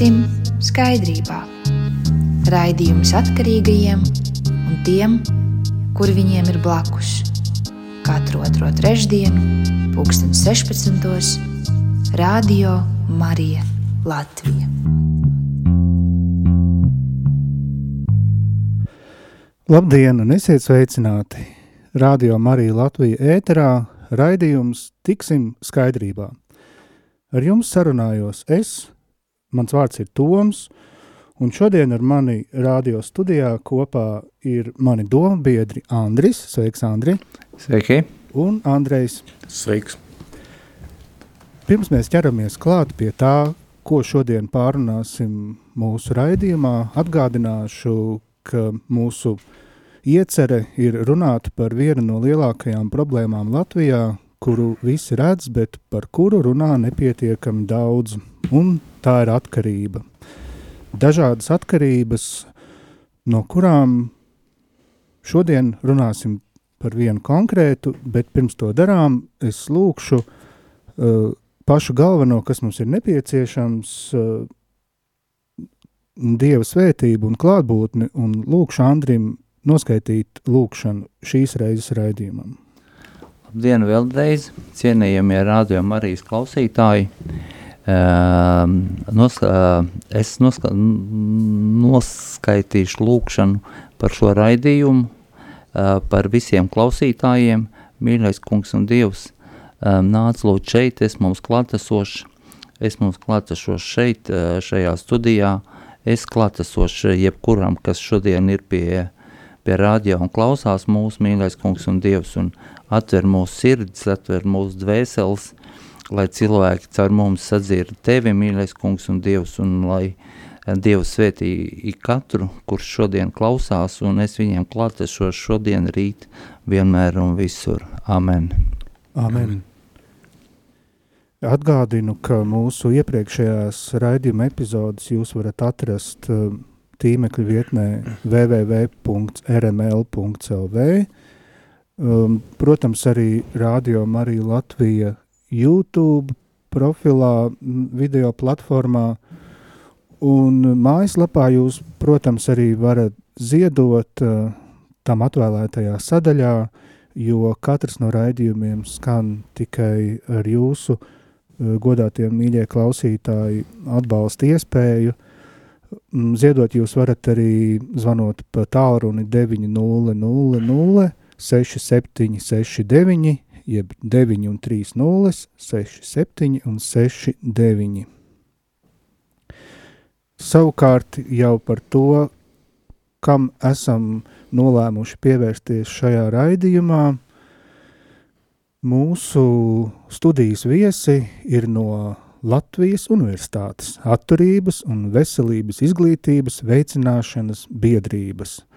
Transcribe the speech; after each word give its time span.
tiksim 0.00 0.22
skaidrībā. 0.64 1.42
Raidījums 2.48 3.10
atkarīgajiem 3.18 4.00
un 4.00 4.76
tiem, 4.86 5.16
kuri 5.92 6.14
viņiem 6.16 6.46
ir 6.48 6.56
blakus. 6.64 7.18
Katru 8.06 8.40
otro 8.40 8.70
trešdienu, 8.78 9.42
pulksten 9.92 10.30
16. 10.32 12.14
Radio 12.16 12.78
Marija 13.12 13.60
Latvija. 14.08 14.70
Labdien 19.68 20.22
un 20.24 20.32
esiet 20.32 20.64
sveicināti! 20.64 21.44
Radio 21.92 22.38
Marija 22.40 22.78
Latvija 22.78 23.36
ēterā 23.36 23.68
raidījums 24.16 24.94
Tiksim 25.04 25.58
skaidrībā. 25.60 26.30
Ar 27.36 27.44
jums 27.44 27.68
sarunājos 27.68 28.46
es, 28.48 28.88
mans 29.50 29.74
vārds 29.74 30.02
ir 30.02 30.08
Toms, 30.14 30.68
un 31.40 31.52
šodien 31.54 31.92
ar 31.92 32.02
mani 32.04 32.44
radio 32.52 33.00
studijā 33.02 33.56
kopā 33.64 34.22
ir 34.46 34.72
mani 34.78 35.06
domu 35.08 35.40
biedri 35.42 35.82
Andris, 35.88 36.42
sveiks 36.52 36.84
Andri. 36.86 37.16
Sveiki. 37.58 38.02
Un 38.34 38.60
Andrejs. 38.64 39.22
Sveiks. 39.48 39.98
Pirms 41.66 41.90
mēs 41.90 42.10
ķeramies 42.10 42.58
klāt 42.58 42.92
pie 42.98 43.10
tā, 43.14 43.52
ko 43.86 44.00
šodien 44.06 44.48
pārunāsim 44.50 45.56
mūsu 45.78 46.14
raidījumā, 46.18 46.92
atgādināšu, 46.98 47.94
ka 48.46 48.70
mūsu 48.90 49.36
iecere 50.06 50.64
ir 50.80 50.98
runāt 51.08 51.50
par 51.56 51.74
vienu 51.76 52.04
no 52.06 52.18
lielākajām 52.22 52.90
problēmām 52.92 53.52
Latvijā, 53.54 54.16
kuru 54.40 54.74
visi 54.82 55.16
redz, 55.18 55.50
bet 55.52 55.78
par 55.92 56.06
kuru 56.12 56.40
runā 56.46 56.72
nepietiekami 56.80 57.66
daudz, 57.68 58.16
un 58.50 58.78
tā 59.04 59.20
ir 59.24 59.32
atkarība. 59.32 60.02
Dažādas 61.00 61.50
atkarības, 61.54 62.24
no 63.30 63.42
kurām 63.48 64.10
šodien 65.22 65.74
runāsim 65.86 66.40
par 66.80 66.96
vienu 66.96 67.20
konkrētu, 67.22 67.92
bet 68.02 68.32
pirms 68.32 68.56
to 68.58 68.72
darām, 68.76 69.22
es 69.44 69.66
lūkšu 69.70 70.18
uh, 70.20 71.28
pašu 71.68 71.94
galveno, 71.94 72.40
kas 72.42 72.62
mums 72.64 72.80
ir 72.80 72.90
nepieciešams, 72.96 73.92
uh, 74.16 74.48
Dieva 76.20 76.66
svētību 76.66 77.30
un 77.30 77.36
klātbūtni, 77.40 78.10
un 78.18 78.42
lūkšu 78.44 78.82
Andrim 78.84 79.28
noskaitīt 79.64 80.42
lūkšanu 80.44 81.06
šīs 81.24 81.54
reizes 81.60 81.94
raidījumam. 81.96 82.58
Labdien 83.48 83.86
vēlreiz, 83.88 84.50
cienījamie 84.76 85.40
radio 85.48 85.80
Marijas 85.86 86.20
klausītāji. 86.26 87.08
Uh, 87.88 88.68
nos, 89.12 89.38
uh, 89.40 89.86
es 90.12 90.34
noska, 90.36 90.68
noskaitīšu 91.80 93.00
lūkšanu 93.00 93.60
par 93.96 94.12
šo 94.12 94.34
raidījumu, 94.36 95.06
uh, 95.08 95.96
par 96.12 96.28
visiem 96.28 96.68
klausītājiem. 96.68 97.68
Mīļais 98.04 98.40
kungs 98.44 98.74
un 98.76 98.84
dievs, 98.88 99.32
um, 99.80 100.12
nāc 100.12 100.44
lūdzu 100.44 100.74
šeit, 100.74 101.00
es 101.00 101.16
mums 101.24 101.40
klātesošs, 101.44 102.26
es 102.84 103.00
mums 103.00 103.16
klātesošs 103.20 103.88
šeit, 103.96 104.28
uh, 104.28 104.60
šajā 104.60 104.92
studijā, 105.00 105.54
es 106.04 106.28
klātesošs 106.28 107.16
jebkuram, 107.16 107.80
kas 107.80 107.96
šodien 108.00 108.52
ir 108.52 108.60
pie, 108.68 109.08
pie 109.64 109.74
radio 109.80 110.20
un 110.20 110.28
klausās 110.28 110.84
mūsu 110.84 111.24
mīļais 111.24 111.56
kungs 111.60 111.88
un 111.88 111.96
dievs, 112.04 112.36
un 112.36 112.52
atver 112.92 113.24
mūsu 113.24 113.56
sirdis, 113.64 114.04
atver 114.04 114.44
mūsu 114.44 114.76
dvēseles, 114.84 115.54
lai 116.14 116.26
cilvēki 116.28 116.90
caur 116.96 117.10
mums 117.14 117.42
sadzird 117.50 117.94
tevi, 118.06 118.32
mīļais 118.36 118.74
kungs 118.76 119.08
un 119.12 119.20
dievs, 119.24 119.58
un 119.62 119.86
lai 119.88 120.06
eh, 120.10 120.16
Dievs 120.76 121.14
svētī 121.16 121.50
katru, 122.02 122.48
kurš 122.68 122.84
šodien 122.96 123.30
klausās, 123.34 124.02
un 124.02 124.20
es 124.24 124.38
viņiem 124.38 124.64
klātešos 124.70 125.34
šodien, 125.36 125.86
rīt, 125.94 126.28
vienmēr 126.66 127.18
un 127.22 127.36
visur. 127.38 127.80
Amen. 128.06 128.50
Amen. 129.14 129.62
Atgādinu, 131.40 132.14
ka 132.20 132.44
mūsu 132.44 132.90
iepriekšējās 133.00 133.94
raidījuma 134.02 134.46
epizodes 134.50 135.08
jūs 135.08 135.32
varat 135.38 135.62
atrast 135.70 136.28
uh, 136.28 136.52
tīmekļa 137.00 137.44
vietnē 137.48 137.86
www.rml.lv 138.26 139.08
Um, 142.00 142.38
protams, 142.56 143.02
arī 143.04 143.42
Rādio 143.52 144.06
Marija 144.08 144.40
Latvija 144.40 145.10
YouTube 145.50 146.34
profilā, 146.70 147.50
video 147.60 148.32
platformā, 148.32 149.16
un 150.22 150.60
mājaslapā 150.78 151.48
jūs, 151.56 151.80
protams, 151.98 152.48
arī 152.52 152.74
varat 152.78 153.14
ziedot 153.40 154.22
uh, 154.22 154.50
tam 155.06 155.24
atvēlētajā 155.26 155.96
sadaļā, 155.98 156.54
jo 157.18 157.54
katrs 157.60 157.98
no 157.98 158.10
raidījumiem 158.14 158.84
skan 158.86 159.40
tikai 159.58 160.20
ar 160.30 160.46
jūsu 160.46 160.94
uh, 160.94 161.08
godātiem 161.82 162.30
mīļie 162.36 162.66
klausītāji 162.70 163.64
atbalsta 163.98 164.46
iespēju. 164.52 165.12
Ziedot 166.38 166.74
jūs 166.76 166.94
varat 166.94 167.32
arī 167.32 167.80
zvanot 167.98 168.44
pa 168.54 168.62
tālruni 168.70 169.24
900 169.26 171.10
6769, 171.40 173.38
jeb 173.70 173.92
9 174.02 174.48
un 174.50 174.58
3 174.58 174.96
nulles, 174.98 175.46
67 175.56 176.60
un 176.66 176.78
69. 176.82 178.04
Savukārt 180.40 181.20
jau 181.28 181.58
par 181.58 181.82
to, 181.92 182.28
kam 183.20 183.50
esam 183.62 184.22
nolēmuši 184.56 185.18
pievērsties 185.20 185.92
šajā 185.92 186.24
raidījumā, 186.32 187.04
mūsu 188.80 189.44
studijas 190.08 190.64
viesi 190.64 191.20
ir 191.44 191.68
no 191.68 192.16
Latvijas 192.40 193.04
Universitātes 193.12 193.98
atturības 194.00 194.80
un 194.88 195.10
veselības 195.12 195.82
izglītības 195.90 196.62
veicināšanas 196.64 197.66
biedrības– 197.68 198.58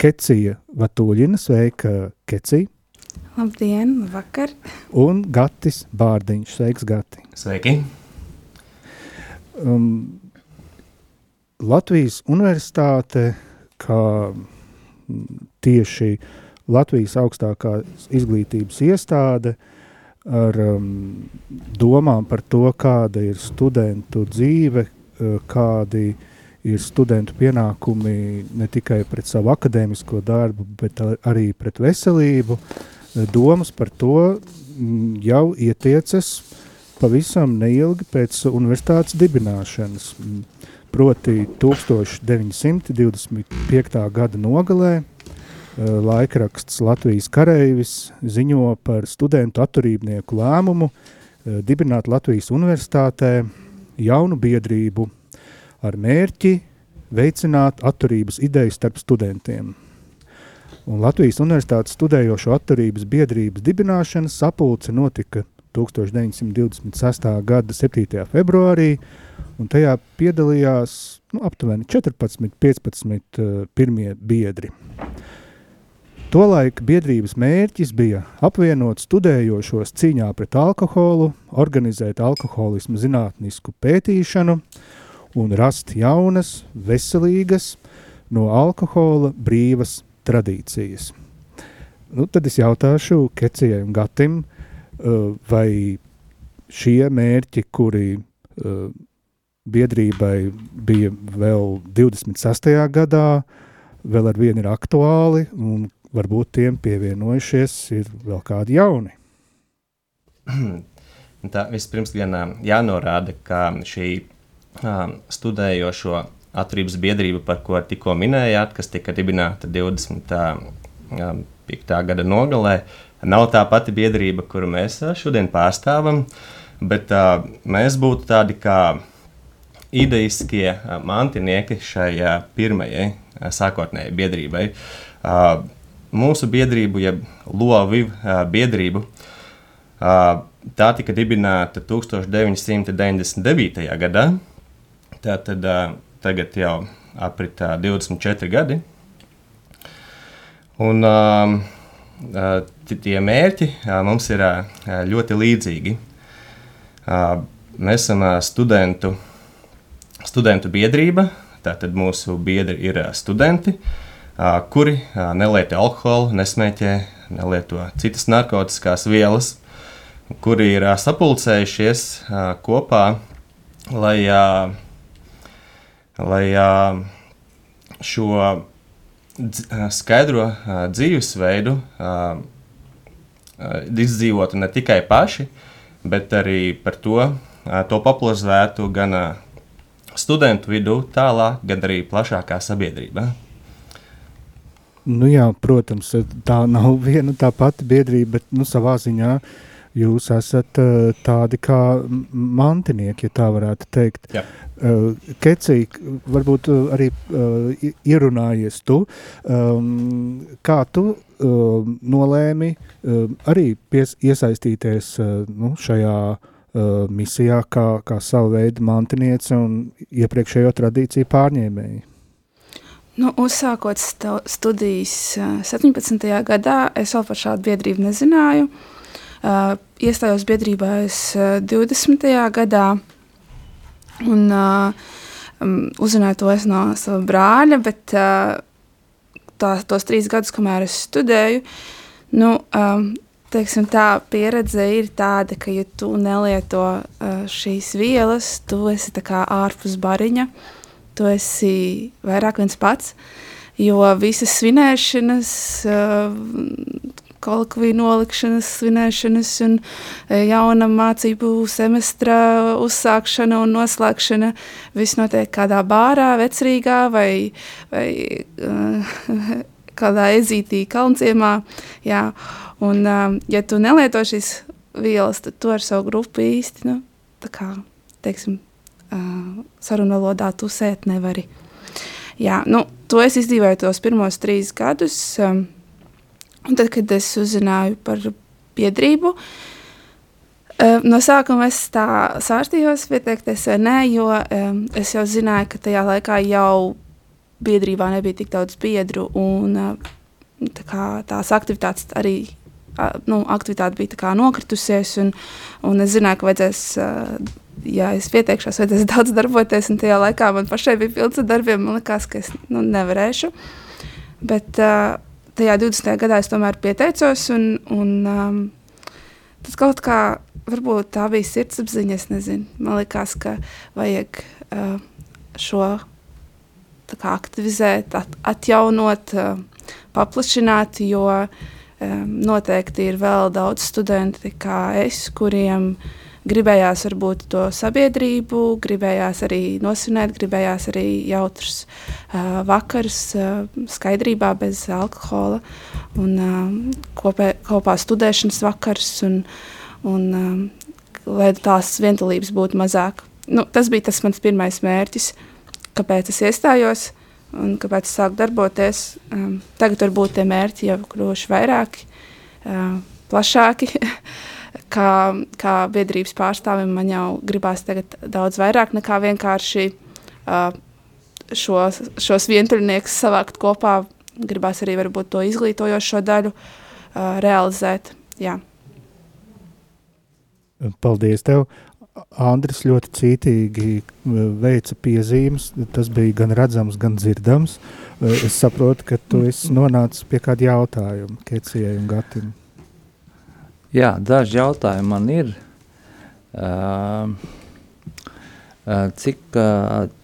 Kecija 0.00 0.54
Vatuļina, 0.80 1.36
sveika 1.36 1.90
Kecija. 2.28 2.68
Labdien, 3.40 3.94
vakar. 4.12 4.50
Un 4.92 5.22
Gatis 5.32 5.86
Bārdiņš, 5.96 6.50
sveiks 6.58 6.84
Gati. 6.84 7.22
Sveiki. 7.32 7.78
Um, 9.64 9.86
Latvijas 11.64 12.18
universitāte, 12.28 13.30
kā 13.80 14.02
tieši 15.64 16.10
Latvijas 16.68 17.16
augstākā 17.22 17.78
izglītības 18.12 18.82
iestāde, 18.90 19.54
ar 20.28 20.60
um, 20.60 20.90
domām 21.80 22.28
par 22.28 22.44
to, 22.44 22.66
kāda 22.76 23.24
ir 23.24 23.40
studentu 23.40 24.26
dzīve, 24.28 24.84
uh, 24.84 25.40
kādi 25.48 26.10
ir 26.10 26.28
ir 26.64 26.80
studentu 26.82 27.32
pienākumi 27.38 28.44
ne 28.60 28.66
tikai 28.68 29.02
pret 29.08 29.28
savu 29.28 29.48
akadēmisko 29.54 30.20
darbu, 30.24 30.66
bet 30.80 31.00
arī 31.00 31.50
pret 31.56 31.80
veselību. 31.80 32.58
Domas 33.14 33.70
par 33.74 33.90
to 33.90 34.38
mm, 34.78 35.18
jau 35.24 35.54
ietiecas 35.58 36.42
pavisam 37.00 37.58
neilgi 37.58 38.04
pēc 38.12 38.46
universitātes 38.50 39.16
dibināšanas. 39.18 40.14
Proti 40.90 41.46
1925. 41.62 44.10
gada 44.14 44.38
nogalē 44.38 44.92
eh, 44.98 45.04
laikraksts 45.80 46.80
Latvijas 46.82 47.28
kareivis 47.30 48.12
ziņo 48.22 48.76
par 48.84 49.06
studentu 49.10 49.62
atturībnieku 49.62 50.36
lēmumu 50.38 50.90
eh, 50.90 50.94
dibināt 51.66 52.08
Latvijas 52.10 52.50
universitātē 52.54 53.44
jaunu 53.98 54.36
biedrību 54.38 55.10
ar 55.82 55.96
mērķi 55.96 56.60
veicināt 57.10 57.80
atturības 57.86 58.38
ideju 58.44 58.70
starp 58.74 58.98
studentiem. 59.00 59.74
Un 60.90 60.98
Latvijas 61.04 61.36
Universitātes 61.38 61.94
studējošo 61.94 62.50
atturības 62.56 63.04
biedrības 63.06 63.62
dibināšanas 63.62 64.34
sapulce 64.40 64.90
notika 64.90 65.44
1926. 65.76 67.28
gada 67.46 67.76
7. 67.76 68.24
februārī, 68.32 68.96
un 69.62 69.70
tajā 69.70 69.92
piedalījās 70.18 70.94
nu, 71.30 71.44
aptuveni 71.46 71.86
14-15 71.86 73.14
uh, 73.38 73.52
pirmie 73.78 74.16
biedri. 74.18 74.72
Tolaik 76.34 76.82
biedrības 76.86 77.36
mērķis 77.38 77.94
bija 77.94 78.24
apvienot 78.42 78.98
studējošos 79.06 79.94
cīņā 79.94 80.32
pret 80.34 80.58
alkoholu, 80.58 81.30
organizēt 81.54 82.18
alkoholismu 82.18 82.98
zinātnisku 82.98 83.78
pētīšanu, 83.78 84.58
un 85.38 85.54
rast 85.54 85.94
jaunas, 85.94 86.64
veselīgas, 86.74 87.76
no 88.26 88.50
alkohola 88.58 89.30
brīvas 89.38 90.00
tradīcijas. 90.30 91.10
Nu, 92.14 92.26
tad 92.26 92.46
es 92.50 92.58
jautāšu 92.58 93.28
Kecijai 93.38 93.84
un 93.84 93.92
Gatim, 93.94 94.40
uh, 94.42 95.36
vai 95.50 95.98
šie 96.70 97.10
mērķi, 97.10 97.66
kuri 97.74 98.16
uh, 98.16 98.90
biedrībai 99.70 100.50
bija 100.86 101.12
vēl 101.12 101.80
26. 101.96 102.70
gadā, 102.94 103.42
vēl 104.02 104.30
ar 104.30 104.38
vienu 104.40 104.62
ir 104.62 104.70
aktuāli, 104.70 105.46
un 105.54 105.88
varbūt 106.16 106.54
tiem 106.58 106.78
pievienojušies 106.82 107.74
ir 107.98 108.10
vēl 108.24 108.42
kādi 108.46 108.78
jauni. 108.78 109.14
Tā 111.54 111.64
vispirms 111.72 112.12
gan 112.12 112.58
jānorāda, 112.66 113.32
ka 113.44 113.70
šī 113.86 114.10
studējošo 115.32 116.24
atturības 116.52 116.96
biedrība, 117.00 117.40
par 117.46 117.62
ko 117.66 117.80
tikko 117.80 118.14
minējāt, 118.18 118.72
kas 118.76 118.88
tika 118.90 119.12
dibināta 119.14 119.66
25. 119.70 122.04
gada 122.10 122.24
nogalē, 122.26 122.80
nav 123.22 123.50
tā 123.54 123.62
pati 123.70 123.92
biedrība, 123.94 124.42
kuru 124.48 124.66
mēs 124.70 125.02
šodien 125.20 125.48
pārstāvam, 125.52 126.24
bet 126.80 127.10
uh, 127.14 127.44
mēs 127.64 127.96
būtu 128.00 128.26
tādi 128.30 128.54
kā 128.58 128.98
ideiskie 129.90 130.78
mantinieki 131.04 131.76
šai 131.82 132.40
pirmajai 132.54 133.12
sākotnējai 133.50 134.12
biedrībai. 134.14 134.70
Uh, 135.20 135.64
mūsu 136.10 136.46
biedrību, 136.50 136.98
jeb 137.02 137.22
Lovivu 137.46 138.10
biedrību, 138.50 139.04
tā 140.00 140.94
tika 140.98 141.12
dibināta 141.14 141.80
1999. 141.80 143.98
gadā. 144.00 144.38
Tātad 145.20 145.64
tagad 146.22 146.56
jau 146.56 146.74
aprit 147.18 147.60
24 147.60 148.50
gadi. 148.52 148.80
Un 150.80 151.04
tie 152.88 153.20
mērķi 153.20 153.70
mums 154.06 154.30
ir 154.32 154.44
ļoti 155.10 155.40
līdzīgi. 155.42 155.96
Mēs 157.80 158.04
esam 158.04 158.24
studentu, 158.44 159.14
studentu 160.28 160.70
biedrība, 160.72 161.28
tātad 161.64 161.96
mūsu 161.96 162.36
biedri 162.40 162.78
ir 162.88 163.02
studenti. 163.16 163.76
Uh, 163.76 164.06
kuri 164.70 165.00
nelieto 165.36 165.76
alkoholu, 165.76 166.30
nesmēķē, 166.36 166.92
nelieto 167.36 167.82
citas 168.00 168.24
narkotikas 168.30 169.04
vielas, 169.10 169.50
kuri 170.40 170.70
ir 170.78 170.86
sapulcējušies 170.96 172.04
kopā, 172.64 173.04
lai, 173.92 174.16
lai 176.20 176.44
šo 178.00 178.28
skaidro 179.92 180.46
dzīvesveidu 180.92 181.76
izdzīvotu 184.04 184.60
ne 184.60 184.68
tikai 184.72 185.00
paši, 185.08 185.46
bet 186.04 186.32
arī 186.32 186.72
par 186.80 186.96
to, 186.96 187.18
to 187.88 188.00
popularizētu 188.04 188.88
gan 188.94 189.16
studentu 190.16 190.72
vidū, 190.72 190.96
tālāk, 191.14 191.60
gan 191.64 191.84
arī 191.86 192.00
plašākā 192.08 192.58
sabiedrībā. 192.64 193.28
Nu 195.10 195.28
jā, 195.30 195.46
protams, 195.64 196.12
tā 196.44 196.58
nav 196.68 196.98
viena 197.04 197.32
tā 197.36 197.48
pati 197.56 197.86
biedrība, 197.88 198.38
bet 198.38 198.44
nu, 198.52 198.66
savā 198.68 198.98
ziņā 199.00 199.38
jūs 199.96 200.30
esat 200.34 200.78
uh, 200.78 201.10
tādi 201.26 201.58
kā 201.62 201.78
mantinieki, 202.32 203.26
ja 203.26 203.34
tā 203.40 203.48
varētu 203.54 203.88
teikt. 203.90 204.28
Jā. 204.34 204.44
Uh, 204.80 205.16
Kecī, 205.42 205.82
varbūt 206.30 206.70
uh, 206.72 206.92
arī 206.94 207.10
ierunājies 208.08 208.80
tu, 208.86 209.02
um, 209.44 209.90
kā 210.66 210.84
tu 210.92 211.12
nolēmi 211.40 212.66
arī 213.48 213.62
pies, 213.88 214.10
iesaistīties 214.20 215.06
nu, 215.48 215.70
šajā 215.80 216.16
misijā 217.08 217.62
kā, 217.72 217.84
kā 218.04 218.18
savu 218.20 218.52
veidu 218.58 218.84
mantinieci 218.84 219.54
un 219.56 219.78
iepriekšējo 220.12 220.74
tradīciju 220.82 221.30
pārņēmēji? 221.32 222.02
Nu, 223.24 223.32
uzsākot 223.40 224.04
studijas 224.52 225.16
17. 225.72 226.28
gadā, 226.44 226.78
es 226.92 227.16
vēl 227.16 227.24
par 227.32 227.40
šādu 227.46 227.70
biedrību 227.70 228.10
nezināju. 228.10 228.68
Uh, 228.68 228.89
iestājos 229.42 230.44
biedrībā 230.48 231.00
es 231.06 231.20
20. 231.36 232.26
gadā 232.52 232.84
un 234.28 234.42
uh, 234.52 234.92
um, 235.64 235.88
uzzināju 236.02 236.42
to 236.42 236.56
no 236.68 236.82
sava 237.00 237.22
brāļa, 237.24 237.80
bet 237.84 238.14
uh, 238.16 238.58
tā, 239.56 239.72
tos 239.88 240.04
trīs 240.04 240.28
gadus, 240.28 240.52
kamēr 240.52 240.84
es 240.84 240.98
studēju, 241.06 241.62
nu, 242.36 242.50
um, 242.76 243.06
teiksim, 243.50 243.88
tā 243.88 244.20
pieredze 244.30 244.84
ir 244.98 245.08
tāda, 245.16 245.56
ka, 245.56 245.72
ja 245.72 245.88
tu 245.96 246.12
nelieto 246.20 246.84
uh, 247.00 247.40
šīs 247.48 247.94
vielas, 247.96 248.58
tu 248.68 248.84
esi 248.92 249.14
ārpus 249.24 249.96
bariņa. 249.96 250.46
Uh, 250.50 250.76
tu 251.20 251.28
esi 251.28 251.74
vairāk 252.24 252.62
viens 252.62 252.78
pats, 252.80 253.12
jo 253.80 254.00
visas 254.20 254.54
svinēšanas, 254.60 255.50
kolekviju 257.44 257.96
nolikšanas, 257.98 258.68
svinēšanas 258.80 259.50
un 259.66 259.76
jauna 260.28 260.88
mācību 260.90 261.52
semestra 261.70 262.38
uzsākšana 262.80 263.62
un 263.64 263.74
noslēgšana, 263.76 264.52
viss 264.98 265.18
notiek 265.20 265.50
kādā 265.54 265.82
bārā, 265.86 266.34
vecrīgā 266.40 267.00
vai, 267.12 267.30
vai 267.92 268.08
kādā 270.00 270.30
ezītī 270.38 270.84
kalnciemā, 270.90 271.60
jā, 272.06 272.24
un 272.84 273.04
ja 273.50 273.62
tu 273.62 273.80
nelieto 273.82 274.24
šīs 274.24 274.52
vielas, 275.00 275.42
tad 275.44 275.58
tu 275.60 275.72
ar 275.72 275.84
savu 275.84 276.08
grupu 276.10 276.44
īsti, 276.44 276.86
nu, 276.88 277.00
tā 277.42 277.50
kā, 277.52 277.72
teiksim, 278.24 278.58
uh, 279.10 279.64
sarunu 279.82 280.18
valodā 280.18 280.50
tusēt 280.56 281.06
nevari. 281.10 281.46
Jā, 282.40 282.62
nu, 282.66 282.86
to 283.10 283.20
es 283.20 283.36
izdzīvoju 283.36 283.82
tos 283.82 284.00
pirmos 284.00 284.40
trīs 284.40 284.72
gadus. 284.76 285.16
Um, 285.42 285.66
un 286.68 286.78
tad, 286.78 286.90
kad 286.92 287.12
es 287.16 287.28
uzzināju 287.40 287.98
par 288.04 288.22
biedrību, 288.78 289.32
uh, 289.34 290.98
no 291.06 291.20
sākuma 291.24 291.68
es 291.70 291.82
tā 291.94 292.06
sārstījos 292.44 293.08
pieteikties 293.10 293.66
vai 293.72 293.78
nē, 293.82 293.96
jo 294.12 294.28
um, 294.30 294.84
es 294.98 295.14
jau 295.16 295.26
zināju, 295.26 295.72
ka 295.72 295.82
tajā 295.88 296.04
laikā 296.12 296.40
jau 296.46 296.94
biedrībā 297.60 298.08
nebija 298.14 298.40
tik 298.40 298.52
daudz 298.52 298.78
biedru 298.80 299.28
un 299.36 299.76
uh, 299.76 300.14
tā 300.76 300.86
kā, 300.88 301.10
tās 301.28 301.52
aktivitātes 301.56 302.10
arī 302.16 302.38
nu, 303.24 303.40
aktivitāte 303.48 303.96
bija 303.96 304.34
nokritusies, 304.36 305.16
un, 305.22 305.32
un 305.86 306.00
es 306.04 306.12
zināju, 306.12 306.40
ka 306.40 306.48
vajadzēs 306.50 306.82
ja 307.88 308.12
es 308.16 308.28
pieteikšos, 308.32 308.80
vajadzēs 308.82 309.08
daudz 309.12 309.34
darboties, 309.36 309.90
un 309.92 310.00
tajā 310.00 310.18
laikā 310.20 310.52
man 310.56 310.68
pašai 310.70 310.96
bija 311.00 311.14
pilns 311.16 311.40
ar 311.40 311.48
darbiem. 311.48 311.82
Man 311.84 312.00
liekas, 312.00 312.28
ka 312.30 312.40
es 312.42 312.52
nu, 312.68 312.82
nevarēšu. 312.84 313.52
Bet 314.50 314.80
uh, 314.80 315.18
tajā 315.58 315.76
20. 315.80 316.14
gadā 316.20 316.40
es 316.42 316.50
tomēr 316.50 316.78
pieteicos, 316.82 317.46
un, 317.54 317.66
un 317.94 318.12
um, 318.28 318.60
tas 319.64 319.76
kaut 319.80 320.02
kā, 320.04 320.20
varbūt 320.70 321.12
tā 321.16 321.26
bija 321.32 321.48
sirdsapziņa, 321.48 322.16
es 322.16 322.28
nezinu. 322.30 322.68
Man 322.78 323.00
liekas, 323.00 323.36
ka 323.40 323.56
vajag 323.98 324.42
uh, 324.42 324.96
šo 325.58 325.84
kā, 327.10 327.34
aktivizēt, 327.34 328.14
at, 328.18 328.38
atjaunot, 328.54 329.34
uh, 329.34 329.92
paplašināt, 330.16 331.02
jo 331.08 331.26
um, 331.30 331.46
noteikti 332.46 333.10
ir 333.10 333.20
vēl 333.20 333.52
daudz 333.54 333.90
studenti 333.90 334.54
kā 334.58 334.82
es, 335.02 335.26
kuriem 335.34 335.92
ir 335.96 336.19
gribējās 336.48 337.04
varbūt 337.08 337.44
to 337.52 337.66
sabiedrību, 337.74 338.62
gribējās 338.82 339.42
arī 339.46 339.62
nosvinēt, 339.84 340.32
gribējās 340.38 340.88
arī 340.92 341.04
jautrus 341.28 341.84
uh, 341.84 342.60
vakars 342.68 343.18
uh, 343.36 343.66
skaidrībā 343.90 344.54
bez 344.60 344.86
alkohola 344.94 345.60
un 346.20 346.32
uh, 346.40 347.04
kopē, 347.18 347.52
kopā 347.66 347.96
studēšanas 348.00 348.62
vakars 348.64 349.12
un, 349.28 349.40
un 350.08 350.26
uh, 350.32 350.90
lai 351.28 351.52
tās 351.58 351.98
vientulības 352.02 352.52
būtu 352.56 352.80
mazāk. 352.80 353.24
Nu, 353.50 353.66
tas 353.66 353.90
bija 353.92 354.08
tas 354.08 354.22
mans 354.24 354.40
pirmais 354.40 354.80
mērķis, 354.84 355.32
kāpēc 355.98 356.30
es 356.32 356.44
iestājos 356.48 357.08
un 357.56 357.74
kāpēc 357.82 358.06
es 358.06 358.14
sāku 358.16 358.38
darboties. 358.38 359.02
Um, 359.34 359.58
tagad 359.80 360.06
varbūt 360.06 360.38
tie 360.38 360.46
mērķi 360.48 360.88
jau 360.88 361.00
kļuvuši 361.10 361.50
vairāki, 361.52 362.06
uh, 362.64 362.96
plašāki. 363.32 363.90
kā, 364.92 365.10
kā 365.60 365.74
biedrības 365.92 366.34
pārstāvim 366.38 366.92
man 366.94 367.10
jau 367.10 367.26
gribās 367.46 367.84
tagad 367.86 368.16
daudz 368.22 368.60
vairāk 368.60 368.94
nekā 368.96 369.20
vienkārši 369.26 369.90
uh, 369.90 370.70
šos, 371.52 372.02
šos 372.20 372.48
vientuļniekus 372.50 373.20
savākt 373.24 373.60
kopā. 373.62 374.00
Gribās 374.40 374.80
arī 374.84 374.96
varbūt 375.02 375.30
to 375.34 375.44
izglītojošo 375.44 376.22
daļu 376.24 376.54
uh, 376.54 377.38
realizēt. 377.44 378.14
Jā. 378.40 378.58
Paldies 381.04 381.44
tev! 381.44 381.66
Andris 382.40 382.82
ļoti 382.84 383.10
cītīgi 383.16 383.90
veica 384.60 384.96
piezīmes. 385.04 385.70
Tas 385.94 386.10
bija 386.12 386.40
gan 386.42 386.54
redzams, 386.56 386.98
gan 387.00 387.16
dzirdams. 387.16 387.78
Es 388.20 388.58
saprotu, 388.60 389.06
ka 389.12 389.20
tu 389.30 389.44
esi 389.48 389.72
nonācis 389.72 390.26
pie 390.28 390.42
kāda 390.42 390.68
jautājuma 390.72 391.38
Kecijai 391.48 391.96
un 391.96 392.08
Gatim. 392.10 392.50
Jā, 393.94 394.14
daži 394.22 394.60
jautājumi 394.60 395.10
man 395.10 395.32
ir. 395.34 395.56
Uh, 396.50 397.32
Cik 398.90 399.54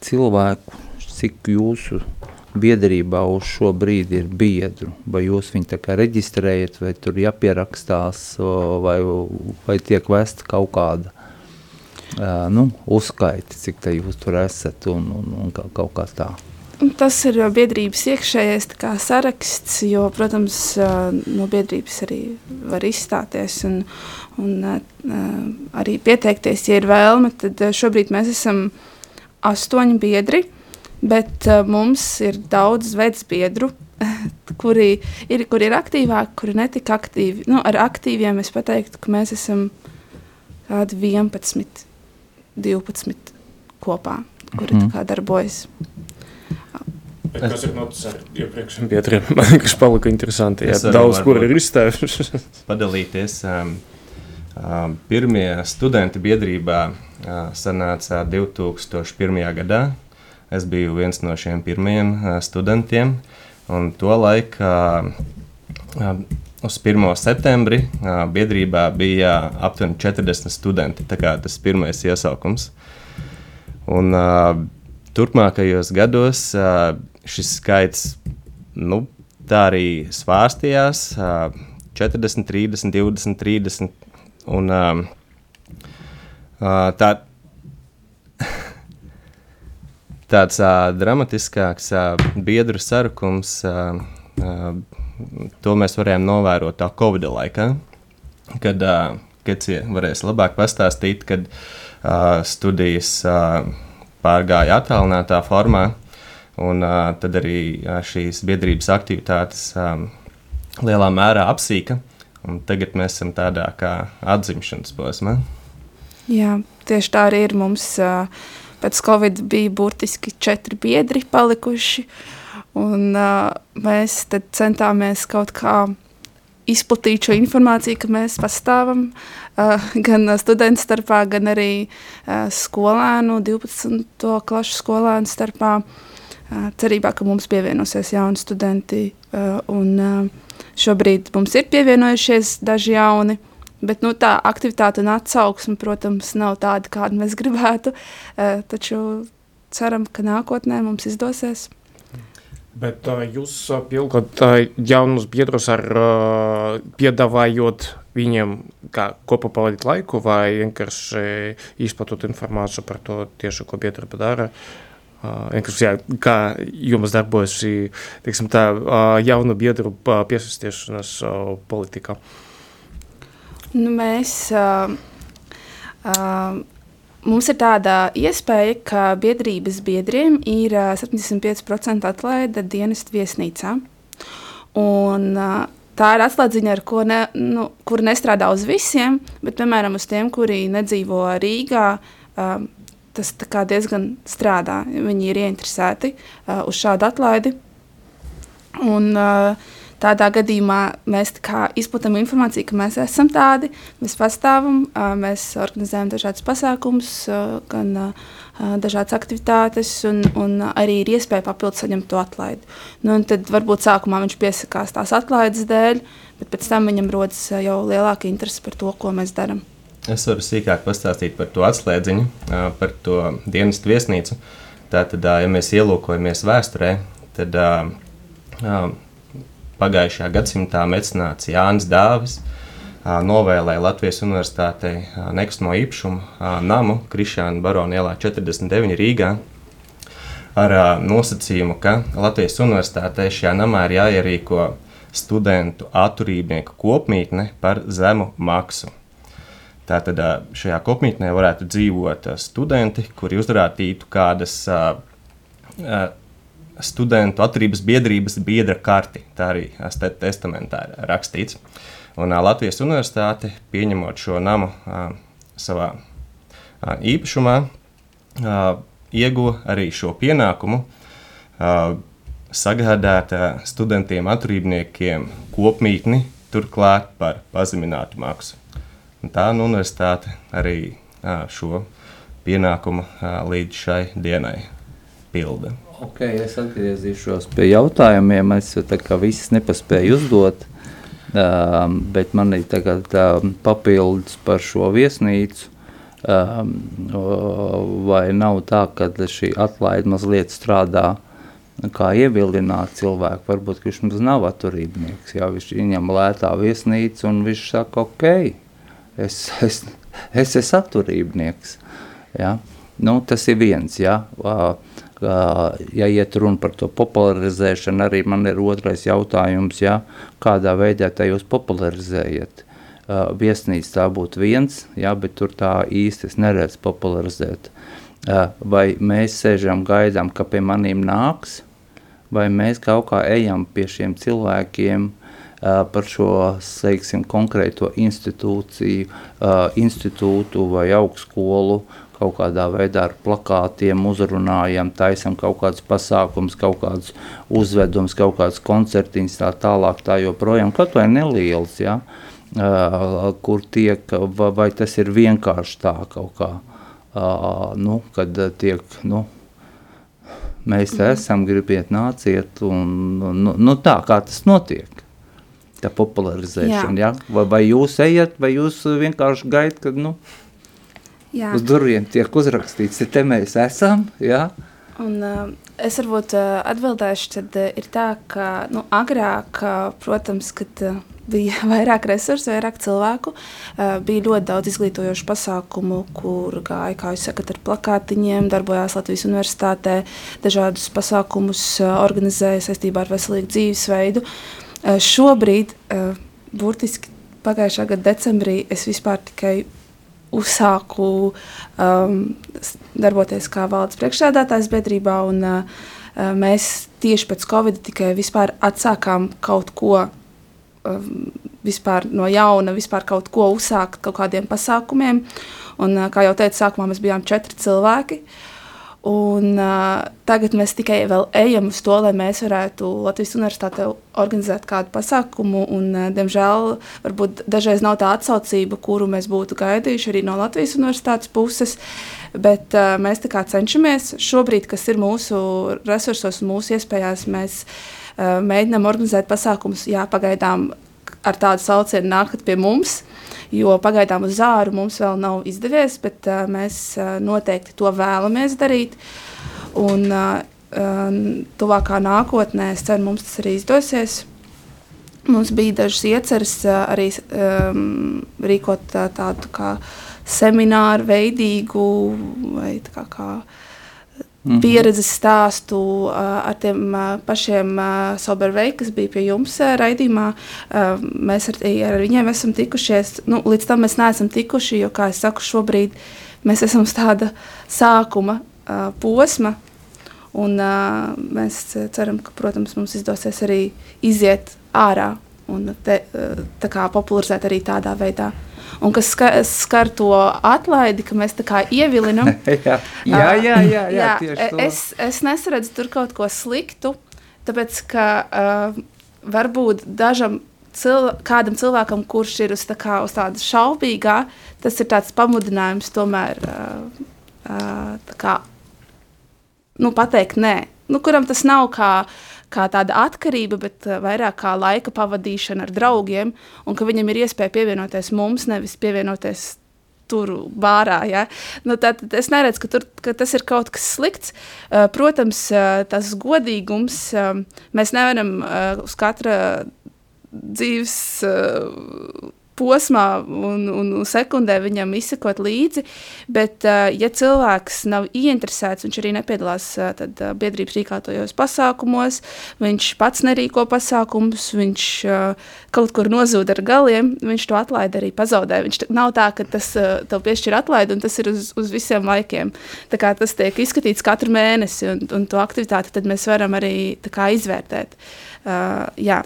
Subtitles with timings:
[0.02, 2.00] cilvēku, cik jūsu
[2.56, 4.94] biedrībā uz šo brīdi ir biedru?
[5.04, 8.24] Vai jūs viņu tā kā reģistrējat, vai tur jāpierakstās,
[8.82, 8.96] vai,
[9.68, 11.12] vai tiek vesta kaut kāda
[12.50, 16.32] nu, uzskaiti, cik te jūs tur esat un, un, un kaut kā tā?
[16.76, 18.66] Tas ir biedrības iekšējais
[19.00, 22.20] saraksts, jo, protams, no biedrības arī
[22.68, 23.78] var izstāties un,
[24.42, 24.66] un
[25.72, 27.32] arī pieteikties, ja ir vēlme.
[27.40, 28.66] Tad šobrīd mēs esam
[29.46, 30.42] astoņi biedri,
[31.00, 33.70] bet mums ir daudz vecbiedru,
[34.60, 34.98] kuri
[35.32, 37.46] ir, kuri ir aktīvāki, kuri netika aktīvi.
[37.48, 39.70] Nu, ar aktīviem es teiktu, ka mēs esam
[40.68, 41.86] kādi 11,
[42.56, 43.32] 12
[43.80, 44.18] kopā,
[44.56, 45.08] kuri mm -hmm.
[45.08, 45.68] darbojas.
[47.36, 49.26] Bet kas ir noticis ar iepriekšējiem biedriem?
[49.36, 50.68] Man liekas, palika interesanti.
[50.70, 52.32] Jā, daudz kur ir izstājušies.
[52.70, 53.38] padalīties.
[53.50, 53.74] Um,
[54.56, 59.42] um, pirmie studenti biedrībā uh, sanāca 2001.
[59.60, 59.82] gadā.
[60.54, 63.18] Es biju viens no šiem pirmajiem uh, studentiem.
[63.72, 65.10] Un to laiku uh,
[65.98, 66.14] uh,
[66.64, 67.10] uz 1.
[67.20, 69.34] septembri uh, biedrībā bija
[69.68, 71.04] aptuveni 40 studenti.
[71.04, 72.70] Tā kā tas pirmais iesaukums.
[73.86, 74.64] Un, uh,
[75.16, 76.92] turpmākajos gados uh,
[77.26, 78.02] šis skaits
[78.76, 79.04] nu,
[79.48, 81.08] tā arī svārstījās.
[81.96, 83.90] 40, 30, 20, 30.
[84.52, 84.70] Un,
[87.00, 87.10] tā,
[90.32, 90.60] tāds
[91.00, 91.90] dramatiskāks
[92.36, 93.58] biedru sarukums,
[95.64, 97.70] to mēs varējām novērot tā Covid laikā,
[98.62, 98.84] kad
[99.46, 101.46] Kecija varēs labāk pastāstīt, kad
[102.46, 103.20] studijas
[104.26, 105.88] pārgāja attālinātā formā.
[106.56, 110.06] Un uh, tad arī šīs biedrības aktivitātes um,
[110.84, 111.98] lielā mērā apsīka.
[112.66, 115.36] Tagad mēs esam tādā kā atzimšanas posmā.
[116.30, 117.56] Jā, tieši tā arī ir.
[117.58, 118.30] Mums uh,
[118.82, 122.06] pēc Covid bija burtiski četri biedri palikuši.
[122.76, 124.22] Un, uh, mēs
[124.56, 125.84] centāmies kaut kā
[126.70, 134.34] izplatīt šo informāciju, ka mēs pastāvam uh, gan studentu starpā, gan arī uh, skolēnu, 12.
[134.48, 135.78] klašu skolēnu starpā.
[135.82, 136.05] Uh,
[136.50, 139.02] cerībā, ka mums pievienosies jauni studenti.
[139.72, 140.30] Un
[140.78, 143.38] šobrīd mums ir pievienojušies daži jauni.
[143.86, 147.92] Bet nu, tā aktivitāte un atsauksme, protams, nav tāda, kādu mēs gribētu.
[148.36, 149.00] Taču
[149.74, 151.68] ceram, ka nākotnē mums izdosies.
[152.76, 155.80] Bet jūs uh, jaunus biedrus ar
[157.00, 157.86] piedāvājot
[158.16, 158.52] viņiem
[158.92, 161.22] kā kopā pavadīt laiku vai vienkārši
[161.84, 164.50] izplatot informāciju par to tieši, ko biedri dara.
[164.50, 164.85] Uh,
[165.52, 165.92] Vienkārši, jā,
[166.22, 167.74] kā jums darbojas šī
[168.26, 168.68] teiksim, tā,
[169.24, 171.18] jaunu biedru piesaistīšanās
[171.70, 172.18] politikā?
[173.76, 174.92] Nu, mēs, uh,
[176.08, 176.58] uh,
[177.26, 183.74] mums ir tāda iespēja, ka biedrības biedriem ir uh, 75% atlaide dienestu viesnīcā.
[184.80, 185.66] Un, uh,
[185.98, 190.30] tā ir atslēdziņa, ar ko ne, nu, kur nestrādā uz visiem, bet, piemēram, uz tiem,
[190.32, 191.88] kuri nedzīvo Rīgā.
[192.36, 192.58] Uh,
[193.16, 193.32] tas
[193.70, 194.82] diezgan strādā.
[194.86, 197.56] Viņi ir ieinteresēti uh, uz šādu atlaidi.
[198.84, 201.32] Un, uh, tādā gadījumā mēs
[201.80, 203.70] izplatām informāciju, ka mēs esam tādi,
[204.02, 208.26] mēs pastāvam, uh, mēs organizējam dažādas pasākumus, uh, gan uh,
[208.82, 212.76] dažādas aktivitātes, un, un arī ir iespēja papildus saņemt to atlaidi.
[213.06, 216.02] Nu, tad varbūt sākumā viņš piesakās tās atlaides dēļ,
[216.40, 219.64] bet pēc tam viņam rodas jau lielāka interese par to, ko mēs darām.
[220.06, 222.24] Es varu sīkāk pastāstīt par to atslēdziņu,
[222.78, 223.16] par to
[223.50, 224.36] dienas viesnīcu.
[224.92, 226.90] Tātad, ja mēs ielūkojamies vēsturē,
[227.34, 227.56] tad
[229.80, 232.38] pagājušajā gadsimtā mecenāts Jānis Dāvis
[233.02, 235.02] novēlēja Latvijas Universitātei
[235.34, 239.32] nekustamo īpašumu namu Krišāna Barona ielā 49 Rīgā
[240.56, 244.68] ar nosacījumu, ka Latvijas Universitātei šajā namā ir jāierīko
[245.16, 248.94] studentu atturībnieku kopmītne par zemu maksu.
[249.86, 250.18] Tātad
[250.56, 254.56] šajā kopmītnē varētu dzīvot studenti, kuri uzrādītu kādas
[256.82, 259.22] studentu attīstības biedrības biedra karti.
[259.38, 259.68] Tā arī
[260.20, 261.60] testamentā ir rakstīts.
[262.18, 264.72] Un Latvijas universitāte, pieņemot šo namu
[265.60, 265.92] savā
[266.82, 267.56] īpašumā,
[269.12, 270.82] ieguva arī šo pienākumu
[272.56, 273.32] sagādāt
[273.68, 278.56] studentiem, atrībniekiem kopmītni, turklāt par pazeminātu maksu.
[279.24, 280.96] Tā nu, universitāte arī
[281.50, 281.82] šo
[282.46, 283.06] pienākumu
[283.50, 284.58] līdz šai dienai
[285.34, 285.72] pilda.
[285.96, 288.52] Okay, es atgriezīšos pie jautājumiem.
[288.58, 288.74] Es
[289.22, 290.66] visus nepaspēju uzdot,
[291.32, 295.72] uh, bet man ir tagad uh, papildus par šo viesnīcu.
[296.26, 296.72] Um,
[298.08, 301.14] vai nav tā, ka šī atlaide mazliet strādā
[301.94, 303.44] kā ievilināt cilvēku.
[303.46, 305.36] Varbūt viņš mums nav atturībnieks.
[305.36, 308.56] Jā, viņš viņam lētā viesnīca un viņš saka, ok,
[309.16, 309.82] es, es,
[310.32, 311.76] es esmu atturībnieks.
[312.38, 312.56] Jā.
[312.96, 313.98] Nu, tas ir viens.
[314.00, 314.22] Jā.
[315.96, 320.02] Ja iet runa par to popularizēšanu, arī man ir otrais jautājums, jā,
[320.44, 322.66] kādā veidā tā jūs popularizējat
[323.40, 327.70] viesnīca tā būtu viens, jā, bet tur tā īsti es neredzu popularizēt.
[328.60, 331.62] Vai mēs sēžam gaidām, ka pie maniem nāks,
[332.34, 335.25] vai mēs kaut kā ejam pie šiem cilvēkiem uh,
[335.60, 339.06] par šo, teiksim, konkrēto institūciju,
[339.80, 341.80] institūtu vai augstskolu,
[342.16, 347.12] kaut kādā veidā ar plakātiem uzrunājam, taisam kaut kādus pasākums, kaut kādus
[347.52, 352.00] uzvedums, kaut kādus koncertiņus, tā tālāk, tā joprojām, kaut vai neliels, ja?
[353.42, 354.12] kur tiek,
[354.56, 356.50] vai tas ir vienkārši tā kaut kā,
[357.76, 359.24] nu, kad tiek, nu,
[360.64, 365.05] mēs te esam, gribiet nāciet, un nu, nu tā, kā tas notiek,
[365.82, 367.12] tā popularizēšana, jā.
[367.12, 367.28] ja?
[367.28, 370.16] vai, vai jūs ejat, vai jūs vienkārši gaidat, kad, nu,
[371.36, 371.52] jā.
[371.56, 374.48] uz durviem tiek uzrakstīts, te mēs esam, jā,
[374.96, 380.48] Un, uh, es varbūt uh, atbildēšu, tad uh, ir tā, ka nu, agrāk, uh, protams,
[380.56, 383.34] kad uh, bija vairāk resursu, vairāk cilvēku.
[384.06, 389.96] Bija ļoti daudz izglītojošu pasākumu, kur gāja, kā jūs sakat, ar plakātiņiem, darbojās Latvijas universitātē,
[390.46, 394.22] dažādus pasākumus organizēja saistībā ar veselīgu dzīvesveidu.
[394.22, 396.18] Uh, šobrīd, uh,
[396.56, 397.12] burtiski
[397.46, 399.56] pagājušā gada decembrī, es vispār tikai
[400.36, 402.16] uzsāku um,
[402.98, 405.82] darboties kā valdes priekšsēdētājs biedrībā, un uh,
[406.34, 410.06] mēs tieši pēc Covid tikai vispār atsākām kaut ko
[410.86, 411.32] Um,
[411.66, 415.24] vispār no jauna vispār kaut ko uzsākt, kaut kādiem pasākumiem.
[415.82, 418.20] Un, uh, kā jau teicu, sākumā mēs bijām četri cilvēki.
[419.06, 421.04] Un, uh, tagad mēs tikai
[421.38, 423.84] ejam uz to, lai mēs varētu Latvijas universitātē
[424.18, 425.62] organizēt kādu pasākumu.
[425.76, 426.72] Un, uh, diemžēl,
[427.04, 431.76] varbūt dažreiz nav tā atsaucība, kuru mēs būtu gaidījuši arī no Latvijas universitātes puses.
[432.34, 435.38] Bet uh, mēs cenšamies šobrīd, kas ir mūsu
[435.86, 439.86] resursos un mūsu iespējās, mēs uh, mēģinām organizēt pasākumus.
[439.86, 440.72] Jā, pagaidām
[441.26, 443.04] ar tādu saucienu nākat pie mums,
[443.54, 448.58] jo pagaidām uz zāru mums vēl nav izdevies, bet uh, mēs uh, noteikti to vēlamies
[448.60, 448.98] darīt.
[449.76, 450.42] Un, uh,
[451.56, 454.24] tuvākā nākotnē, es ceru, mums tas arī izdosies.
[455.26, 459.76] Mums bija dažas ieceres arī um, rīkot tādu kā
[460.26, 461.86] semināru veidīgu
[462.58, 463.30] vai kā, kā
[464.46, 464.60] -hmm.
[464.60, 470.32] pieredzes stāstu uh, ar tiem uh, pašiem uh, Sobervei, kas bija pie jums uh, raidījumā.
[470.70, 473.20] Uh, mēs ar, ar viņiem esam tikušies.
[473.26, 475.90] Nu, līdz tam mēs neesam tikuši, jo, kā es saku, šobrīd
[476.44, 477.30] mēs esam uz tāda
[477.68, 479.56] sākuma uh, posma.
[480.36, 483.70] Un, uh, mēs ceram, ka protams, mums izdosies arī
[484.02, 485.16] iziet ārā
[485.48, 488.32] un te, uh, popularizēt arī tādā veidā.
[488.80, 490.10] Un kas skar, skar to
[490.44, 492.28] atlaidi, ka mēs tā kā ievilinam.
[492.46, 496.94] jā, jā, jā, jā, jā, jā es, es nesaredzu tur kaut ko sliktu,
[497.48, 498.78] tāpēc ka uh,
[499.26, 500.40] varbūt dažam
[500.76, 504.18] cil kādam cilvēkam, kurš ir uz, tā kā, uz tāda šaubīgā,
[504.64, 507.04] tas ir tāds pamudinājums tomēr uh,
[507.48, 508.40] uh, kā,
[509.80, 510.56] nu, pateikt nē.
[510.92, 512.18] Nu, kuram tas nav kā uh,
[512.56, 516.34] kā tāda atkarība, bet eh, vairāk kā laika pavadīšana ar draugiem,
[516.66, 519.54] un ka viņam ir iespēja pievienoties mums, nevis pievienoties
[520.10, 521.00] tur bārā.
[521.10, 521.24] Ja?
[521.66, 524.34] Nu, tad, es neredzu, ka, tur, ka tas ir kaut kas slikts.
[524.70, 527.00] Uh, protams, uh, tas godīgums
[527.74, 528.36] mēs nevaram
[528.84, 529.38] uz katra
[530.30, 530.94] dzīves
[532.56, 535.84] posmā un, un, un sekundē viņam izsekot līdzi.
[536.32, 542.20] Bet, uh, ja cilvēks nav ieinteresēts, viņš arī nepiedalās uh, tad, uh, biedrības rīkotajos pasākumos,
[542.62, 544.86] viņš pats nerīko pasākumus, viņš
[545.74, 548.62] kaut kur nozūd ar galiem, viņš to atlaid arī pazaudē.
[548.64, 549.72] Viņš nav tā, ka tas
[550.10, 552.52] tev piešķir atlaidi un tas ir uz, uz visiem laikiem.
[552.92, 556.96] Tā kā tas tiek izskatīts katru mēnesi un, un to aktivitāti tad mēs varam arī
[557.12, 557.96] kā, izvērtēt.
[558.46, 559.22] Uh, jā.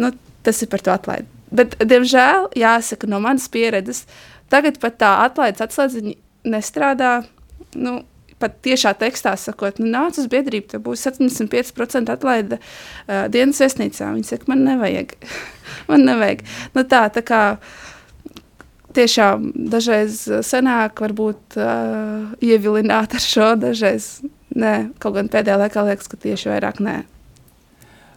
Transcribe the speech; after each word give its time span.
nu, 0.00 0.12
tas 0.42 0.62
ir 0.64 0.70
par 0.72 0.84
to 0.84 0.94
atlaidi. 0.94 1.31
Bet, 1.52 1.76
diemžēl, 1.84 2.48
jāsaka, 2.56 3.08
no 3.10 3.20
manas 3.22 3.48
pieredzes, 3.52 4.06
tagad 4.52 4.78
pat 4.80 4.96
tā 5.02 5.12
atlaides 5.26 5.64
atslēdziņa 5.64 6.14
nestrādā. 6.52 7.12
Nu, 7.76 8.00
pat 8.42 8.58
tiešā 8.64 8.94
tekstā 8.98 9.36
sakot, 9.38 9.78
nu, 9.78 9.86
nāc 9.92 10.18
uz 10.18 10.26
biedrību, 10.32 10.72
tev 10.72 10.82
būs 10.88 11.04
75% 11.06 12.10
atlaide 12.12 12.58
uh, 12.58 13.28
dienas 13.32 13.60
viesnīcā. 13.62 14.10
Viņi 14.16 14.28
saka, 14.32 14.48
man 14.50 14.64
nevajag. 14.66 15.14
man 15.90 16.06
nevajag. 16.08 16.44
Nu, 16.74 16.86
tā, 16.88 17.04
tā 17.14 17.22
kā 17.26 17.42
tiešām 18.96 19.52
dažreiz 19.72 20.24
senāk 20.44 21.00
varbūt 21.04 21.60
uh, 21.60 22.32
ievilināt 22.44 23.16
ar 23.16 23.24
šo, 23.24 23.52
dažreiz 23.60 24.14
nē. 24.56 24.92
Kaut 25.02 25.16
gan 25.16 25.32
pēdējā 25.32 25.60
laikā 25.62 25.86
liekas, 25.88 26.10
ka 26.10 26.20
tieši 26.20 26.52
vairāk 26.52 26.82
nē. 26.84 27.02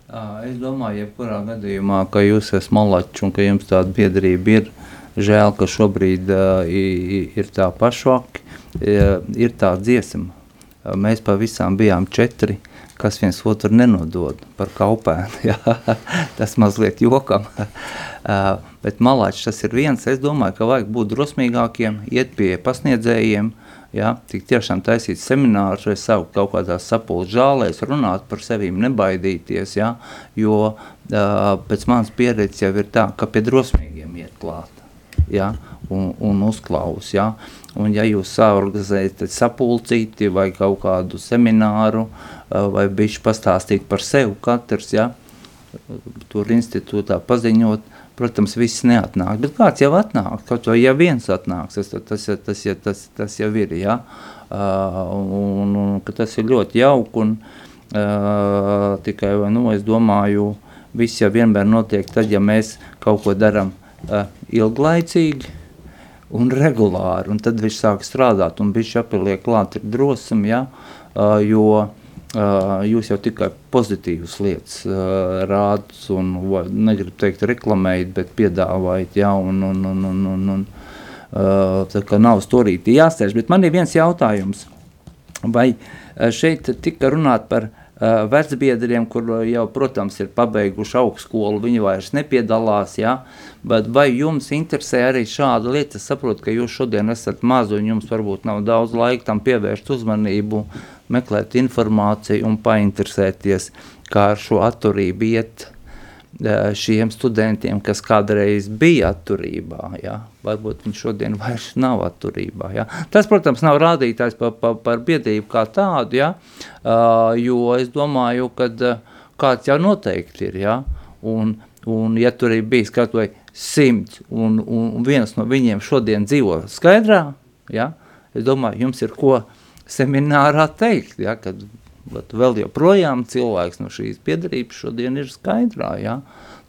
Es 0.06 0.58
domāju, 0.62 1.02
jebkurā 1.02 1.40
gadījumā, 1.48 2.04
ka 2.14 2.22
jūs 2.22 2.52
esat 2.54 2.74
malači 2.78 3.24
un 3.26 3.32
ka 3.34 3.42
jums 3.42 3.66
tāda 3.66 3.90
biedrība 3.90 4.60
ir, 4.60 4.68
žēl, 5.18 5.56
ka 5.58 5.66
šobrīd 5.66 6.30
uh, 6.30 6.70
ir 6.70 7.50
tā 7.56 7.72
pašvaki, 7.74 8.44
uh, 8.84 9.26
ir 9.34 9.56
tā 9.58 9.74
dziesma. 9.82 10.30
Uh, 10.30 10.94
mēs 10.94 11.24
pavisam 11.26 11.74
bijām 11.80 12.06
četri, 12.06 12.60
kas 13.02 13.18
viens 13.24 13.42
otru 13.50 13.74
nenodod 13.74 14.46
par 14.60 14.70
kaupēnu. 14.78 15.58
tas 16.38 16.54
mazliet 16.62 17.02
jokam. 17.02 17.50
uh, 17.58 18.62
bet 18.86 19.02
malāč 19.02 19.42
tas 19.48 19.64
ir 19.66 19.74
viens. 19.74 20.06
Es 20.06 20.22
domāju, 20.22 20.60
ka 20.60 20.70
vajag 20.70 20.94
būt 20.94 21.16
drosmīgākiem, 21.16 22.04
iet 22.14 22.38
pie 22.38 22.54
pasniedzējiem, 22.62 23.56
ja, 23.96 24.14
tik 24.32 24.46
tiešām 24.50 24.84
taisīt 24.86 25.22
seminārus 25.22 25.88
vai 25.90 25.98
savu 26.00 26.28
kaut 26.36 26.54
kādās 26.54 26.88
sapulces 26.92 27.34
žālēs, 27.36 27.84
runāt 27.88 28.28
par 28.30 28.44
sevīm, 28.44 28.78
nebaidīties, 28.86 29.78
ja, 29.80 29.96
jo 30.38 30.60
uh, 30.76 31.52
pēc 31.70 31.88
manas 31.92 32.14
pieredzes 32.16 32.66
jau 32.66 32.74
ir 32.76 32.92
tā, 32.92 33.10
ka 33.18 33.30
pie 33.32 33.46
drosmīgiem 33.46 34.24
iet 34.24 34.36
klāt 34.42 34.76
ja, 35.32 35.54
un, 35.90 36.14
un 36.20 36.42
uzklaus. 36.44 37.14
Ja. 37.14 37.34
Un 37.76 37.92
ja 37.96 38.06
jūs 38.08 38.32
saorganizējat 38.38 39.26
sapulcīti 39.32 40.30
vai 40.32 40.50
kaut 40.56 40.80
kādu 40.86 41.20
semināru 41.20 42.06
vai 42.50 42.86
bišķi 42.88 43.24
pastāstīt 43.26 43.88
par 43.90 44.04
sevi 44.06 44.36
katrs, 44.42 44.94
ja, 44.96 45.10
tur 46.32 46.52
institūtā 46.56 47.20
paziņot, 47.28 47.95
protams, 48.20 48.56
viss 48.60 48.86
neatnāk, 48.88 49.40
bet 49.44 49.56
kāds 49.58 49.84
jau 49.84 49.92
atnāk, 49.98 50.46
kaut 50.48 50.70
vai 50.70 50.80
ja 50.80 50.96
viens 50.96 51.28
atnāks, 51.32 51.78
tas, 51.80 51.92
tas, 52.08 52.28
tas, 52.46 52.64
tas, 52.84 53.02
tas, 53.18 53.40
jau 53.40 53.50
ir, 53.60 53.76
ja, 53.80 54.00
un, 54.50 55.76
un 55.76 55.98
ka 56.06 56.16
tas 56.22 56.38
ir 56.40 56.48
ļoti 56.52 56.80
jauk, 56.80 57.20
un 57.20 57.36
uh, 57.36 58.96
tikai, 59.06 59.34
nu, 59.52 59.68
es 59.74 59.84
domāju, 59.88 60.54
viss 60.96 61.20
jau 61.20 61.32
vienmēr 61.34 61.68
notiek 61.68 62.08
tad, 62.08 62.32
ja 62.32 62.40
mēs 62.40 62.78
kaut 63.04 63.26
ko 63.26 63.36
daram 63.36 63.74
uh, 64.08 64.26
ilglaicīgi 64.48 65.52
un 66.36 66.50
regulāri, 66.56 67.30
un 67.32 67.44
tad 67.44 67.60
viņš 67.62 67.82
sāk 67.84 68.08
strādāt, 68.08 68.64
un 68.64 68.72
viņš 68.76 68.96
apieliek 69.04 69.44
klāt 69.44 69.76
ir 69.80 69.86
drosam, 69.92 70.48
ja, 70.48 70.66
uh, 71.14 71.38
jo 71.44 71.68
uh, 71.84 72.05
jūs 72.36 73.12
jau 73.12 73.18
tikai 73.22 73.48
pozitīvas 73.72 74.36
lietas 74.44 74.82
uh, 74.90 75.46
rādat, 75.50 75.94
un 76.16 76.34
negribu 76.88 77.14
teikt 77.22 77.46
reklamējat, 77.48 78.12
bet 78.16 78.34
piedāvājat, 78.36 79.16
ja, 79.22 79.32
un, 79.40 79.64
un, 79.64 79.86
un, 79.92 80.04
un, 80.12 80.50
un, 80.58 80.66
uh, 80.66 81.82
tā 81.92 82.04
kā 82.08 82.20
nav 82.20 82.44
storīti 82.44 82.98
jāsēž, 82.98 83.38
bet 83.38 83.54
man 83.54 83.64
ir 83.64 83.76
viens 83.76 83.96
jautājums, 83.96 84.68
vai 85.46 85.74
šeit 86.32 86.72
tika 86.84 87.12
runāt 87.12 87.50
par 87.52 87.70
uh, 87.70 87.86
Uh, 87.96 88.26
vecbiedriem, 88.28 89.06
kur 89.08 89.30
jau, 89.48 89.62
protams, 89.72 90.18
ir 90.20 90.28
pabeiguši 90.36 90.98
augstskolu, 91.00 91.62
viņi 91.64 91.80
vairs 91.80 92.10
nepiedalās, 92.12 92.98
ja? 93.00 93.22
bet 93.64 93.88
vai 93.88 94.10
jums 94.10 94.50
interesē 94.52 95.06
arī 95.14 95.22
šāda 95.24 95.72
lieta? 95.72 95.96
Es 95.96 96.10
saprotu, 96.12 96.44
ka 96.44 96.52
jūs 96.52 96.76
šodien 96.76 97.08
esat 97.14 97.40
mazi 97.40 97.78
un 97.78 97.88
jums 97.94 98.10
varbūt 98.12 98.44
nav 98.50 98.66
daudz 98.68 98.92
laika 99.00 99.30
tam 99.30 99.40
pievērst 99.46 99.94
uzmanību, 99.96 100.66
meklēt 101.14 101.56
informāciju 101.60 102.48
un 102.48 102.58
painteresēties, 102.64 103.72
kā 104.12 104.32
ar 104.34 104.42
šo 104.42 104.62
atturību 104.66 105.32
iet 105.34 105.70
šiem 106.76 107.12
studentiem, 107.12 107.80
kas 107.80 108.02
kādreiz 108.04 108.68
bija 108.68 109.14
atturībā. 109.14 109.96
Ja? 110.04 110.20
Varbūt 110.44 110.84
viņi 110.86 111.00
šodien 111.00 111.38
vairs 111.42 111.72
nav 111.80 112.04
atturībā. 112.06 112.72
Ja? 112.76 112.88
Tas, 113.12 113.28
protams, 113.28 113.64
nav 113.64 113.80
rādītājs 113.82 114.36
par, 114.40 114.56
par, 114.60 114.76
par 114.84 115.04
biedrību 115.06 115.48
kā 115.52 115.66
tādu, 115.66 116.20
ja? 116.20 116.34
jo 117.40 117.60
es 117.80 117.90
domāju, 117.94 118.50
ka 118.56 118.70
kāds 119.40 119.72
jau 119.72 119.80
noteikti 119.80 120.50
ir. 120.50 120.60
Ja? 120.66 120.78
Un, 121.26 121.56
un 121.88 122.20
ja 122.20 122.34
tur 122.36 122.54
ir 122.56 122.66
bijis 122.68 122.92
kaut 122.94 123.16
vai 123.16 123.30
simts, 123.56 124.20
un, 124.30 124.60
un 124.60 125.04
viens 125.08 125.38
no 125.38 125.46
viņiem 125.48 125.80
šodien 125.84 126.28
dzīvo 126.28 126.66
skaidrā, 126.68 127.30
ja? 127.72 127.94
es 128.36 128.44
domāju, 128.44 128.84
jums 128.84 129.00
ir 129.06 129.16
ko 129.16 129.40
seminārā 129.90 130.68
teikt, 130.80 131.20
ja? 131.22 131.36
kad 131.40 131.64
Bet 132.06 132.36
vēl 132.38 132.60
joprojām 132.62 133.24
cilvēks 133.26 133.82
no 133.82 133.90
šīs 133.90 134.20
piedarības 134.26 134.84
šodien 134.84 135.18
ir 135.18 135.30
skaidrā. 135.32 135.96
Ja? 136.02 136.20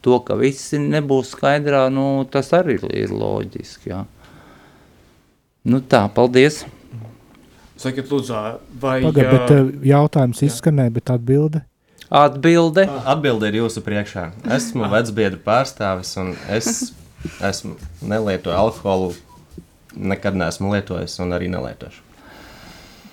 To, 0.05 0.18
ka 0.24 0.37
visi 0.40 0.81
nebūs 0.81 1.35
skaidrā, 1.35 1.87
nu, 1.92 2.24
tas 2.31 2.55
arī 2.57 2.79
ir 2.96 3.12
loģiski. 3.12 3.92
Ja? 3.92 4.05
Nu 5.66 5.83
tā, 5.85 6.07
paldies. 6.12 6.62
Sakiet, 7.76 8.09
lūdzu, 8.09 8.37
vai... 8.81 9.02
Pagad, 9.05 9.29
bet 9.35 9.52
uh, 9.52 9.72
jautājums 9.85 10.40
jā. 10.40 10.48
izskanēja, 10.48 10.94
bet 10.94 11.12
atbilde? 11.12 11.61
Atbilde? 12.09 12.87
Atbilde 13.05 13.50
ir 13.50 13.61
jūsu 13.61 13.83
priekšā. 13.85 14.31
Esmu 14.57 14.88
vecbiedru 14.88 15.42
pārstāvis 15.44 16.14
un 16.22 16.33
es 16.55 16.94
esmu 17.44 17.76
nelietoju 18.00 18.57
alkoholu, 18.57 19.12
nekad 19.92 20.38
neesmu 20.38 20.72
lietojis 20.72 21.20
un 21.20 21.37
arī 21.37 21.52
nelietošu. 21.52 22.06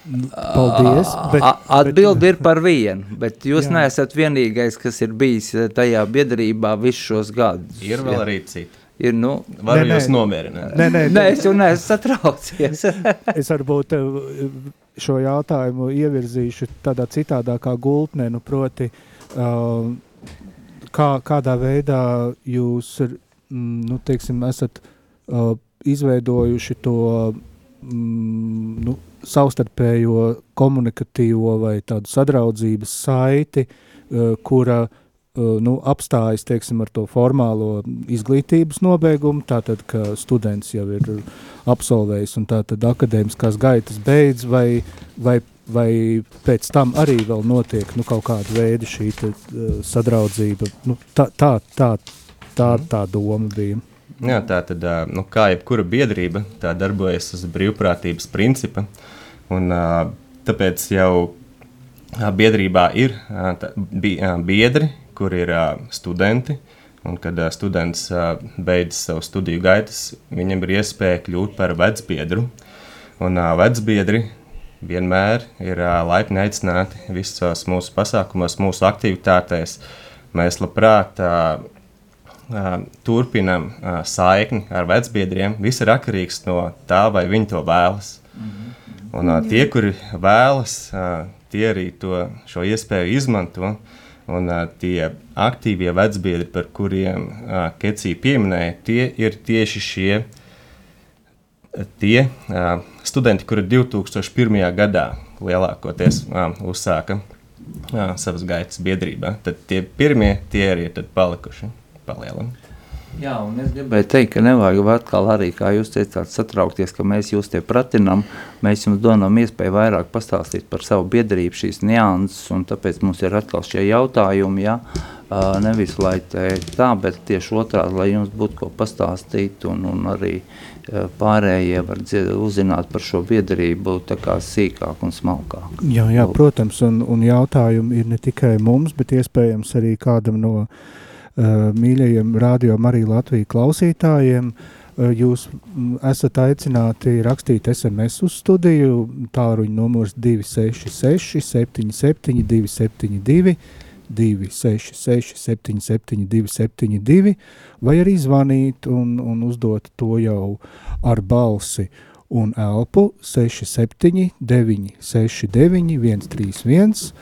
Paldies. 0.03 1.11
Bet, 1.31 1.43
Atbildi 1.71 2.19
bet, 2.19 2.29
ir 2.33 2.39
par 2.43 2.59
vienu, 2.63 3.17
bet 3.19 3.45
jūs 3.47 3.69
jā. 3.69 3.75
neesat 3.77 4.15
vienīgais, 4.17 4.77
kas 4.81 4.99
ir 5.05 5.15
bijis 5.15 5.53
tajā 5.75 6.03
biedrībā 6.11 6.75
visus 6.81 7.03
šos 7.07 7.33
gadus. 7.35 7.79
Ir 7.85 8.03
vēl 8.03 8.17
jā. 8.17 8.23
arī 8.25 8.39
citi. 8.43 8.79
Ir, 9.03 9.15
nu, 9.17 9.39
Varu 9.65 9.87
nē, 9.87 9.97
jūs 9.97 10.07
nomierināt. 10.13 10.75
Nē, 10.77 10.87
nē, 10.93 11.03
nē, 11.11 11.23
es 11.33 11.43
jau 11.47 11.53
neesmu 11.57 11.81
satraucies. 11.81 12.83
es 13.39 13.49
varbūt 13.51 13.95
eh, 13.97 14.49
šo 15.01 15.17
jautājumu 15.23 15.89
ievirzīšu 15.95 16.69
tādā 16.85 17.07
citādākā 17.09 17.73
gultnē, 17.81 18.29
nu 18.31 18.39
proti, 18.43 18.91
uh, 19.33 19.89
kā, 20.93 21.09
kādā 21.25 21.55
veidā 21.59 22.03
jūs, 22.45 22.91
mm, 23.01 23.79
nu, 23.89 23.97
teiksim, 24.05 24.45
esat 24.45 24.77
uh, 24.83 25.55
izveidojuši 25.89 26.77
to 26.85 26.99
mm, 27.33 28.85
nu, 28.85 28.95
savstarpējo 29.27 30.25
komunikatīvo 30.59 31.57
vai 31.61 31.77
tādu 31.85 32.11
sadraudzības 32.11 32.97
saiti, 33.05 33.65
uh, 33.67 34.33
kura 34.43 34.83
uh, 34.85 34.91
nu, 35.63 35.77
apstājas 35.89 36.45
teiksim, 36.47 36.83
ar 36.83 36.91
to 36.93 37.05
formālo 37.09 37.83
izglītības 38.11 38.81
nobeigumu, 38.85 39.45
tātad, 39.49 39.85
ka 39.89 40.13
students 40.19 40.73
jau 40.75 40.85
ir 40.97 41.09
absolvējis 41.69 42.37
un 42.41 42.49
tātad 42.51 42.83
akadēmiskās 42.89 43.57
gaitas 43.61 44.01
beidz, 44.03 44.45
vai, 44.49 44.83
vai, 45.17 45.39
vai 45.67 45.89
pēc 46.45 46.69
tam 46.75 46.93
arī 46.99 47.21
vēl 47.29 47.47
notiek 47.47 47.95
nu, 47.97 48.05
kaut 48.07 48.27
kāda 48.29 48.59
veida 48.59 48.89
šī 48.89 49.09
te, 49.21 49.31
uh, 49.31 49.79
sadraudzība. 49.87 50.69
Nu, 50.89 50.99
tā, 51.15 51.29
tā, 51.37 51.55
tā, 51.77 51.95
tā, 52.57 52.75
tā 52.89 53.07
doma 53.11 53.49
bija. 53.55 53.81
Jā, 54.23 54.37
tā 54.47 54.61
tad, 54.63 54.83
nu, 55.11 55.25
kā 55.27 55.49
jebkura 55.51 55.83
biedrība, 55.83 56.45
tā 56.61 56.71
darbojas 56.79 57.33
uz 57.35 57.41
brīvprātības 57.51 58.29
principa. 58.31 58.85
Un, 59.51 59.67
tāpēc 60.47 60.85
jau 60.93 61.33
biedrībā 62.37 62.85
ir 62.95 63.17
biedri, 64.47 64.87
kur 65.17 65.35
ir 65.35 65.51
studenti. 65.91 66.55
Un, 67.03 67.17
kad 67.19 67.35
students 67.51 68.05
beidz 68.55 68.95
savu 68.95 69.19
studiju 69.27 69.59
gaitas, 69.65 70.13
viņam 70.31 70.63
ir 70.63 70.77
iespēja 70.77 71.19
kļūt 71.25 71.57
par 71.57 71.75
vecbiedru. 71.75 72.45
Un 73.19 73.41
vecbiedri 73.59 74.23
vienmēr 74.87 75.43
ir 75.63 75.83
laipni 76.07 76.39
aicināti 76.45 77.11
visos 77.11 77.67
mūsu 77.67 77.91
pasākumos, 77.95 78.55
mūsu 78.63 78.87
aktivitātēs. 78.87 79.81
Mēs 80.31 80.61
labprāt 80.63 81.19
turpinam 83.03 83.71
saikni 84.05 84.65
ar 84.69 84.87
vecbiedriem. 84.89 85.55
Viss 85.63 85.81
ir 85.81 85.91
atkarīgs 85.93 86.43
no 86.47 86.57
tā, 86.89 87.07
vai 87.13 87.25
viņi 87.31 87.49
to 87.53 87.63
vēlas. 87.65 88.19
Mm 88.33 88.49
-hmm. 88.49 88.63
Un 89.13 89.49
tie, 89.49 89.65
kuri 89.69 89.93
vēlas, 90.13 90.91
tie 91.49 91.73
arī 91.73 91.91
to, 91.99 92.29
šo 92.45 92.63
iespēju 92.63 93.13
izmanto. 93.13 93.75
Un 94.27 94.47
tie 94.79 95.11
aktīvie 95.35 95.91
vecbiedri, 95.91 96.45
par 96.45 96.63
kuriem 96.73 97.27
Kecija 97.77 98.15
pieminēja, 98.15 98.73
tie 98.83 99.13
ir 99.17 99.35
tieši 99.45 99.79
šie 99.79 100.23
tie 101.99 102.29
studenti, 103.03 103.45
kuri 103.45 103.61
2001. 103.61 104.75
gadā 104.75 105.15
lielākoties 105.41 106.23
uzsāka 106.61 107.19
savas 108.15 108.43
gaitas 108.43 108.79
biedrībā. 108.79 109.35
Tad 109.43 109.55
tie 109.67 109.81
pirmie, 109.81 110.39
tie 110.49 110.71
arī 110.71 110.89
ir 110.89 111.05
palikuši 111.13 111.82
palielam. 112.07 112.53
Jā, 113.21 113.35
un 113.45 113.59
es 113.61 113.69
gribēju 113.75 114.07
teikt, 114.09 114.31
ka 114.33 114.41
nevajag 114.41 114.87
atkal 114.95 115.27
arī, 115.35 115.51
kā 115.53 115.69
jūs 115.75 115.91
teicāt, 115.93 116.31
satraukties, 116.33 116.95
ka 116.97 117.05
mēs 117.05 117.29
jūs 117.29 117.51
te 117.53 117.61
pratinam. 117.61 118.23
Mēs 118.65 118.87
jums 118.87 119.01
dodam 119.03 119.37
iespēju 119.37 119.75
vairāk 119.75 120.09
pastāstīt 120.13 120.65
par 120.69 120.81
savu 120.85 121.05
biedrību, 121.13 121.59
šīs 121.59 121.83
nianses, 121.85 122.47
un 122.55 122.63
tāpēc 122.65 123.03
mums 123.05 123.21
ir 123.21 123.35
atkal 123.37 123.61
šie 123.67 123.85
jautājumi, 123.85 124.65
ja? 124.65 124.79
uh, 125.29 125.59
nevis 125.61 125.93
lai 126.01 126.15
tā, 126.23 126.89
bet 126.99 127.19
tieši 127.27 127.59
otrādi, 127.61 127.97
lai 127.99 128.09
jums 128.11 128.33
būtu 128.33 128.63
ko 128.63 128.71
pastāstīt, 128.81 129.67
un, 129.69 129.85
un 129.93 130.09
arī 130.15 130.33
uh, 130.39 131.05
pārējie 131.21 131.85
var 131.85 132.01
uzzināt 132.33 132.89
par 132.93 133.05
šo 133.05 133.21
biedrību 133.29 133.99
tā 134.09 134.17
kā 134.21 134.39
sīkāk 134.41 135.05
un 135.05 135.13
smalkāk. 135.13 135.85
Jā, 135.85 136.09
jā 136.17 136.25
protams, 136.33 136.81
un, 136.89 137.03
un 137.05 137.23
jautājumi 137.29 138.01
ir 138.01 138.09
ne 138.09 138.17
tikai 138.17 138.57
mums, 138.57 138.97
bet 138.97 139.13
iespējams 139.13 139.77
arī 139.77 139.95
kādam 140.01 140.41
no 140.41 140.55
uh, 140.65 140.91
mīļajiem 141.37 142.35
radio 142.37 142.77
Marija 142.77 143.09
Latvijas 143.09 143.49
klausītājiem. 143.49 144.51
Jūs 144.93 145.47
esat 146.05 146.37
aicināti 146.37 147.15
rakstīt 147.25 147.65
SMS 147.71 148.21
uz 148.27 148.35
studiju, 148.43 149.07
tālruņa 149.33 149.73
numurs 149.73 150.13
266 150.13 151.41
77 151.41 152.43
272 152.45 153.55
266 154.13 155.33
77 155.35 156.27
272 156.29 157.33
vai 157.81 157.99
arī 158.03 158.13
zvanīt 158.21 158.85
un, 158.85 159.17
un 159.17 159.41
uzdot 159.47 159.89
to 159.97 160.19
jau 160.21 160.59
ar 161.01 161.21
balsi 161.21 161.89
un 162.29 162.53
elpu 162.57 163.13
67 163.21 164.29
969 164.39 165.97
131 165.97 167.13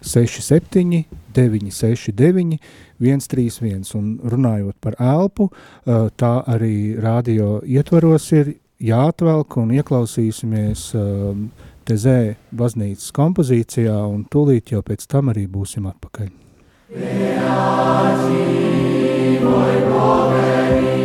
67 0.00 1.04
969 1.34 2.58
131. 2.98 3.94
Un 3.98 4.18
runājot 4.24 4.76
par 4.80 4.98
elpu, 4.98 5.50
tā 5.84 6.34
arī 6.50 6.96
radio 7.00 7.58
ietvaros 7.66 8.30
ir 8.36 8.54
jāatvelk 8.82 9.58
un 9.62 9.74
ieklausīsimies 9.78 10.92
Tezē 11.88 12.36
baznīcas 12.52 13.14
kompozīcijā 13.16 13.96
un 14.12 14.26
tūlīt 14.28 14.74
jau 14.74 14.82
pēc 14.84 15.06
tam 15.08 15.30
arī 15.32 15.46
būsim 15.48 15.86
atpakaļ. 15.88 16.28
Beati, 16.92 18.42
voi 19.40 19.78
poveri, 19.86 20.97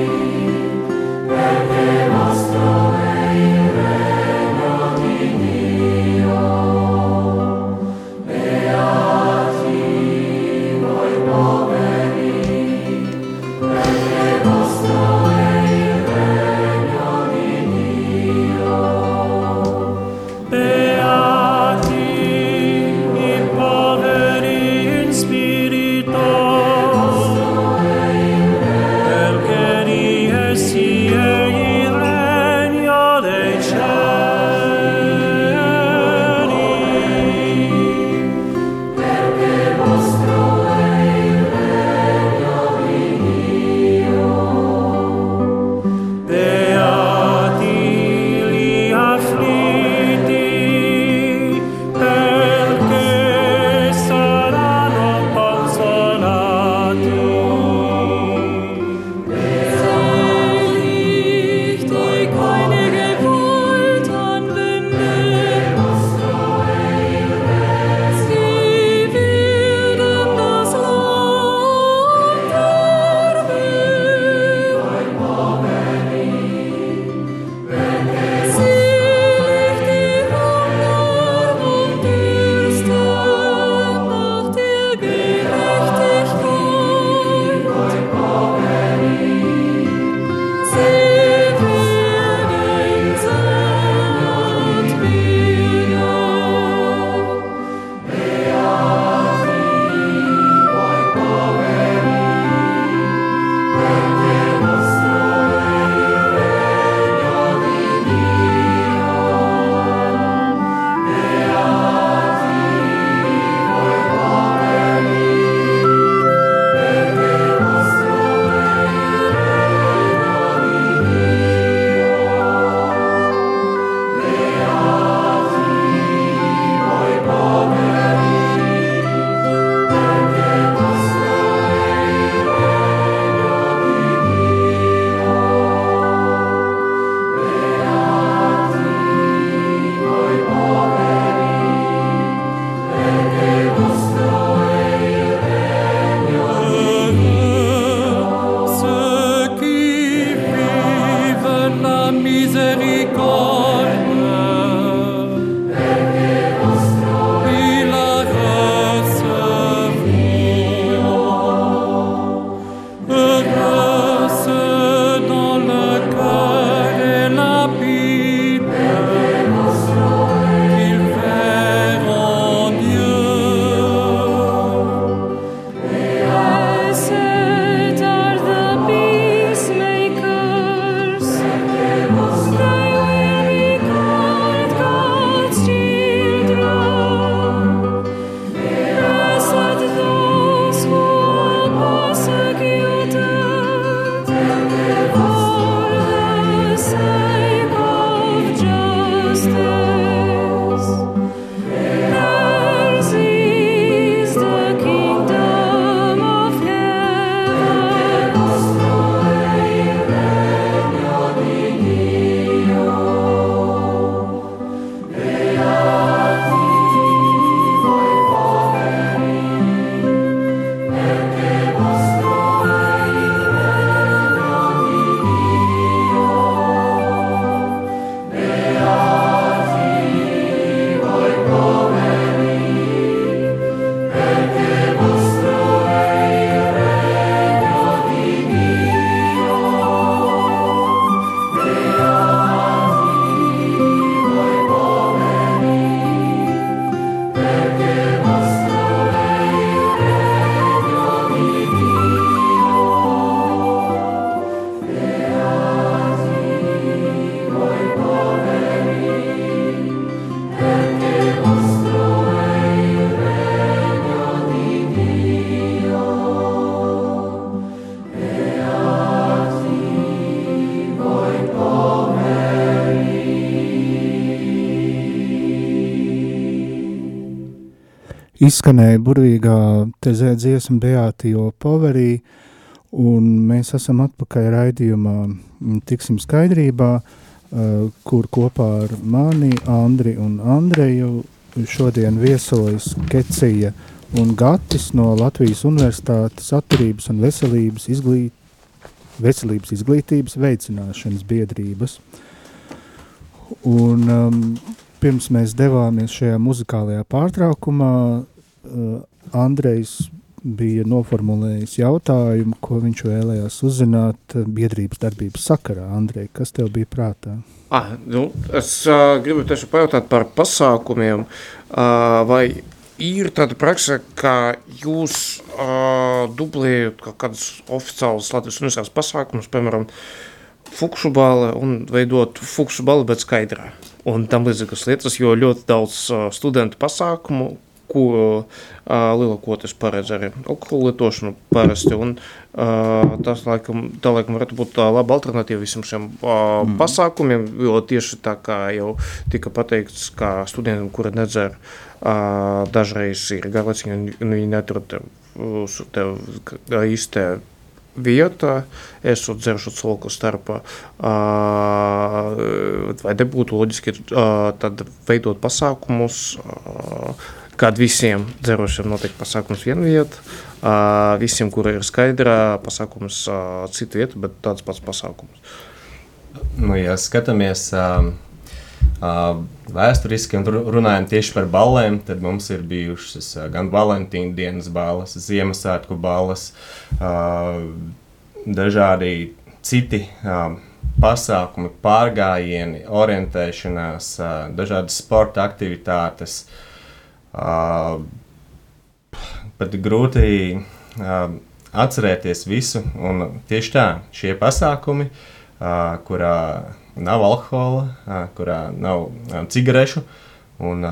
izskanēja 278.43 278.99
burvīgā 279.03 279.57
tezē 280.03 280.33
dziesma 280.35 280.79
Beātijo 280.83 281.51
Poverī, 281.61 282.17
un 282.91 283.27
mēs 283.47 283.73
esam 283.77 284.03
atpakaļ 284.03 284.49
raidījumā 284.53 285.17
Tiksim 285.87 286.19
skaidrībā, 286.19 286.89
kur 288.03 288.27
kopā 288.33 288.69
ar 288.83 288.95
mani, 289.03 289.53
Andri 289.69 290.15
un 290.19 290.39
Andreju 290.41 291.23
šodien 291.69 292.17
viesojas 292.19 292.95
Kecija 293.11 293.71
un 294.19 294.33
Gatis 294.37 294.91
no 294.97 295.13
Latvijas 295.17 295.63
Universitātes 295.69 296.51
atturības 296.57 297.09
un 297.13 297.21
veselības, 297.23 297.87
izglīt, 297.93 298.33
veselības 299.21 299.73
izglītības 299.77 300.37
veicināšanas 300.41 301.23
biedrības. 301.29 301.99
Un 303.69 304.09
um, 304.09 304.43
pirms 305.01 305.29
mēs 305.33 305.55
devāmies 305.57 306.13
šajā 306.13 306.37
muzikālajā 306.41 307.05
pārtraukumā, 307.09 307.93
Andrejs 309.33 309.97
bija 310.43 310.83
noformulējis 310.87 311.77
jautājumu, 311.79 312.57
ko 312.63 312.81
viņš 312.83 313.03
vēlējās 313.07 313.59
uzzināt 313.63 314.35
biedrības 314.43 314.99
darbības 315.03 315.47
sakarā. 315.49 315.87
Andrej, 315.95 316.27
kas 316.35 316.51
tev 316.55 316.69
bija 316.75 316.89
prātā? 316.91 317.37
Ah, 317.73 317.95
nu, 318.05 318.27
es 318.53 318.83
uh, 318.85 319.17
gribu 319.23 319.45
tieši 319.47 319.69
pajautāt 319.71 320.09
par 320.11 320.27
pasākumiem, 320.35 321.23
uh, 321.25 322.19
vai 322.29 322.43
ir 323.01 323.31
tāda 323.33 323.57
praksa, 323.59 323.97
ka 324.19 324.59
jūs 324.83 325.39
uh, 325.55 326.27
dublējat 326.37 327.01
kaut 327.07 327.17
kādus 327.23 327.47
oficiālus 327.71 328.33
Latvijas 328.35 328.59
universitātes 328.61 328.93
pasākumus, 328.93 329.49
piemēram, 329.53 329.87
fukšu 330.73 331.13
bāle 331.15 331.53
un 331.57 331.83
veidot 331.89 332.37
fukšu 332.37 332.85
bāli, 332.85 333.07
bet 333.09 333.23
skaidrā. 333.23 333.71
Un 334.09 334.27
tam 334.27 334.45
līdzīgas 334.45 334.85
lietas, 334.89 335.17
jo 335.21 335.31
ļoti 335.39 335.63
daudz 335.69 335.99
uh, 336.11 336.27
studentu 336.35 336.77
pasākumu, 336.81 337.53
ko 337.91 338.05
lielākoties 338.87 339.75
paredz 339.79 340.11
arī 340.15 340.31
alkohola 340.43 340.91
lietošanu 340.91 341.35
parasti. 341.53 341.93
Un, 341.95 342.15
tas, 342.53 343.45
laikam, 343.47 343.87
tā 344.01 344.13
laikam 344.15 344.37
varētu 344.37 344.57
būt 344.57 344.79
laba 344.81 345.17
alternatīva 345.17 345.63
visam 345.63 345.85
šiem 345.87 346.09
mm. 346.15 346.75
pasākumiem, 346.81 347.47
jo 347.67 347.79
tieši 347.93 348.21
tā 348.25 348.35
kā 348.41 348.59
jau 348.77 348.93
tika 349.33 349.53
pateikts, 349.53 350.09
kā 350.17 350.35
studentiem, 350.49 350.91
kuri 350.93 351.13
nedzer, 351.17 351.57
dažreiz 352.73 353.23
ir 353.35 353.47
garlaciņi 353.51 353.95
un 353.95 354.35
viņi 354.37 354.51
netur 354.51 354.83
tev, 354.91 355.09
tev 355.95 356.17
īstē 356.83 357.25
vieta, 357.95 358.63
esot 359.05 359.37
dzeršu 359.41 359.73
cilvēku 359.77 360.09
starpā, 360.13 360.61
vai 363.03 363.13
nebūtu 363.19 363.59
loģiski 363.59 363.95
tad 364.09 364.83
veidot 365.07 365.41
pasākumus, 365.43 366.39
kad 367.55 367.77
visiem 367.77 368.25
dzerošiem 368.41 368.89
notiek 368.89 369.13
pasākums 369.17 369.63
vienu 369.67 369.85
vietu, 369.85 370.19
visiem, 371.21 371.51
kuri 371.53 371.77
ir 371.77 371.85
skaidrā, 371.85 372.57
pasākums 372.63 373.25
citu 373.75 374.01
vietu, 374.01 374.21
bet 374.23 374.39
tāds 374.45 374.65
pats 374.65 374.81
pasākums. 374.83 375.55
Nu, 376.57 376.73
ja 376.77 376.95
skatāmies 376.97 377.67
uh, 377.77 378.07
uh, 379.03 379.43
vēsturiski 379.73 380.39
un 380.39 380.47
runājam 380.73 381.07
tieši 381.11 381.35
par 381.35 381.47
ballēm, 381.53 381.99
tad 382.07 382.23
mums 382.25 382.49
ir 382.53 382.65
bijušas 382.69 383.29
uh, 383.37 383.47
gan 383.53 383.69
Valentīna 383.73 384.33
dienas 384.37 384.69
balles, 384.73 385.13
Ziemassvētku 385.27 385.97
balles, 386.01 386.51
uh, 386.97 387.61
dažādi 388.45 389.33
citi 389.65 390.03
uh, 390.25 390.57
pasākumi, 391.01 391.73
pārgājieni, 391.85 392.85
orientēšanās, 392.89 394.13
uh, 394.21 394.35
dažādas 394.57 395.01
sporta 395.03 395.45
aktivitātes. 395.45 396.43
Uh, 396.43 396.61
Uh, 396.63 396.72
pat 399.57 399.77
grūti 399.81 400.61
atcerēties 401.73 402.45
visu. 402.45 402.83
Un 403.01 403.41
tieši 403.49 403.73
tā, 403.73 403.85
šie 404.13 404.35
pasākumi, 404.37 405.09
kurā 406.05 406.37
nav 406.93 407.25
alkohola, 407.25 408.27
kurā 408.37 408.59
nav 408.75 409.09
cigarešu, 409.49 410.03
un 410.61 410.85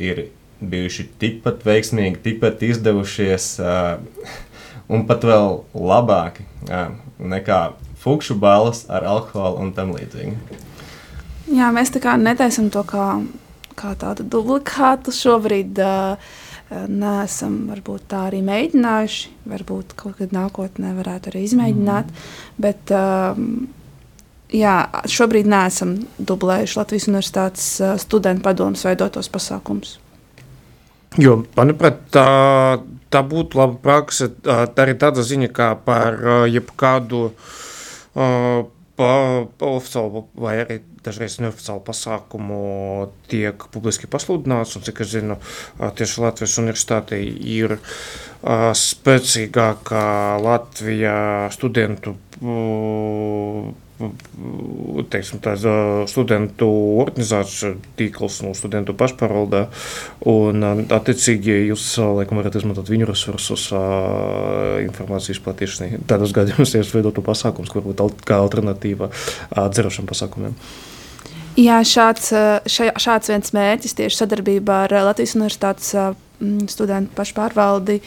ir 0.00 0.26
bijuši 0.64 1.06
tikpat 1.20 1.62
veiksmīgi, 1.66 2.22
tikpat 2.24 2.62
izdevušies, 2.66 3.46
un 4.90 5.06
pat 5.06 5.24
vēl 5.28 5.62
labāki 5.76 6.46
nekā 7.22 7.60
fukšu 8.02 8.34
balas 8.40 8.84
ar 8.92 9.06
alkoholu 9.08 9.62
un 9.62 9.72
tam 9.76 9.94
līdzīgi. 9.94 10.34
Jā, 11.54 11.70
mēs 11.76 11.92
tā 11.94 12.00
kā 12.02 12.16
netaisam 12.20 12.70
to 12.72 12.82
kā 12.88 13.22
kā 13.78 13.94
tādu 14.00 14.26
dublikātu. 14.30 15.12
Šobrīd 15.14 15.78
uh, 15.82 16.34
neesam 16.90 17.64
varbūt, 17.70 18.06
tā 18.10 18.26
arī 18.30 18.42
mēģinājuši. 18.46 19.32
Varbūt 19.52 19.94
kaut 20.00 20.18
kad 20.20 20.34
nākotnē 20.34 20.94
varētu 20.98 21.32
arī 21.32 21.44
izmēģināt. 21.48 22.10
Mm. 22.10 22.62
Bet, 22.66 22.94
uh, 22.94 23.38
jā, 24.54 24.76
šobrīd 25.16 25.50
neesam 25.50 25.96
dublējuši 26.18 26.80
Latvijas 26.80 27.08
Universitātes 27.10 27.68
uh, 27.82 27.94
studentu 28.00 28.46
padomus 28.46 28.86
veidotos 28.86 29.30
pasākumus. 29.32 29.98
Jo, 31.20 31.44
manuprāt, 31.54 32.00
tā, 32.10 32.26
tā 33.14 33.20
būtu 33.22 33.60
laba 33.60 33.78
praksa. 33.78 34.32
Tā 34.42 34.66
arī 34.82 34.96
tāda 34.98 35.22
ziņa, 35.22 35.50
kā 35.54 35.68
par 35.78 36.16
jebkādu 36.50 37.28
uh, 37.28 38.64
pa, 38.98 39.12
pa 39.58 39.70
oficiālu 39.76 40.24
vai 40.38 40.56
arī 40.64 40.80
dažreiz 41.04 41.38
neoficiālu 41.42 41.82
pasākumu 41.86 42.58
tiek 43.30 43.68
publiski 43.74 44.10
pasludināts. 44.10 44.74
Un, 44.78 44.84
cik 44.86 45.04
es 45.04 45.12
zinu, 45.14 45.38
tieši 45.78 46.24
Latvijas 46.24 46.58
universitātei 46.62 47.22
ir 47.58 47.78
spēcīgākā 48.84 50.04
Latvijā 50.44 51.16
studentu 51.54 52.16
teiksim, 55.10 55.38
tā, 55.42 55.54
studentu 56.10 56.66
organizāciju 57.04 57.76
tīkls 57.98 58.40
no 58.44 58.50
studentu 58.56 58.94
pašpārvaldā. 58.98 59.68
Un, 60.30 60.66
attiecīgi, 60.92 61.54
jūs 61.70 61.86
laikam 62.02 62.40
varat 62.40 62.58
izmantot 62.58 62.90
viņu 62.90 63.08
resursus 63.12 63.68
informācijas 64.84 65.42
platīšanai. 65.44 66.02
Tādos 66.10 66.34
gadījumos 66.36 66.74
jūs 66.74 66.94
veidotu 66.96 67.24
pasākums, 67.24 67.70
kur 67.70 67.84
varbūt 67.84 68.26
kā 68.26 68.40
alternatīva 68.42 69.12
dzērošiem 69.54 70.10
pasākumiem. 70.10 70.58
Jā, 71.54 71.76
šāds, 71.86 72.32
šā, 72.66 72.88
šāds 72.98 73.30
viens 73.30 73.52
mērķis 73.54 73.94
tieši 73.94 74.16
sadarbībā 74.18 74.78
ar 74.88 74.94
Latvijas 75.06 75.36
Universitātes 75.38 75.92
studentu 76.66 77.14
pašpārvaldi 77.14 78.00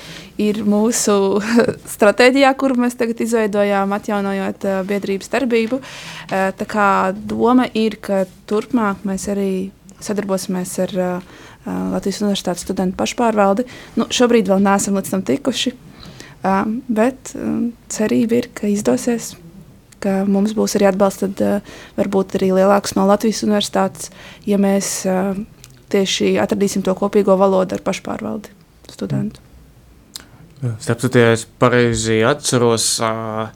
ir 0.44 0.60
mūsu 0.68 1.40
stratēģijā, 1.96 2.52
kuru 2.60 2.82
mēs 2.84 3.00
tagad 3.00 3.24
izveidojām, 3.24 3.96
atjaunojot 3.96 4.68
biedrības 4.90 5.32
darbību. 5.32 5.80
Tā 6.28 6.68
kā 6.68 6.90
doma 7.16 7.70
ir, 7.72 7.96
ka 8.04 8.26
turpmāk 8.52 9.08
mēs 9.08 9.30
arī 9.32 9.50
sadarbosimies 10.04 10.76
ar 10.84 10.96
Latvijas 11.96 12.20
Universitātes 12.26 12.68
studentu 12.68 13.00
pašpārvaldi. 13.00 13.64
Nu, 13.96 14.12
šobrīd 14.12 14.52
vēl 14.52 14.60
neesam 14.68 15.00
līdz 15.00 15.16
tam 15.16 15.24
tikuši, 15.28 15.78
bet 17.00 17.36
cerība 17.96 18.42
ir, 18.44 18.52
ka 18.52 18.68
izdosies 18.76 19.38
ka 20.08 20.22
mums 20.30 20.56
būs 20.56 20.78
arī 20.80 20.88
atbalsts, 20.90 21.26
tad 21.26 21.44
uh, 21.44 21.74
varbūt 22.00 22.38
arī 22.40 22.54
lielāks 22.56 22.96
no 22.96 23.08
Latvijas 23.10 23.44
universitātes, 23.48 24.12
ja 24.48 24.60
mēs 24.62 25.02
uh, 25.10 25.34
tieši 25.92 26.38
atradīsim 26.44 26.86
to 26.86 26.96
kopīgo 26.96 27.36
valodu 27.40 27.76
ar 27.76 27.84
pašpārvaldi 27.84 28.54
studentu. 28.92 29.44
Starp 30.82 31.04
citu, 31.04 31.20
ja 31.22 31.36
es 31.36 31.44
pareizi 31.60 32.24
atceros, 32.26 32.96
uh, 33.04 33.52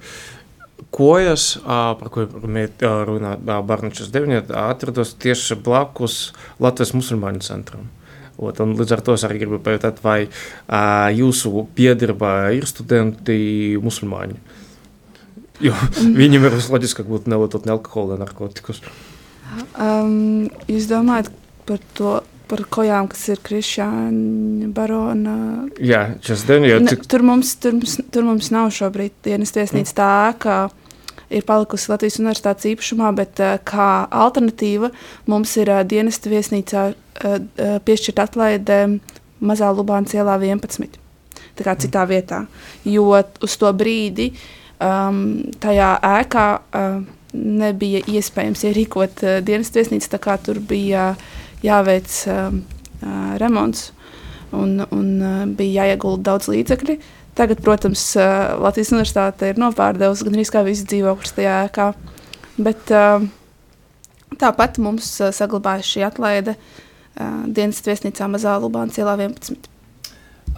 kojas, 0.92 1.56
par 1.64 2.12
ko 2.12 2.28
runā 3.08 3.38
Barnačas 3.64 4.12
9, 4.12 4.52
atrados 4.52 5.16
tieši 5.16 5.56
blakus 5.64 6.34
Latvijas 6.60 6.94
musulmaņu 6.98 7.44
centram. 7.48 7.88
Ot, 8.42 8.60
un 8.64 8.74
līdz 8.74 8.96
ar 8.96 9.04
to 9.06 9.16
es 9.16 9.24
arī 9.28 9.44
gribu 9.44 9.60
pajautāt, 9.62 10.00
vai 10.04 10.26
uh, 10.26 11.08
jūsu 11.14 11.66
piedarībā 11.78 12.34
ir 12.58 12.66
studenti 12.70 13.38
musulmaņi? 13.82 14.40
Jo 15.62 15.76
viņam 16.02 16.48
ir 16.48 16.58
loģiski, 16.58 17.04
ka 17.04 17.08
būtu 17.10 17.32
nelietot 17.32 17.68
ne 17.68 17.76
alkoholu, 17.76 18.16
ne 18.16 18.26
narkotikus. 18.26 18.82
Um, 19.76 20.48
jūs 20.72 20.88
domājat 20.90 21.32
par 21.68 21.82
to, 21.98 22.14
par 22.52 22.64
kojām, 22.72 23.10
kas 23.12 23.24
ir 23.34 23.42
Krišāna 23.44 24.70
barona? 24.76 25.36
Jā, 25.80 26.04
šis 26.26 26.46
dien, 26.48 26.68
jau 26.70 26.80
cik... 26.88 27.06
Tur 27.12 27.26
mums, 27.28 27.56
tur, 27.62 27.78
tur 28.14 28.28
mums 28.28 28.52
nav 28.54 28.72
šobrīd 28.76 29.18
dienas 29.28 29.54
tiesnīca 29.56 29.98
tā, 29.98 30.14
ka 30.42 30.56
ir 31.32 31.46
palikusi 31.48 31.92
Latvijas 31.92 32.20
universitātes 32.20 32.72
īpašumā, 32.74 33.12
bet 33.16 33.44
uh, 33.44 33.58
kā 33.68 33.92
alternatīva 34.24 34.92
mums 35.32 35.54
ir 35.62 35.72
uh, 35.72 35.84
dienesta 35.88 36.32
viesnīcā 36.32 36.88
uh, 36.92 36.96
uh, 37.28 37.78
piešķirt 37.88 38.24
atlaide 38.24 38.82
Mazā 39.42 39.72
Lubānas 39.74 40.16
ielā 40.16 40.38
11. 40.40 41.00
Tā 41.58 41.68
kā 41.68 41.76
citā 41.80 42.04
vietā, 42.08 42.46
jo 42.88 43.12
uz 43.16 43.56
to 43.60 43.72
brīdi 43.76 44.32
uh, 44.32 44.50
um, 44.82 45.24
tajā 45.62 45.94
ēkā 46.10 46.46
uh, 46.60 47.00
nebija 47.34 48.02
iespējams 48.12 48.66
ierīkot 48.68 49.24
uh, 49.24 49.40
dienas 49.46 49.72
viesnīcu, 49.76 50.10
tā 50.12 50.20
kā 50.22 50.38
tur 50.42 50.60
bija 50.60 51.14
jāveic 51.64 52.12
um, 52.28 52.62
uh, 53.02 53.34
remonts. 53.42 53.92
un, 54.52 54.82
un 54.92 55.10
uh, 55.22 55.44
bija 55.48 55.86
jāiegulda 55.86 56.32
daudz 56.32 56.50
līdzekļu. 56.52 56.98
Tagad, 57.38 57.62
protams, 57.64 58.04
uh, 58.20 58.58
Latvijas 58.60 58.92
universitāte 58.92 59.52
ir 59.52 59.62
nopārdevusi 59.62 60.28
gan 60.28 60.36
arī 60.36 60.46
kā 60.52 60.64
visi 60.68 60.88
dzīvokļus 60.92 61.38
tajā 61.38 61.58
ēkā. 61.70 61.88
Bet 62.60 62.92
uh, 62.92 63.24
tāpat 64.42 64.82
mums 64.84 65.14
uh, 65.22 65.32
saglabājas 65.36 65.88
šī 65.94 66.06
atlaide 66.10 66.58
uh, 66.58 67.46
dienas 67.48 67.80
viesnīcā 67.86 68.28
Mazā 68.32 68.58
Lubāna 68.60 68.92
cielā 68.92 69.16
11. 69.20 69.70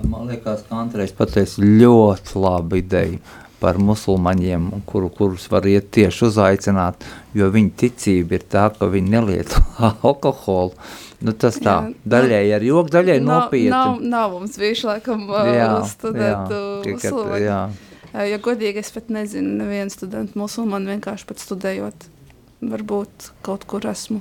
Man 0.09 0.26
liekas, 0.26 0.65
ka 0.65 0.82
Andrejs 0.82 1.13
pateica 1.13 1.61
ļoti 1.61 2.39
labu 2.41 2.82
ideju 2.82 3.21
par 3.64 3.80
musulmaņiem, 3.80 4.68
kuru, 4.89 5.07
kurus 5.14 5.47
var 5.51 5.66
iet 5.72 5.88
tieši 5.95 6.26
uzaicināt, 6.28 7.05
jo 7.38 7.47
viņa 7.53 7.72
ticība 7.80 8.36
ir 8.38 8.43
tā, 8.51 8.68
ka 8.76 8.89
viņi 8.91 9.14
nelieto 9.16 9.64
alkoholu. 10.09 10.76
Nu, 11.24 11.32
tas 11.39 11.55
tā, 11.64 11.78
jā, 11.88 11.93
daļai 12.11 12.41
ar 12.57 12.66
joku, 12.68 12.91
nav, 13.24 13.45
nopietni. 13.45 13.70
Nav, 13.72 14.01
nav 14.11 14.34
mums 14.36 14.57
bijuši, 14.59 14.88
laikam, 14.89 15.24
Jā, 15.47 15.70
studentu 15.88 16.59
jā, 16.84 16.97
musulmaņi. 16.97 17.45
jā. 17.47 17.61
Ja 18.34 18.41
godīgi, 18.43 18.84
es 18.84 18.91
pat 18.93 19.07
nezinu, 19.09 19.55
nevienu 19.64 19.89
studentu 19.93 20.38
musulmanu 20.38 20.91
vienkārši 20.91 21.30
pat 21.32 21.39
studējot. 21.41 22.09
Varbūt 22.64 23.32
kaut 23.43 23.64
kur 23.72 23.88
esmu 23.89 24.20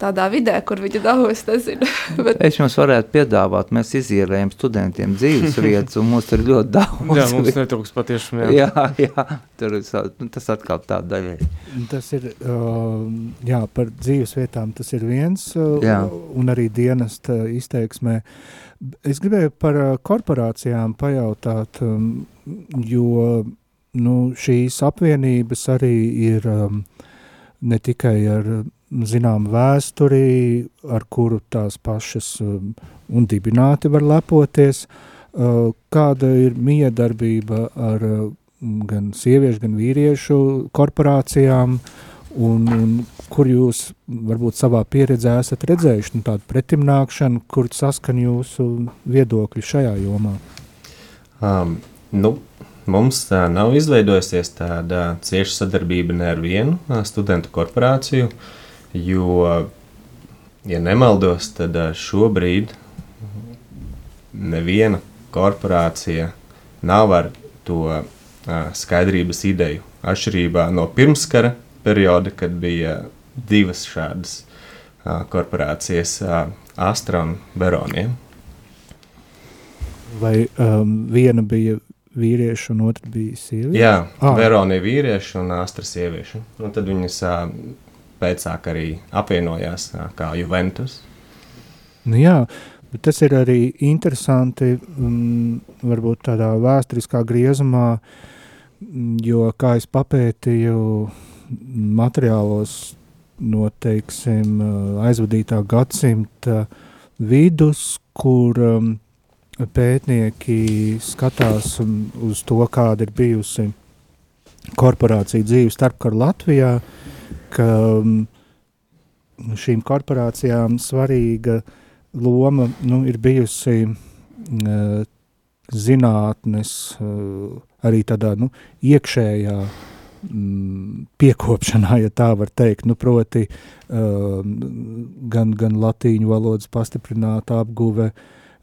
tādā 0.00 0.26
vidē, 0.32 0.56
kur 0.66 0.80
viņi 0.82 1.00
nezinu. 1.02 1.88
Bet, 2.26 2.40
Es 2.44 2.58
jums 2.58 2.76
varētu 2.78 3.12
piedāvāt, 3.14 3.72
mēs 3.74 3.94
izīrējam 4.00 4.52
studentiem 4.52 5.16
dzīves 5.16 5.56
vietas, 5.62 5.96
un 6.00 6.10
mums 6.10 6.28
tur 6.28 6.42
ir 6.42 6.50
ļoti 6.50 6.72
daudz. 6.76 7.16
Jā, 7.18 7.26
mums 7.32 7.56
netrūks 7.56 7.94
patiešām. 7.96 8.42
Jā. 8.44 8.68
jā, 8.68 8.86
jā, 9.06 9.26
tur 9.60 9.78
ir, 9.78 9.88
nu, 10.20 10.28
tas 10.32 10.48
atkal 10.52 10.82
tā 10.84 11.00
daļai. 11.00 11.36
Tas 11.90 12.12
ir 12.16 12.28
uh, 12.32 13.06
jā, 13.46 13.62
par 13.72 13.92
dzīves 13.92 14.36
vietām, 14.38 14.74
tas 14.76 14.92
ir 14.96 15.06
viens, 15.08 15.48
uh, 15.56 15.76
Jā. 15.84 16.02
un 16.06 16.52
arī 16.52 16.68
dienesta 16.72 17.42
izteiksmē. 17.50 18.20
Es 19.08 19.22
gribēju 19.24 19.54
par 19.56 19.80
uh, 19.80 19.92
korporācijām 20.04 20.96
pajautāt, 21.00 21.80
um, 21.84 22.26
jo 22.84 23.44
nu, 23.96 24.16
šīs 24.36 24.82
apvienības 24.84 25.68
arī 25.72 25.94
ir 26.28 26.48
um, 26.50 26.82
ne 27.64 27.78
tikai 27.80 28.18
ar 28.28 28.50
zinām 28.90 29.48
vēsturi, 29.50 30.66
ar 30.88 31.06
kuru 31.10 31.40
tās 31.50 31.78
pašas 31.78 32.36
um, 32.44 32.74
un 33.08 33.26
dibināti 33.26 33.90
var 33.90 34.04
lepoties, 34.06 34.86
uh, 34.86 35.72
kāda 35.90 36.30
ir 36.46 36.54
miedarbība 36.54 37.68
ar 37.74 38.06
uh, 38.06 38.26
gan 38.60 39.10
sieviešu, 39.16 39.60
gan 39.66 39.76
vīriešu 39.76 40.38
korporācijām, 40.76 41.78
un, 42.36 42.68
un 42.72 42.94
kur 43.32 43.48
jūs 43.48 43.90
varbūt 44.06 44.58
savā 44.58 44.82
pieredzē 44.88 45.38
esat 45.42 45.66
redzējuši 45.68 46.16
nu, 46.16 46.24
tādu 46.26 46.46
pretimnākšanu, 46.50 47.42
kur 47.50 47.68
saskan 47.74 48.20
jūsu 48.22 48.68
viedokļi 49.08 49.64
šajā 49.64 49.94
jomā? 50.04 50.36
Um, 51.44 51.78
nu, 52.14 52.36
mums 52.88 53.24
tā 53.28 53.46
nav 53.52 53.74
izveidojusies 53.76 54.54
tāda 54.56 55.16
cieša 55.26 55.64
sadarbība 55.64 56.16
ne 56.16 56.30
ar 56.32 56.40
vienu 56.40 56.78
ā, 56.88 57.02
studentu 57.08 57.52
korporāciju, 57.52 58.30
jo, 59.04 59.68
ja 60.64 60.80
nemaldos, 60.82 61.50
tad 61.56 61.76
ā, 61.76 61.90
šobrīd 61.96 62.72
neviena 64.32 65.00
korporācija 65.34 66.30
nav 66.86 67.12
ar 67.16 67.30
to 67.66 67.84
ā, 67.90 68.02
skaidrības 68.76 69.44
ideju. 69.48 69.84
Atšķirībā 70.06 70.68
no 70.70 70.86
pirmskara 70.94 71.54
perioda, 71.84 72.30
kad 72.30 72.54
bija 72.62 73.00
divas 73.36 73.84
šādas 73.90 74.38
ā, 75.04 75.22
korporācijas, 75.32 76.20
Astra 76.76 77.22
un 77.24 77.36
Veronija. 77.56 78.10
Vai 80.20 80.46
um, 80.60 81.06
viena 81.12 81.42
bija 81.42 81.78
vīrieša 82.16 82.72
un 82.74 82.82
otra 82.88 83.08
bija 83.12 83.36
sieviete? 83.40 83.80
Jā, 83.80 83.94
Ā. 84.20 84.32
Veronija 84.36 84.84
vīrieši 84.84 85.38
un 85.40 85.52
Astra 85.56 85.84
sievieši. 85.84 86.40
Un 86.60 86.72
tad 86.76 86.88
viņas 86.88 87.18
ā, 87.28 87.34
pēcāk 88.20 88.70
arī 88.72 88.86
apvienojās 89.16 89.90
kā 90.16 90.32
Juventus. 90.38 91.00
Nu, 92.06 92.18
jā, 92.20 92.38
bet 92.92 93.02
tas 93.08 93.20
ir 93.26 93.34
arī 93.36 93.60
interesanti, 93.88 94.76
um, 94.96 95.60
varbūt 95.82 96.28
tādā 96.30 96.52
vēsturiskā 96.62 97.24
griezumā, 97.26 97.96
mm, 98.80 99.16
jo, 99.26 99.48
kā 99.58 99.76
es 99.80 99.88
papētīju 99.90 100.78
materiālos 102.00 102.76
no, 103.40 103.70
teiksim, 103.82 104.60
uh, 104.60 105.02
aizvadītā 105.08 105.60
gadsimta 105.68 106.64
vidus, 107.18 107.98
kur 108.16 108.60
um, 108.62 108.94
pētnieki 109.56 111.00
skatās 111.00 111.78
uz 111.80 112.42
to, 112.46 112.60
kāda 112.72 113.06
ir 113.06 113.12
bijusi 113.16 113.70
korporācija 114.76 115.46
dzīve 115.46 115.72
starpkara 115.72 116.18
Latvijā, 116.26 116.72
ka 117.52 117.66
um, 118.00 118.20
šīm 119.36 119.82
korporācijām 119.86 120.78
svarīga 120.82 121.60
loma 122.16 122.68
nu, 122.86 123.02
ir 123.08 123.18
bijusi 123.22 123.84
uh, 123.86 125.02
zinātnes, 125.72 126.72
uh, 127.00 127.56
arī 127.86 128.02
tādā 128.06 128.34
nu, 128.38 128.50
iekšējā 128.86 129.56
mm, 129.60 131.06
piekopšanā, 131.20 132.00
ja 132.04 132.12
tā 132.14 132.30
var 132.38 132.52
teikt, 132.54 132.86
nu, 132.88 132.96
proti 132.98 133.46
uh, 133.46 134.40
gan, 135.34 135.52
gan 135.58 135.80
latīņu 135.82 136.30
valodas 136.32 136.70
pastiprināta 136.72 137.62
apguve, 137.64 138.12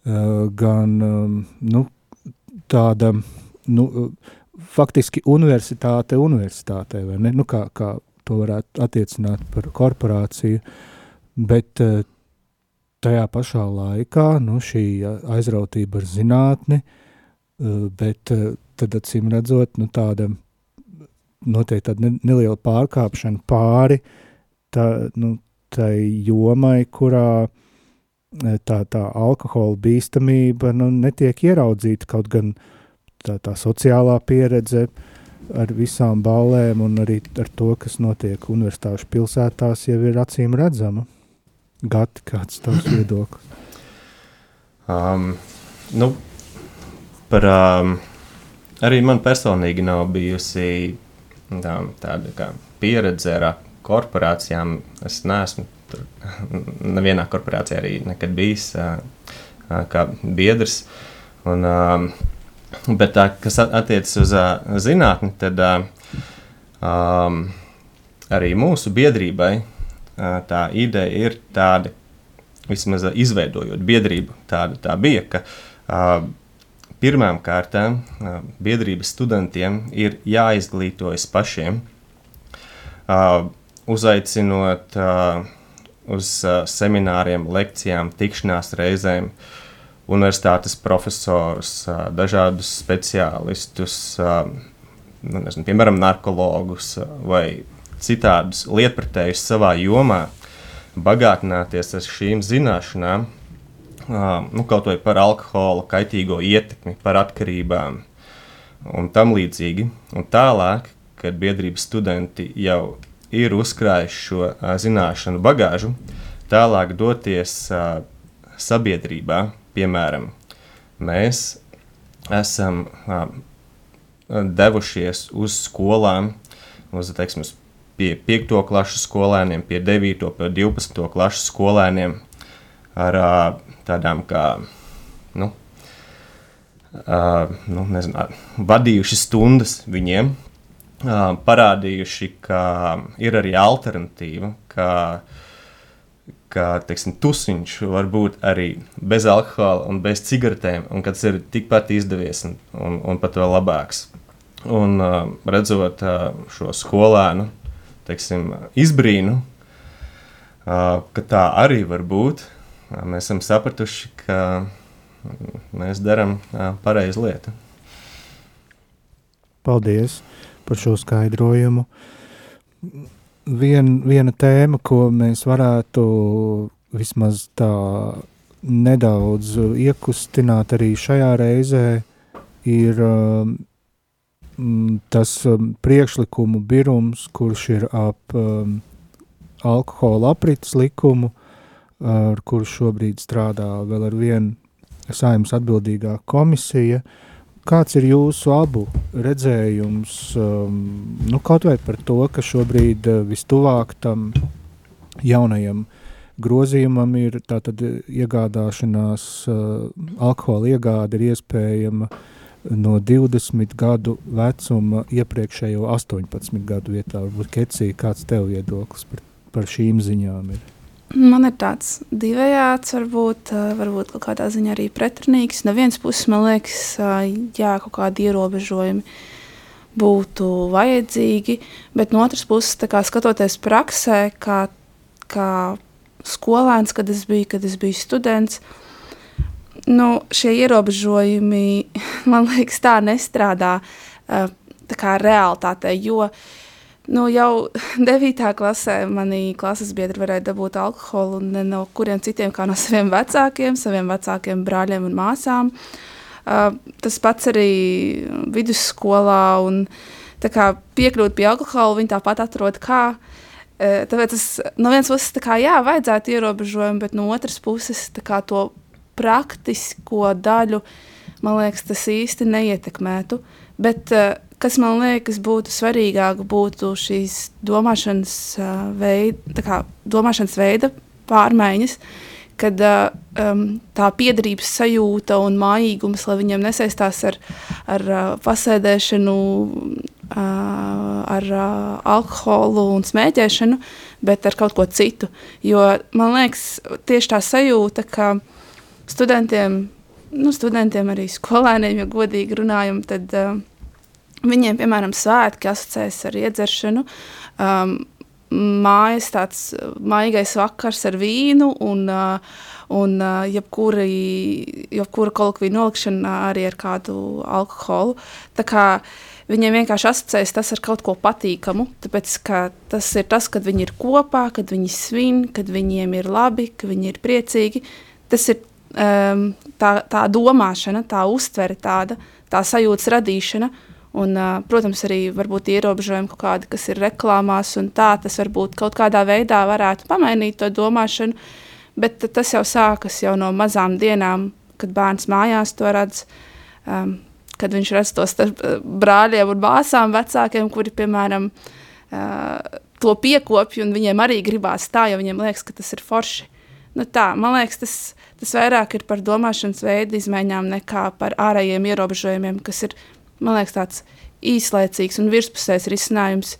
gan 0.03 0.95
um, 0.99 1.35
nu, 1.63 1.85
tāda, 2.67 3.13
nu, 3.71 3.85
faktiski 4.75 5.21
universitāte 5.29 6.17
universitātē, 6.19 7.03
vai 7.07 7.19
ne? 7.23 7.31
Nu, 7.35 7.45
kā, 7.47 7.65
kā 7.71 7.93
to 8.27 8.39
varētu 8.41 8.83
attiecināt 8.85 9.45
par 9.53 9.69
korporāciju, 9.79 10.61
bet 11.49 11.83
uh, 11.83 12.01
tajā 13.03 13.27
pašā 13.31 13.63
laikā 13.67 14.27
nu, 14.43 14.59
šī 14.63 14.85
aizrautība 15.35 16.01
ar 16.01 16.09
zinātni, 16.09 16.81
uh, 16.83 17.87
bet 17.89 18.33
uh, 18.35 18.53
tad 18.79 18.95
acīm 18.99 19.31
redzot, 19.33 19.77
nu, 19.81 19.89
tāda 19.93 20.29
noteikti 21.45 21.89
tāda 21.89 22.05
ne- 22.07 22.19
neliela 22.23 22.57
pārkāpšana 22.59 23.43
pāri 23.49 23.99
tā, 24.73 24.87
nu, 25.19 25.37
tai 25.73 26.23
jomai, 26.25 26.85
kurā 26.85 27.45
eh, 27.45 28.59
tā, 28.65 28.83
tā 28.85 29.03
alkohola 29.09 29.77
bīstamība 29.83 30.73
nu, 30.77 30.89
netiek 30.91 31.43
ieraudzīta, 31.49 32.09
kaut 32.09 32.29
gan 32.33 32.53
tā, 33.25 33.39
tā 33.39 33.55
sociālā 33.59 34.19
pieredze 34.25 34.87
ar 35.51 35.73
visām 35.75 36.21
ballēm 36.23 36.81
un 36.85 36.97
arī 37.03 37.19
ar 37.41 37.49
to, 37.55 37.73
kas 37.79 37.99
notiek 38.03 38.49
universitāšu 38.49 39.09
pilsētās, 39.11 39.87
jau 39.89 39.99
ir 40.07 40.19
acīm 40.21 40.55
redzama. 40.57 41.05
Gati, 41.83 42.23
kāds 42.27 42.61
tavs 42.63 42.87
viedoklis? 42.87 43.49
Um, 44.87 45.33
nu, 45.99 46.09
par, 47.31 47.47
um, 47.47 47.97
arī 48.83 49.01
man 49.03 49.19
personīgi 49.23 49.83
nav 49.83 50.05
bijusi 50.15 50.95
tā, 51.49 51.77
tāda 52.03 52.33
kā 52.37 52.49
pieredze 52.79 53.35
ar 53.35 53.49
korporācijām. 53.83 54.77
Es 55.03 55.21
neesmu 55.27 55.65
tur 55.91 56.05
nevienā 56.97 57.27
korporācijā 57.31 57.81
arī 57.83 57.97
nekad 58.07 58.35
bijis 58.37 58.71
uh, 58.79 58.95
uh, 59.69 59.83
kā 59.91 60.07
biedrs. 60.23 60.83
Un, 61.43 61.67
um, 61.67 62.07
bet 62.87 63.13
tā, 63.15 63.27
kas 63.41 63.59
at- 63.63 63.73
attiecas 63.83 64.15
uz 64.21 64.33
uh, 64.37 64.77
zinātni, 64.81 65.31
tad 65.39 65.59
uh, 65.63 65.85
um, 66.83 67.43
arī 68.33 68.53
mūsu 68.59 68.91
biedrībai 68.95 69.51
uh, 69.61 70.39
tā 70.49 70.67
ideja 70.73 71.27
ir 71.27 71.39
tāda, 71.55 71.93
vismaz 72.69 73.03
ā, 73.07 73.13
izveidojot 73.19 73.81
biedrību, 73.83 74.35
tāda 74.49 74.79
tā 74.83 74.95
bija, 74.99 75.23
ka 75.29 75.43
uh, 75.43 76.27
pirmām 77.03 77.41
kārtām 77.43 78.01
uh, 78.21 78.37
biedrības 78.63 79.11
studentiem 79.15 79.83
ir 79.91 80.19
jāizglītojas 80.27 81.25
pašiem, 81.33 81.81
uh, 83.07 83.49
uzaicinot 83.91 84.95
uh, 84.95 85.43
uz 86.13 86.29
uh, 86.47 86.63
semināriem, 86.69 87.47
lekcijām, 87.51 88.11
tikšanās 88.19 88.73
reizēm, 88.79 89.29
universitātes 90.07 90.75
profesorus, 90.79 91.75
uh, 91.87 92.07
dažādus 92.15 92.69
speciālistus, 92.83 93.95
nu, 94.19 95.43
nezinu, 95.45 95.65
piemēram, 95.67 95.99
narkologus 96.01 96.97
vai 97.23 97.63
citādus 98.03 98.65
lietpratējus 98.67 99.43
savā 99.47 99.73
jomā, 99.79 100.25
bagātināties 100.93 101.95
ar 101.97 102.05
šīm 102.05 102.43
zināšanām, 102.45 103.25
nu, 104.07 104.65
kaut 104.67 104.89
vai 104.89 104.97
par 105.01 105.19
alkohola 105.21 105.85
kaitīgo 105.89 106.41
ietekmi, 106.43 106.97
par 107.03 107.21
atkarībām 107.23 108.01
un 108.93 109.09
tam 109.15 109.33
līdzīgi. 109.37 109.87
Un 110.13 110.27
tālāk, 110.29 110.89
kad 111.19 111.39
biedrības 111.39 111.87
studenti 111.87 112.49
jau 112.59 112.97
ir 113.33 113.55
uzkrājuši 113.55 114.21
šo 114.27 114.51
zināšanu 114.83 115.41
bagāžu, 115.43 115.93
tālāk 116.51 116.93
doties 116.99 117.55
sabiedrībā, 118.59 119.39
piemēram, 119.75 120.29
mēs 121.03 121.43
esam 122.33 122.85
uh, 123.07 123.25
devušies 124.29 125.27
uz 125.33 125.57
skolām, 125.65 126.33
uz 126.93 127.11
teiksim, 127.15 127.45
pie 127.97 128.13
5. 128.27 128.55
klases 128.67 129.05
skolēniem, 129.07 129.65
pie 129.67 129.81
9. 129.83 130.29
un 130.29 130.55
12. 130.55 131.03
klases 131.13 131.49
skolēniem 131.51 132.17
ar 132.95 133.19
uh, 133.19 133.75
tādām 133.87 134.23
kā 134.29 134.45
nu, 135.39 135.51
uh, 137.03 137.53
nu, 137.67 137.85
nezinu, 137.89 138.27
vadījuši 138.57 139.19
stundas 139.19 139.79
viņiem, 139.89 140.33
uh, 140.33 141.23
parādījuši, 141.45 142.31
ka 142.43 142.63
ir 143.21 143.39
arī 143.41 143.55
alternatīva, 143.59 144.53
ka, 144.73 144.89
ka 146.53 146.77
teiksim, 146.85 147.15
tusiņš 147.21 147.79
var 147.89 148.07
būt 148.13 148.37
arī 148.45 148.67
bez 149.01 149.25
alkohola 149.29 149.87
un 149.89 150.01
bez 150.03 150.21
cigaretēm, 150.27 150.85
un 150.93 151.01
ka 151.05 151.15
tas 151.15 151.25
ir 151.29 151.39
tikpat 151.53 151.89
izdevies 151.95 152.43
un, 152.47 152.57
un, 152.77 152.99
un 153.01 153.21
pat 153.21 153.39
vēl 153.41 153.55
labāks. 153.55 154.05
Un 154.63 155.01
uh, 155.03 155.25
redzot 155.49 156.03
uh, 156.05 156.29
šo 156.53 156.71
skolēnu 156.77 157.49
teiksim, 158.07 158.51
izbrīnu, 158.79 159.39
uh, 159.39 161.01
ka 161.15 161.25
tā 161.27 161.43
arī 161.63 161.81
var 161.89 162.05
būt, 162.07 162.45
uh, 162.45 163.01
mēs 163.01 163.27
esam 163.27 163.41
sapratuši, 163.43 164.13
ka 164.23 164.39
mēs 165.73 166.01
darām 166.03 166.37
pareizu 166.83 167.23
lietu. 167.23 167.53
Paldies 169.63 170.19
par 170.67 170.79
šo 170.79 170.97
skaidrojumu. 170.99 171.85
Vien, 173.43 173.97
viena 174.07 174.31
tēma, 174.31 174.79
ko 174.79 175.09
mēs 175.11 175.43
varētu 175.43 176.03
vismaz 176.95 177.49
tā 177.59 177.73
nedaudz 178.63 179.57
iekustināt 179.59 180.71
arī 180.77 180.93
šajā 180.95 181.33
reizē, 181.41 181.87
ir 182.63 183.01
um, 183.03 183.57
tas 185.11 185.33
um, 185.49 185.73
priekšlikumu 185.83 186.61
birums, 186.63 187.27
kurš 187.35 187.65
ir 187.75 187.85
ap 187.91 188.37
um, 188.37 188.79
alkohola 189.63 190.31
aprits 190.37 190.71
likumu, 190.79 191.33
ar 191.99 192.39
kuru 192.47 192.67
šobrīd 192.67 193.19
strādā 193.23 193.67
vēl 193.87 194.07
ar 194.07 194.15
vienu 194.15 195.11
saimnes 195.11 195.51
atbildīgā 195.55 196.17
komisija. 196.25 197.01
Kāds 197.63 197.95
ir 197.95 198.09
jūsu 198.09 198.51
abu 198.51 198.81
redzējums, 199.15 200.13
um, 200.35 200.79
nu, 201.31 201.39
kaut 201.39 201.63
vai 201.63 201.77
par 201.79 201.95
to, 201.95 202.17
ka 202.27 202.43
šobrīd 202.43 203.07
uh, 203.07 203.21
vistuvāk 203.23 203.93
tam 204.03 204.33
jaunajam 205.23 205.85
grozījumam 206.43 207.15
ir 207.21 207.39
tātad 207.47 207.79
iegādāšanās, 207.79 209.25
uh, 209.47 209.87
alkohola 210.19 210.73
iegāde 210.73 211.15
ir 211.21 211.29
iespējama 211.31 212.11
no 212.83 212.97
20 212.99 213.79
gadu 213.79 214.17
vecuma 214.27 215.07
iepriekšējo 215.07 215.87
18 215.95 216.67
gadu 216.67 216.97
vietā. 216.99 217.23
Varbūt 217.23 217.55
Kecija, 217.55 217.95
kāds 217.95 218.27
tev 218.27 218.51
viedoklis 218.51 219.07
par, 219.07 219.23
par 219.55 219.71
šīm 219.71 220.03
ziņām 220.03 220.51
ir? 220.51 220.72
Man 221.13 221.45
ir 221.45 221.53
tāds 221.61 221.99
divējāds, 222.09 222.95
varbūt, 222.95 223.51
varbūt 223.77 224.15
kādā 224.23 224.47
ziņā 224.49 224.71
arī 224.73 224.87
pretrunīgs. 224.89 225.61
No 225.67 225.75
vienas 225.77 225.99
puses, 226.01 226.25
man 226.31 226.41
liekas, 226.47 226.95
jā, 227.53 227.75
kaut 227.83 227.93
kādi 227.99 228.25
ierobežojumi 228.31 229.03
būtu 230.01 230.47
vajadzīgi, 230.73 231.59
bet 231.93 232.15
no 232.15 232.23
otras 232.25 232.47
puses, 232.49 232.79
kā 232.89 233.03
skatoties 233.05 233.59
praksē, 233.61 234.31
kā, 234.41 234.63
kā 235.29 235.51
skolēns, 236.25 236.95
kad 236.97 237.13
es 237.13 237.27
biju, 237.29 237.45
kad 237.51 237.69
es 237.69 237.77
biju 237.77 237.99
students, 237.99 238.57
nu, 239.85 240.23
šie 240.33 240.55
ierobežojumi, 240.63 241.93
man 242.33 242.49
liekas, 242.55 242.81
tā 242.81 242.97
nestrādā 243.05 243.75
tā 244.25 244.97
kā 244.97 245.19
realitātē, 245.21 245.93
jo 245.93 246.25
uh, 246.25 246.43
Nu, 247.07 247.27
jau 247.27 247.67
9. 247.99 248.53
klasē 248.55 249.03
manī 249.11 249.51
klases 249.59 249.91
biedri 249.95 250.21
varēja 250.23 250.47
dabūt 250.51 250.79
alkoholu 250.79 251.41
ne 251.43 251.65
no 251.67 251.83
kuriem 251.95 252.21
citiem 252.23 252.53
kā 252.55 252.67
no 252.69 252.77
saviem 252.79 253.11
vecākiem, 253.11 253.75
saviem 253.79 254.07
vecākiem 254.07 254.63
brāļiem 254.63 255.09
un 255.09 255.17
māsām. 255.17 255.71
Uh, 256.43 256.75
tas 257.03 257.19
pats 257.23 257.47
arī 257.51 257.71
vidusskolā 258.51 259.59
un 259.63 259.85
kā, 260.43 260.73
piekļūt 260.95 261.35
pie 261.37 261.45
alkohola, 261.47 261.99
viņi 261.99 262.11
tāpat 262.15 262.43
atrod 262.43 262.79
kā. 262.83 263.03
Uh, 263.79 264.03
tāpēc 264.07 264.35
tas 264.35 264.47
no 264.79 264.91
vienas 264.91 265.11
puses 265.11 265.43
kā, 265.43 265.59
jā, 265.59 265.77
vajadzētu 265.83 266.35
ierobežojumu, 266.35 267.03
bet 267.03 267.15
no 267.15 267.29
otras 267.35 267.59
puses 267.63 268.09
kā, 268.23 268.41
to 268.47 268.69
praktisko 269.19 270.33
daļu, 270.39 270.81
man 271.43 271.59
liekas, 271.59 271.83
tas 271.87 272.07
īsti 272.11 272.47
neietekmētu. 272.47 273.39
Bet 273.83 274.11
uh, 274.15 274.35
kas 274.63 274.79
man 274.79 275.01
liekas 275.03 275.41
būtu 275.43 275.71
svarīgāk, 275.73 276.43
būtu 276.47 276.93
šīs 276.99 277.49
domāšanas, 277.67 278.35
veida, 278.99 279.65
kā, 279.65 279.81
domāšanas 280.07 280.55
veida 280.59 280.89
pārmaiņas, 281.27 281.97
kad 282.59 282.79
um, 282.85 283.63
tā 283.97 284.07
piedarības 284.15 284.69
sajūta 284.77 285.39
un 285.41 285.57
mājīgums, 285.59 286.23
lai 286.29 286.37
viņiem 286.43 286.63
nesaistās 286.63 287.23
ar, 287.27 287.39
ar 287.91 288.05
pasēdēšanu, 288.45 289.35
ar 290.33 291.49
alkoholu 292.13 292.85
un 292.95 293.03
smēķēšanu, 293.05 293.79
bet 294.25 294.47
ar 294.47 294.57
kaut 294.57 294.77
ko 294.77 294.85
citu. 294.87 295.27
Jo 295.65 295.83
man 296.15 296.37
liekas, 296.37 296.79
tieši 297.09 297.33
tā 297.35 297.41
sajūta, 297.43 298.05
ka 298.07 298.31
studentiem, 299.11 299.83
nu, 300.31 300.55
studentiem 300.55 301.11
arī 301.13 301.27
skolēniem, 301.29 302.03
ja 302.03 302.09
godīgi 302.09 302.61
runājam, 302.63 303.03
tad 303.05 303.35
uh, 303.37 303.59
Viņiem, 304.43 304.75
piemēram, 304.79 305.13
svētki 305.15 305.69
asociējas 305.71 306.19
ar 306.27 306.37
iedzeršanu. 306.41 307.05
Um, 307.63 307.93
mājas 308.53 309.31
tāds 309.33 309.61
maigais 309.99 310.53
vakars 310.59 311.03
ar 311.09 311.17
vīnu 311.17 311.69
un, 311.83 312.03
uh, 312.11 312.57
un 312.93 313.15
uh, 313.21 313.45
jebkura, 313.49 314.03
jebkura 314.03 315.33
kolekvija 315.33 315.73
nolikšana 315.73 316.33
arī 316.49 316.67
ar 316.69 316.77
kādu 316.79 317.15
alkoholu. 317.47 318.17
Tā 318.57 318.65
kā 318.67 318.85
viņiem 319.51 319.79
vienkārši 319.79 320.09
asociējas 320.11 320.53
tas 320.59 320.73
ar 320.75 320.83
kaut 320.85 321.05
ko 321.05 321.15
patīkamu, 321.19 321.87
tāpēc 322.03 322.35
ka 322.45 322.65
tas 322.91 323.09
ir 323.19 323.27
tas, 323.31 323.49
kad 323.51 323.65
viņi 323.65 323.87
ir 323.87 323.95
kopā, 323.99 324.49
kad 324.55 324.75
viņi 324.75 324.91
svin, 324.91 325.41
kad 325.55 325.71
viņiem 325.71 326.19
ir 326.19 326.29
labi, 326.31 326.69
ka 326.75 326.91
viņi 326.91 327.09
ir 327.13 327.23
priecīgi. 327.23 327.83
Tas 328.31 328.47
ir 328.51 328.59
um, 328.59 329.49
tā, 329.79 329.95
tā 330.09 330.27
domāšana, 330.31 331.03
tā 331.09 331.25
uztvere 331.31 331.79
tāda, 331.79 332.19
tā 332.51 332.63
sajūtas 332.67 333.11
radīšana, 333.17 333.71
Un, 334.13 334.37
protams, 334.69 334.99
arī 335.07 335.31
varbūt 335.33 335.71
ierobežojumi 335.73 336.29
kaut 336.29 336.41
kādi, 336.43 336.67
kas 336.69 336.85
ir 336.93 336.99
reklāmās, 337.01 337.71
un 337.81 337.87
tā 337.97 338.11
tas 338.21 338.37
varbūt 338.37 338.75
kaut 338.77 338.93
kādā 338.97 339.23
veidā 339.25 339.63
varētu 339.65 340.05
pamainīt 340.09 340.59
to 340.61 340.69
domāšanu. 340.69 341.33
Bet 341.97 342.21
tas 342.33 342.53
jau 342.53 342.61
sākas 342.65 343.19
jau 343.23 343.33
no 343.37 343.49
mazām 343.53 343.97
dienām, 344.01 344.51
kad 344.81 344.93
bērns 344.93 345.25
mājās 345.29 345.73
to 345.77 345.89
redz. 345.93 346.25
Um, 346.85 347.21
kad 347.57 347.73
viņš 347.73 347.91
redz 347.95 348.11
to 348.17 348.25
starp 348.27 348.61
brāļiem 348.83 349.49
un 349.53 349.61
māsām, 349.63 350.13
vecākiem, 350.13 350.69
kuri, 350.73 350.91
piemēram, 350.93 351.49
uh, 351.49 352.79
to 353.01 353.13
piekopja, 353.19 353.85
un 353.85 353.93
viņiem 353.95 354.21
arī 354.23 354.41
gribās 354.45 354.89
tā, 354.93 355.07
jo 355.11 355.19
viņiem 355.21 355.41
liekas, 355.45 355.65
ka 355.65 355.75
tas 355.77 355.93
ir 355.95 356.03
forši. 356.03 356.49
Nu 356.93 357.07
tā, 357.09 357.31
man 357.39 357.55
liekas, 357.57 357.79
tas, 357.81 357.93
tas 358.41 358.53
vairāk 358.57 358.97
ir 358.99 359.05
par 359.09 359.23
domāšanas 359.25 359.81
veidu 359.85 360.19
izmaiņām 360.19 360.69
nekā 360.75 361.07
par 361.17 361.33
ārējiem 361.41 361.87
ierobežojumiem, 361.89 362.59
kas 362.65 362.83
ir 362.89 362.97
man 363.43 363.59
liekas, 363.59 363.75
tāds 363.75 364.03
īslaicīgs 364.43 365.19
un 365.21 365.31
virspusējs 365.33 365.87
risinājums, 365.91 366.57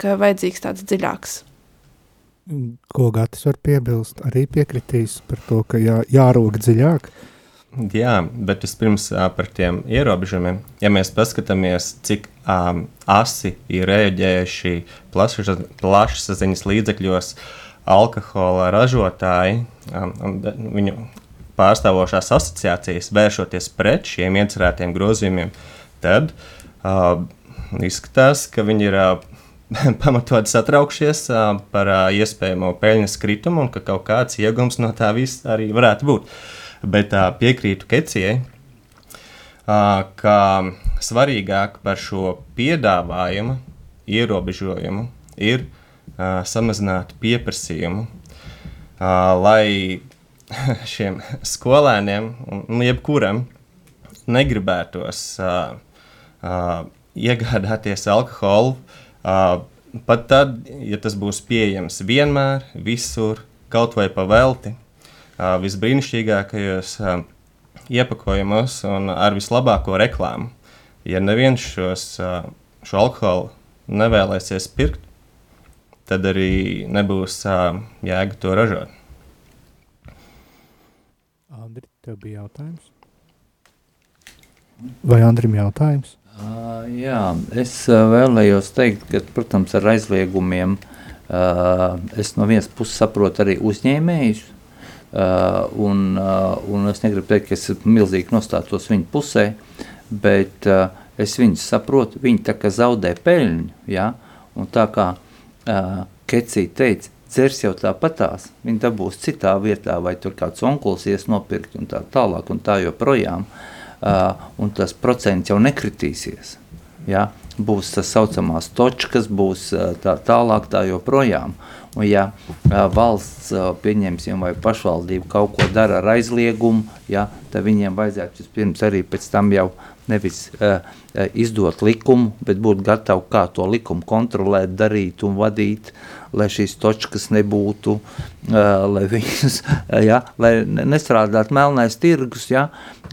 ka 0.00 0.16
vajadzīgs 0.20 0.64
tāds 0.64 0.86
dziļāks. 0.88 1.40
Ko 2.92 3.10
Gatis 3.14 3.46
var 3.46 3.58
piebilst? 3.62 4.22
Arī 4.26 4.48
piekritīs 4.50 5.20
par 5.28 5.42
to, 5.46 5.60
ka 5.62 5.78
jā, 5.78 6.00
jārūk 6.10 6.58
dziļāk. 6.58 7.06
Jā, 7.94 8.18
bet 8.20 8.66
vispirms 8.66 9.06
par 9.36 9.48
tiem 9.56 9.80
ierobežojumiem. 9.88 10.58
Ja 10.82 10.90
mēs 10.92 11.12
paskatāmies, 11.14 11.94
cik 12.04 12.26
um, 12.44 12.84
asi 13.08 13.54
ir 13.72 13.86
rēģējuši 13.88 14.74
plašsaziņas 15.14 16.66
līdzekļos 16.68 17.30
alkohola 17.88 18.68
ražotāji 18.74 19.62
um, 19.94 20.12
un 20.20 20.36
viņu 20.74 20.98
pārstāvošās 21.56 22.28
asociācijas 22.34 23.08
vēršoties 23.14 23.70
pret 23.78 24.10
šiem 24.10 24.36
iecerētiem 24.42 24.92
grozījumiem, 24.92 25.54
uh, 25.54 25.81
tad 26.02 26.32
uh, 26.34 27.22
izskatās, 27.80 28.46
ka 28.52 28.64
viņi 28.66 28.88
ir 28.90 28.98
uh, 28.98 29.12
pamatot 30.02 30.48
satraukšies 30.50 31.26
uh, 31.32 31.60
par 31.72 31.90
uh, 31.90 32.06
iespējamo 32.12 32.74
peļņas 32.82 33.18
kritumu 33.22 33.66
un 33.66 33.70
ka 33.72 33.82
kaut 33.84 34.04
kāds 34.08 34.40
iegums 34.42 34.80
no 34.82 34.92
tā 34.96 35.12
viss 35.16 35.46
arī 35.48 35.70
varētu 35.74 36.08
būt. 36.08 36.32
Bet 36.82 37.14
uh, 37.14 37.30
piekrītu 37.38 37.88
Kecijai, 37.88 38.40
uh, 38.42 40.02
ka 40.18 40.38
svarīgāk 41.02 41.78
par 41.86 42.00
šo 42.00 42.40
piedāvājumu 42.58 43.58
ierobežojumu 44.10 45.06
ir 45.38 45.64
uh, 45.64 46.42
samazināt 46.48 47.14
pieprasījumu, 47.22 48.06
uh, 48.06 49.06
lai 49.38 50.02
šiem 50.92 51.22
skolēniem, 51.46 52.28
un 52.68 52.84
jebkuram, 52.84 53.46
negribētos 54.26 55.22
uh, 55.42 55.78
uh, 56.42 56.84
iegādāties 57.14 58.06
alkoholu, 58.10 58.76
uh, 59.22 59.62
pat 60.06 60.26
tad, 60.30 60.56
ja 60.82 60.98
tas 61.02 61.16
būs 61.18 61.42
pieejams 61.48 62.00
vienmēr, 62.08 62.64
visur, 62.74 63.42
kaut 63.72 63.96
vai 63.98 64.08
pa 64.12 64.24
velti, 64.28 64.74
uh, 64.74 65.56
visbrīnišķīgākajos 65.62 66.96
uh, 67.02 67.22
iepakojumos 67.92 68.82
un 68.88 69.12
ar 69.12 69.36
vislabāko 69.36 69.98
reklāmu. 70.00 70.50
Ja 71.08 71.20
neviens 71.22 71.62
šos, 71.62 72.06
uh, 72.22 72.46
šo 72.86 73.04
alkoholu 73.06 73.50
nevēlēsies 73.90 74.68
pirkt, 74.76 75.02
tad 76.08 76.26
arī 76.28 76.86
nebūs 76.90 77.42
uh, 77.48 77.80
jēga 78.06 78.38
to 78.42 78.56
ražot. 78.58 78.98
Andri, 81.52 81.86
tev 82.04 82.18
bija 82.22 82.42
jautājums? 82.42 82.90
Vai 85.06 85.20
Andrim 85.22 85.54
jautājums? 85.54 86.16
Uh, 86.42 86.86
jā, 86.98 87.18
es 87.60 87.72
vēlējos 87.86 88.72
teikt, 88.74 89.04
ka, 89.10 89.20
protams, 89.36 89.74
ar 89.78 89.84
aizliegumiem 89.92 90.74
uh, 90.74 92.00
es 92.18 92.32
no 92.34 92.48
vienas 92.50 92.66
puses 92.66 92.96
saprotu 92.98 93.44
arī 93.44 93.54
uzņēmējus, 93.62 94.40
uh, 94.42 95.68
un, 95.78 96.16
un 96.18 96.88
es 96.90 97.02
negribu 97.04 97.28
teikt, 97.28 97.50
ka 97.50 97.58
es 97.58 97.84
milzīgi 97.84 98.34
nostātos 98.34 98.88
viņu 98.90 99.06
pusē, 99.12 99.44
bet 100.10 100.66
es 101.20 101.36
viņus 101.38 101.66
saprotu, 101.74 102.22
viņi 102.24 102.42
tā 102.48 102.56
kā 102.58 102.72
zaudē 102.74 103.14
peļņu, 103.22 103.68
ja? 103.92 104.10
un 104.58 104.66
tā 104.72 104.88
kā 104.92 105.12
Kecī 106.28 106.66
teica, 106.74 107.12
dzers 107.30 107.62
jau 107.62 107.70
tāpatās, 107.78 108.48
viņi 108.66 108.82
dabūs 108.82 109.20
citā 109.22 109.54
vietā, 109.62 109.94
vai 110.02 110.16
tur 110.20 110.34
kāds 110.36 110.64
onkuls 110.66 111.06
ies 111.08 111.28
nopirkt 111.30 111.78
un 111.78 111.86
tā 111.88 112.02
tālāk 112.12 112.50
un 112.50 112.60
tā 112.64 112.80
joprojām. 112.82 113.46
Uh, 113.46 113.71
un 114.02 114.72
tas 114.74 114.92
procents 114.92 115.52
jau 115.52 115.60
nekritīsies. 115.62 116.56
Ja? 117.06 117.30
Būs 117.58 117.92
tas 117.94 118.08
saucamās 118.14 118.70
točkas, 118.72 119.28
būs 119.28 119.68
uh, 119.76 119.92
tā 120.02 120.16
tālāk 120.26 120.70
tā 120.72 120.86
joprojām. 120.88 121.54
Un 121.92 122.06
ja 122.08 122.30
uh, 122.32 122.86
valsts, 122.88 123.52
pieņemsim, 123.84 124.40
vai 124.40 124.54
pašvaldība 124.56 125.28
kaut 125.34 125.56
ko 125.58 125.68
dara 125.74 126.00
ar 126.00 126.14
aizliegumu, 126.14 126.86
ja, 127.12 127.26
tad 127.52 127.66
viņiem 127.68 127.98
vajadzētu 127.98 128.42
vispirms 128.42 128.84
arī 128.88 129.02
pēc 129.04 129.28
tam 129.34 129.52
jau 129.52 129.68
nevis 130.12 130.44
uh, 130.58 130.78
izdot 131.34 131.82
likumu, 131.84 132.32
bet 132.44 132.60
būt 132.62 132.84
gatavi 132.86 133.26
kā 133.32 133.46
to 133.56 133.66
likumu 133.68 134.06
kontrolēt, 134.06 134.76
darīt 134.78 135.24
un 135.26 135.36
vadīt, 135.40 135.92
lai 136.36 136.48
šīs 136.52 136.76
točkas 136.82 137.30
nebūtu, 137.34 137.98
uh, 137.98 138.58
lai 138.92 139.06
viņas, 139.10 139.60
ja, 140.10 140.22
lai 140.42 140.54
nestrādāt 140.64 141.52
melnais 141.54 141.98
tirgus, 142.00 142.50
ja, 142.52 142.68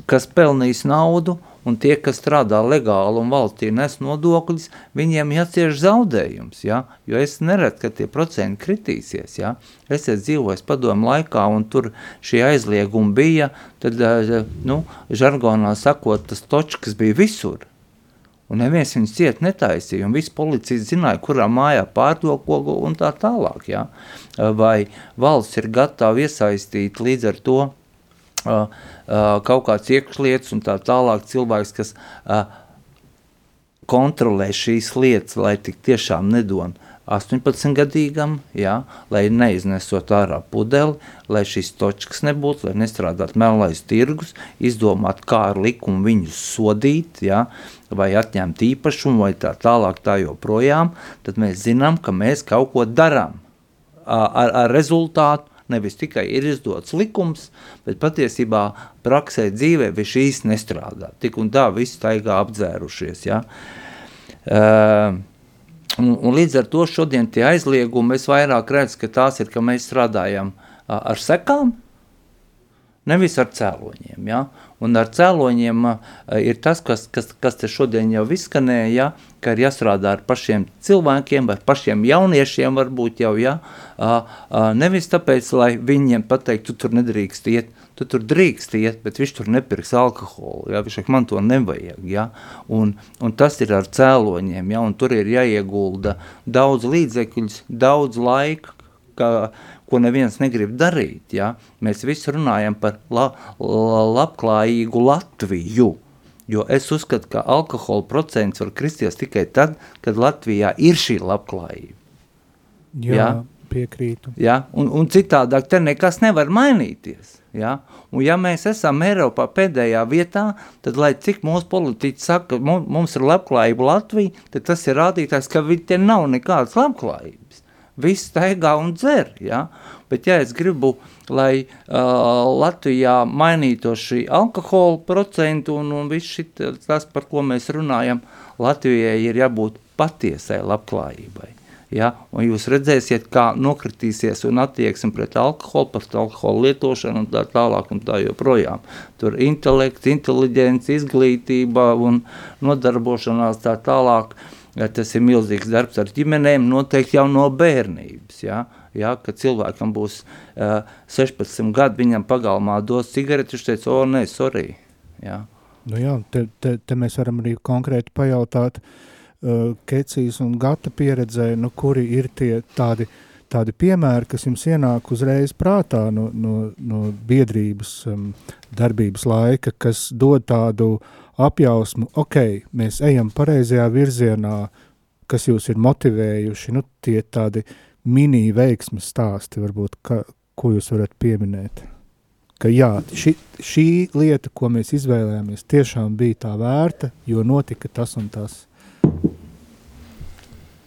kas 0.10 0.30
pelnīs 0.30 0.86
naudu, 0.88 1.40
un 1.68 1.78
tie, 1.80 1.96
kas 2.00 2.20
strādā 2.22 2.60
legāli 2.66 3.22
un 3.22 3.32
valstī 3.34 3.72
nes 3.76 3.98
nodokļus, 4.04 4.70
viņiem 4.98 5.34
jācieš 5.36 5.80
zaudējums, 5.84 6.64
ja? 6.68 6.84
jo 7.10 7.20
es 7.20 7.40
neredzu, 7.44 7.82
ka 7.84 7.94
tie 8.00 8.10
procenti 8.12 8.62
kritīsies. 8.64 9.40
Ja? 9.42 9.56
Es 9.90 10.08
esmu 10.08 10.26
dzīvojis 10.26 10.66
padomu 10.68 11.12
laikā, 11.12 11.48
un 11.52 11.66
tur 11.72 11.92
šie 12.26 12.44
aizliegumi 12.52 13.16
bija, 13.18 13.52
tad, 13.84 14.00
nu, 14.68 14.84
žargonā 15.10 15.76
sakot, 15.80 16.30
tas 16.30 16.46
točkas 16.46 16.98
bija 17.00 17.18
visur. 17.20 17.66
Un 18.50 18.64
neviens 18.64 18.96
viņus 18.96 19.12
ciet 19.14 19.42
netaisīja, 19.46 20.08
un 20.08 20.14
visi 20.16 20.32
policijas 20.34 20.88
zināja, 20.90 21.20
kurā 21.22 21.46
mājā 21.46 21.84
pārdot 21.94 22.42
ko 22.48 22.80
un 22.82 22.96
tā 22.98 23.12
tālāk. 23.14 23.68
Ja? 23.70 23.86
Vai 24.38 24.88
valsts 25.22 25.60
ir 25.62 25.70
gatava 25.70 26.26
iesaistīt 26.26 26.98
līdz 26.98 27.30
ar 27.30 27.44
to 27.46 27.60
kaut 29.50 29.66
kāds 29.68 29.94
iekšlietas 29.94 30.56
un 30.56 30.64
tā 30.66 30.78
tālāk 30.82 31.26
cilvēks, 31.30 31.76
kas 31.78 31.96
kontrolē 33.90 34.52
šīs 34.54 34.94
lietas, 35.00 35.40
lai 35.40 35.56
tik 35.58 35.82
tiešām 35.86 36.30
nedod 36.34 36.78
18-gadīgam, 37.10 38.38
ja, 38.54 38.84
lai 39.10 39.24
neiznesot 39.34 40.12
ārā 40.14 40.38
pudeli, 40.54 41.00
lai 41.32 41.42
šīs 41.48 41.72
točkas 41.80 42.22
nebūtu, 42.28 42.70
lai 42.70 42.76
nestrādātu 42.84 43.40
melnais 43.42 43.82
tirgus, 43.90 44.36
izdomāt, 44.62 45.24
kā 45.26 45.48
ar 45.56 45.62
likumu 45.62 46.06
viņus 46.06 46.38
sodīt, 46.54 47.24
ja, 47.26 47.48
vai 47.90 48.12
atņemt 48.20 48.62
īpašumu, 48.70 49.24
vai 49.26 49.34
tā 49.34 49.56
tālāk 49.58 50.04
tā 50.06 50.20
joprojām, 50.22 50.94
tad 51.26 51.42
mēs 51.42 51.66
zinām, 51.66 51.98
ka 51.98 52.14
mēs 52.14 52.46
kaut 52.46 52.76
ko 52.76 52.86
darām 52.86 53.40
ar, 54.06 54.54
ar 54.54 54.74
rezultātu, 54.74 55.50
nevis 55.70 55.98
tikai 56.00 56.26
ir 56.28 56.48
izdots 56.50 56.96
likums, 56.98 57.50
bet 57.86 58.00
patiesībā 58.02 58.64
praksē 59.06 59.50
dzīvē 59.56 59.92
viņš 59.98 60.16
īsti 60.26 60.52
nestrādā. 60.52 61.14
Tik 61.22 61.40
un 61.42 61.52
tā 61.54 61.70
viss 61.76 62.02
taigā 62.02 62.40
apdzērušies, 62.44 63.26
ja. 63.30 63.44
Uh, 64.50 65.20
Un, 66.00 66.14
un 66.16 66.36
līdz 66.38 66.62
ar 66.62 66.68
to 66.72 66.86
šodien 66.88 67.28
tie 67.28 67.44
aizliegumi, 67.50 68.16
es 68.16 68.28
vairāk 68.30 68.70
redzu, 68.72 69.00
ka 69.02 69.10
tās 69.18 69.42
ir, 69.44 69.50
ka 69.52 69.60
mēs 69.64 69.88
strādājam 69.90 70.54
ar 70.88 71.20
sekām, 71.20 71.74
nevis 73.10 73.38
ar 73.42 73.50
cēloņiem. 73.56 74.30
Ja? 74.30 74.44
Un 74.80 74.96
ar 75.00 75.10
cēloņiem 75.12 75.88
uh, 75.90 76.14
ir 76.40 76.62
tas, 76.64 76.84
kas, 76.86 77.08
kas, 77.12 77.32
kas 77.42 77.60
te 77.60 77.70
šodien 77.72 78.14
jau 78.14 78.26
izskanēja, 78.32 78.90
ja? 78.94 79.10
ka 79.44 79.54
ir 79.56 79.64
jāstrādā 79.66 80.14
ar 80.18 80.24
pašiem 80.28 80.66
cilvēkiem, 80.84 81.50
ar 81.52 81.62
pašiem 81.68 82.04
jauniešiem 82.08 82.80
varbūt 82.80 83.22
jau, 83.24 83.34
ja? 83.40 83.60
nevis 84.76 85.08
tāpēc, 85.12 85.52
lai 85.56 85.70
viņiem 85.78 86.26
pateikt, 86.28 86.68
tu 86.68 86.76
tur 86.80 86.96
nedrīkst 86.98 87.48
iet, 87.52 87.70
tu 88.00 88.08
tur 88.08 88.24
drīkst 88.24 88.76
iet, 88.80 89.02
bet 89.04 89.20
viņš 89.20 89.36
tur 89.38 89.52
nepirks 89.52 89.94
alkoholu, 89.98 90.72
ja? 90.74 90.84
viņš 90.86 91.00
saka, 91.02 91.14
man 91.16 91.28
to 91.30 91.44
nevajag, 91.44 92.04
ja? 92.08 92.30
un, 92.68 92.94
un 93.24 93.36
tas 93.40 93.60
ir 93.64 93.74
ar 93.76 93.88
cēloņiem, 93.88 94.76
ja? 94.76 94.84
un 94.84 94.96
tur 95.00 95.16
ir 95.16 95.28
jāiegulda 95.28 96.18
daudz 96.48 96.88
līdzekļus, 96.88 97.64
daudz 97.68 98.20
laika, 98.20 98.76
ka, 99.20 99.52
ko 99.90 100.00
neviens 100.02 100.40
negrib 100.42 100.76
darīt. 100.80 101.34
Ja? 101.36 101.54
Mēs 101.84 102.06
visi 102.08 102.32
runājam 102.34 102.78
par 102.80 103.00
la, 103.14 103.32
la, 103.60 104.04
labklājīgu 104.20 105.04
Latviju. 105.10 105.92
Jo 106.50 106.66
es 106.72 106.88
uzskatu, 106.94 107.30
ka 107.36 107.44
alkohola 107.46 108.08
procents 108.10 108.62
var 108.64 108.72
kristies 108.74 109.20
tikai 109.20 109.46
tad, 109.54 109.76
kad 110.02 110.18
Latvijā 110.18 110.74
ir 110.82 110.98
šī 110.98 111.20
labklājība. 111.22 111.98
Jā, 113.06 113.16
ja? 113.16 113.28
piekrītu. 113.70 114.34
Ja? 114.42 114.64
Un, 114.74 114.90
un 114.90 115.10
citādāk 115.14 115.70
te 115.70 115.82
nekas 115.84 116.24
nevar 116.24 116.50
mainīties. 116.50 117.38
Ja? 117.54 117.80
Un 118.10 118.24
ja 118.26 118.38
mēs 118.42 118.66
esam 118.70 119.02
Eiropā 119.06 119.46
pēdējā 119.54 120.02
vietā, 120.10 120.46
tad, 120.86 120.98
lai 121.02 121.16
cik 121.18 121.42
mūsu 121.46 121.70
politiķi 121.70 122.26
saka, 122.26 122.60
mums 122.62 123.16
ir 123.18 123.26
labklājība 123.30 123.88
Latvija, 123.92 124.34
tad 124.54 124.68
tas 124.70 124.86
ir 124.90 124.98
rādītājs, 124.98 125.50
ka 125.50 125.62
viņi 125.66 125.86
te 125.94 126.02
nav 126.02 126.28
nekādas 126.34 126.78
labklājības 126.78 127.49
viss 128.02 128.30
staigā 128.32 128.76
un 128.80 128.94
dzer. 128.98 129.34
Ja? 129.44 129.68
Bet, 130.10 130.28
ja 130.30 130.40
es 130.42 130.54
gribu, 130.58 130.96
lai 131.30 131.66
uh, 131.66 132.48
Latvijā 132.60 133.22
mainītos 133.30 134.02
šī 134.10 134.24
alkohola 134.26 134.98
procentu 135.06 135.78
un, 135.82 135.94
un 135.94 136.10
viss 136.12 136.40
šit, 136.40 136.64
tas, 136.88 137.06
par 137.06 137.30
ko 137.30 137.46
mēs 137.46 137.70
runājam, 137.76 138.24
Latvijai 138.60 139.20
ir 139.28 139.40
jābūt 139.40 139.80
patiesai 140.00 140.64
labklājībai. 140.66 141.56
Ja? 141.94 142.12
Un 142.34 142.46
jūs 142.46 142.68
redzēsiet, 142.70 143.28
kā 143.34 143.52
nokritīsies 143.58 144.44
un 144.50 144.62
attieksme 144.62 145.10
pret 145.14 145.38
alkoholu, 145.42 145.90
pret 145.96 146.14
alkoholu 146.22 146.68
lietošanu 146.68 147.26
un 147.26 147.32
tā 147.34 147.46
tālāk 147.50 147.90
un 147.94 148.02
tā 148.06 148.22
joprojām. 148.26 148.84
Tur 149.22 149.38
intelekts, 149.42 150.10
inteliģents, 150.10 150.92
izglītība 151.00 151.92
un 151.98 152.24
nodarbošanās 152.66 153.62
tā 153.66 153.78
tālāk– 153.86 154.34
ja 154.40 154.56
tas 154.88 155.12
ir 155.16 155.24
milzīgs 155.26 155.68
darbs 155.72 156.00
ar 156.00 156.12
ģimenēm, 156.16 156.68
noteikti 156.72 157.18
jau 157.18 157.28
no 157.28 157.50
bērnības. 157.52 158.44
Ja? 158.46 158.64
Ja, 158.96 159.14
kad 159.22 159.38
cilvēkam 159.42 159.92
būs 159.94 160.22
uh, 160.24 160.88
16 161.12 161.74
gadi, 161.76 162.00
viņam 162.04 162.26
pagalmā 162.30 162.80
dos 162.82 163.12
cigareti, 163.14 163.58
viņš 163.58 163.66
teica, 163.68 163.92
o, 163.94 164.06
nē, 164.10 164.24
sorry. 164.30 164.72
Ja. 165.24 165.44
Nu 165.90 166.00
jā, 166.00 166.16
te, 166.32 166.48
te, 166.62 166.78
te 166.80 166.98
mēs 166.98 167.18
varam 167.20 167.42
arī 167.44 167.56
konkrēti 167.66 168.14
pajautāt 168.16 168.80
uh, 168.82 169.76
Kecijas 169.90 170.40
un 170.46 170.56
Gata 170.62 170.92
pieredzē, 170.94 171.52
nu, 171.60 171.72
kuri 171.76 172.06
ir 172.18 172.30
tie 172.36 172.60
tādi, 172.78 173.08
tādi 173.50 173.74
piemēri, 173.74 174.30
kas 174.30 174.46
jums 174.48 174.66
ienāk 174.70 175.12
uzreiz 175.14 175.54
prātā 175.58 176.08
no, 176.14 176.30
no, 176.34 176.72
no 176.78 177.08
biedrības 177.30 177.94
um, 178.12 178.30
darbības 178.76 179.26
laika, 179.30 179.74
kas 179.78 180.10
dod 180.14 180.48
tādu 180.50 180.96
apjausmu, 181.40 182.10
ok, 182.20 182.38
mēs 182.76 183.00
ejam 183.06 183.30
pareizajā 183.36 183.86
virzienā, 183.94 184.56
kas 185.30 185.48
jūs 185.48 185.70
ir 185.72 185.80
motivējuši, 185.80 186.74
nu 186.76 186.84
tie 187.06 187.22
tādi 187.22 187.64
mini 188.10 188.50
veiksmes 188.56 189.08
stāsti 189.14 189.62
varbūt, 189.62 190.00
ka, 190.06 190.24
ko 190.58 190.74
jūs 190.76 190.92
varat 190.94 191.16
pieminēt. 191.22 191.86
Ka 192.60 192.68
jā, 192.72 192.92
ši, 193.16 193.36
šī 193.64 193.88
lieta, 194.20 194.52
ko 194.52 194.68
mēs 194.74 194.92
izvēlējāmies, 194.98 195.64
tiešām 195.72 196.18
bija 196.20 196.42
tā 196.44 196.54
vērta, 196.60 197.14
jo 197.30 197.46
notika 197.48 197.88
tas 197.88 198.18
un 198.20 198.28
tas. 198.34 198.66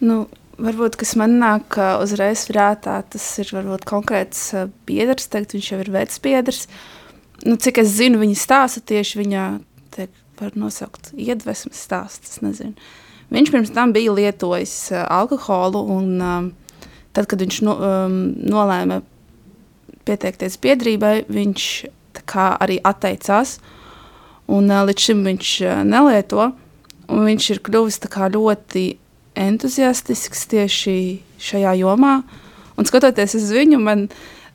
Nu, 0.03 0.25
varbūt, 0.61 0.99
kas 1.01 1.15
man 1.17 1.39
nāk 1.41 1.79
uzreiz 2.03 2.45
prātā, 2.49 2.99
tas 3.09 3.25
ir 3.41 3.49
varbūt 3.55 3.87
konkrēts 3.89 4.51
uh, 4.53 4.67
biedrs, 4.85 5.29
tagad 5.33 5.55
viņš 5.55 5.71
jau 5.71 5.79
ir 5.81 5.93
vecs 5.95 6.21
biedrs. 6.21 6.67
Nu, 7.43 7.57
cik 7.57 7.81
es 7.81 7.95
zinu 7.97 8.21
viņa 8.21 8.37
stāstu, 8.37 8.83
tieši 8.93 9.23
viņa, 9.23 9.47
tiek, 9.95 10.11
var 10.39 10.55
nosaukt 10.59 11.11
iedvesmas 11.13 11.81
stāsts. 11.85 12.39
Viņš 13.33 13.51
pirms 13.53 13.71
tam 13.73 13.93
bija 13.95 14.13
lietojis 14.13 14.75
uh, 14.93 15.05
alkoholu 15.09 15.81
un 15.95 16.09
um, 16.21 16.51
tad, 17.13 17.27
kad 17.29 17.41
viņš 17.41 17.61
no, 17.65 17.77
um, 17.77 18.17
nolēma 18.43 19.01
pieteikties 20.07 20.59
biedrībai, 20.61 21.23
viņš 21.31 21.69
arī 22.33 22.77
atteicās 22.85 23.57
un 24.51 24.69
uh, 24.69 24.83
līdz 24.87 25.07
šim 25.07 25.23
viņš 25.27 25.53
uh, 25.63 25.81
nelieto, 25.87 26.51
un 27.09 27.25
viņš 27.27 27.49
ir 27.55 27.63
kļuvis 27.65 28.01
ļoti 28.35 28.85
entuziastisks 29.39 30.45
tieši 30.51 30.95
šajā 31.41 31.73
jomā. 31.81 32.21
Un 32.77 32.89
skatoties 32.89 33.35
uz 33.37 33.51
viņu, 33.53 33.79
man 33.81 34.07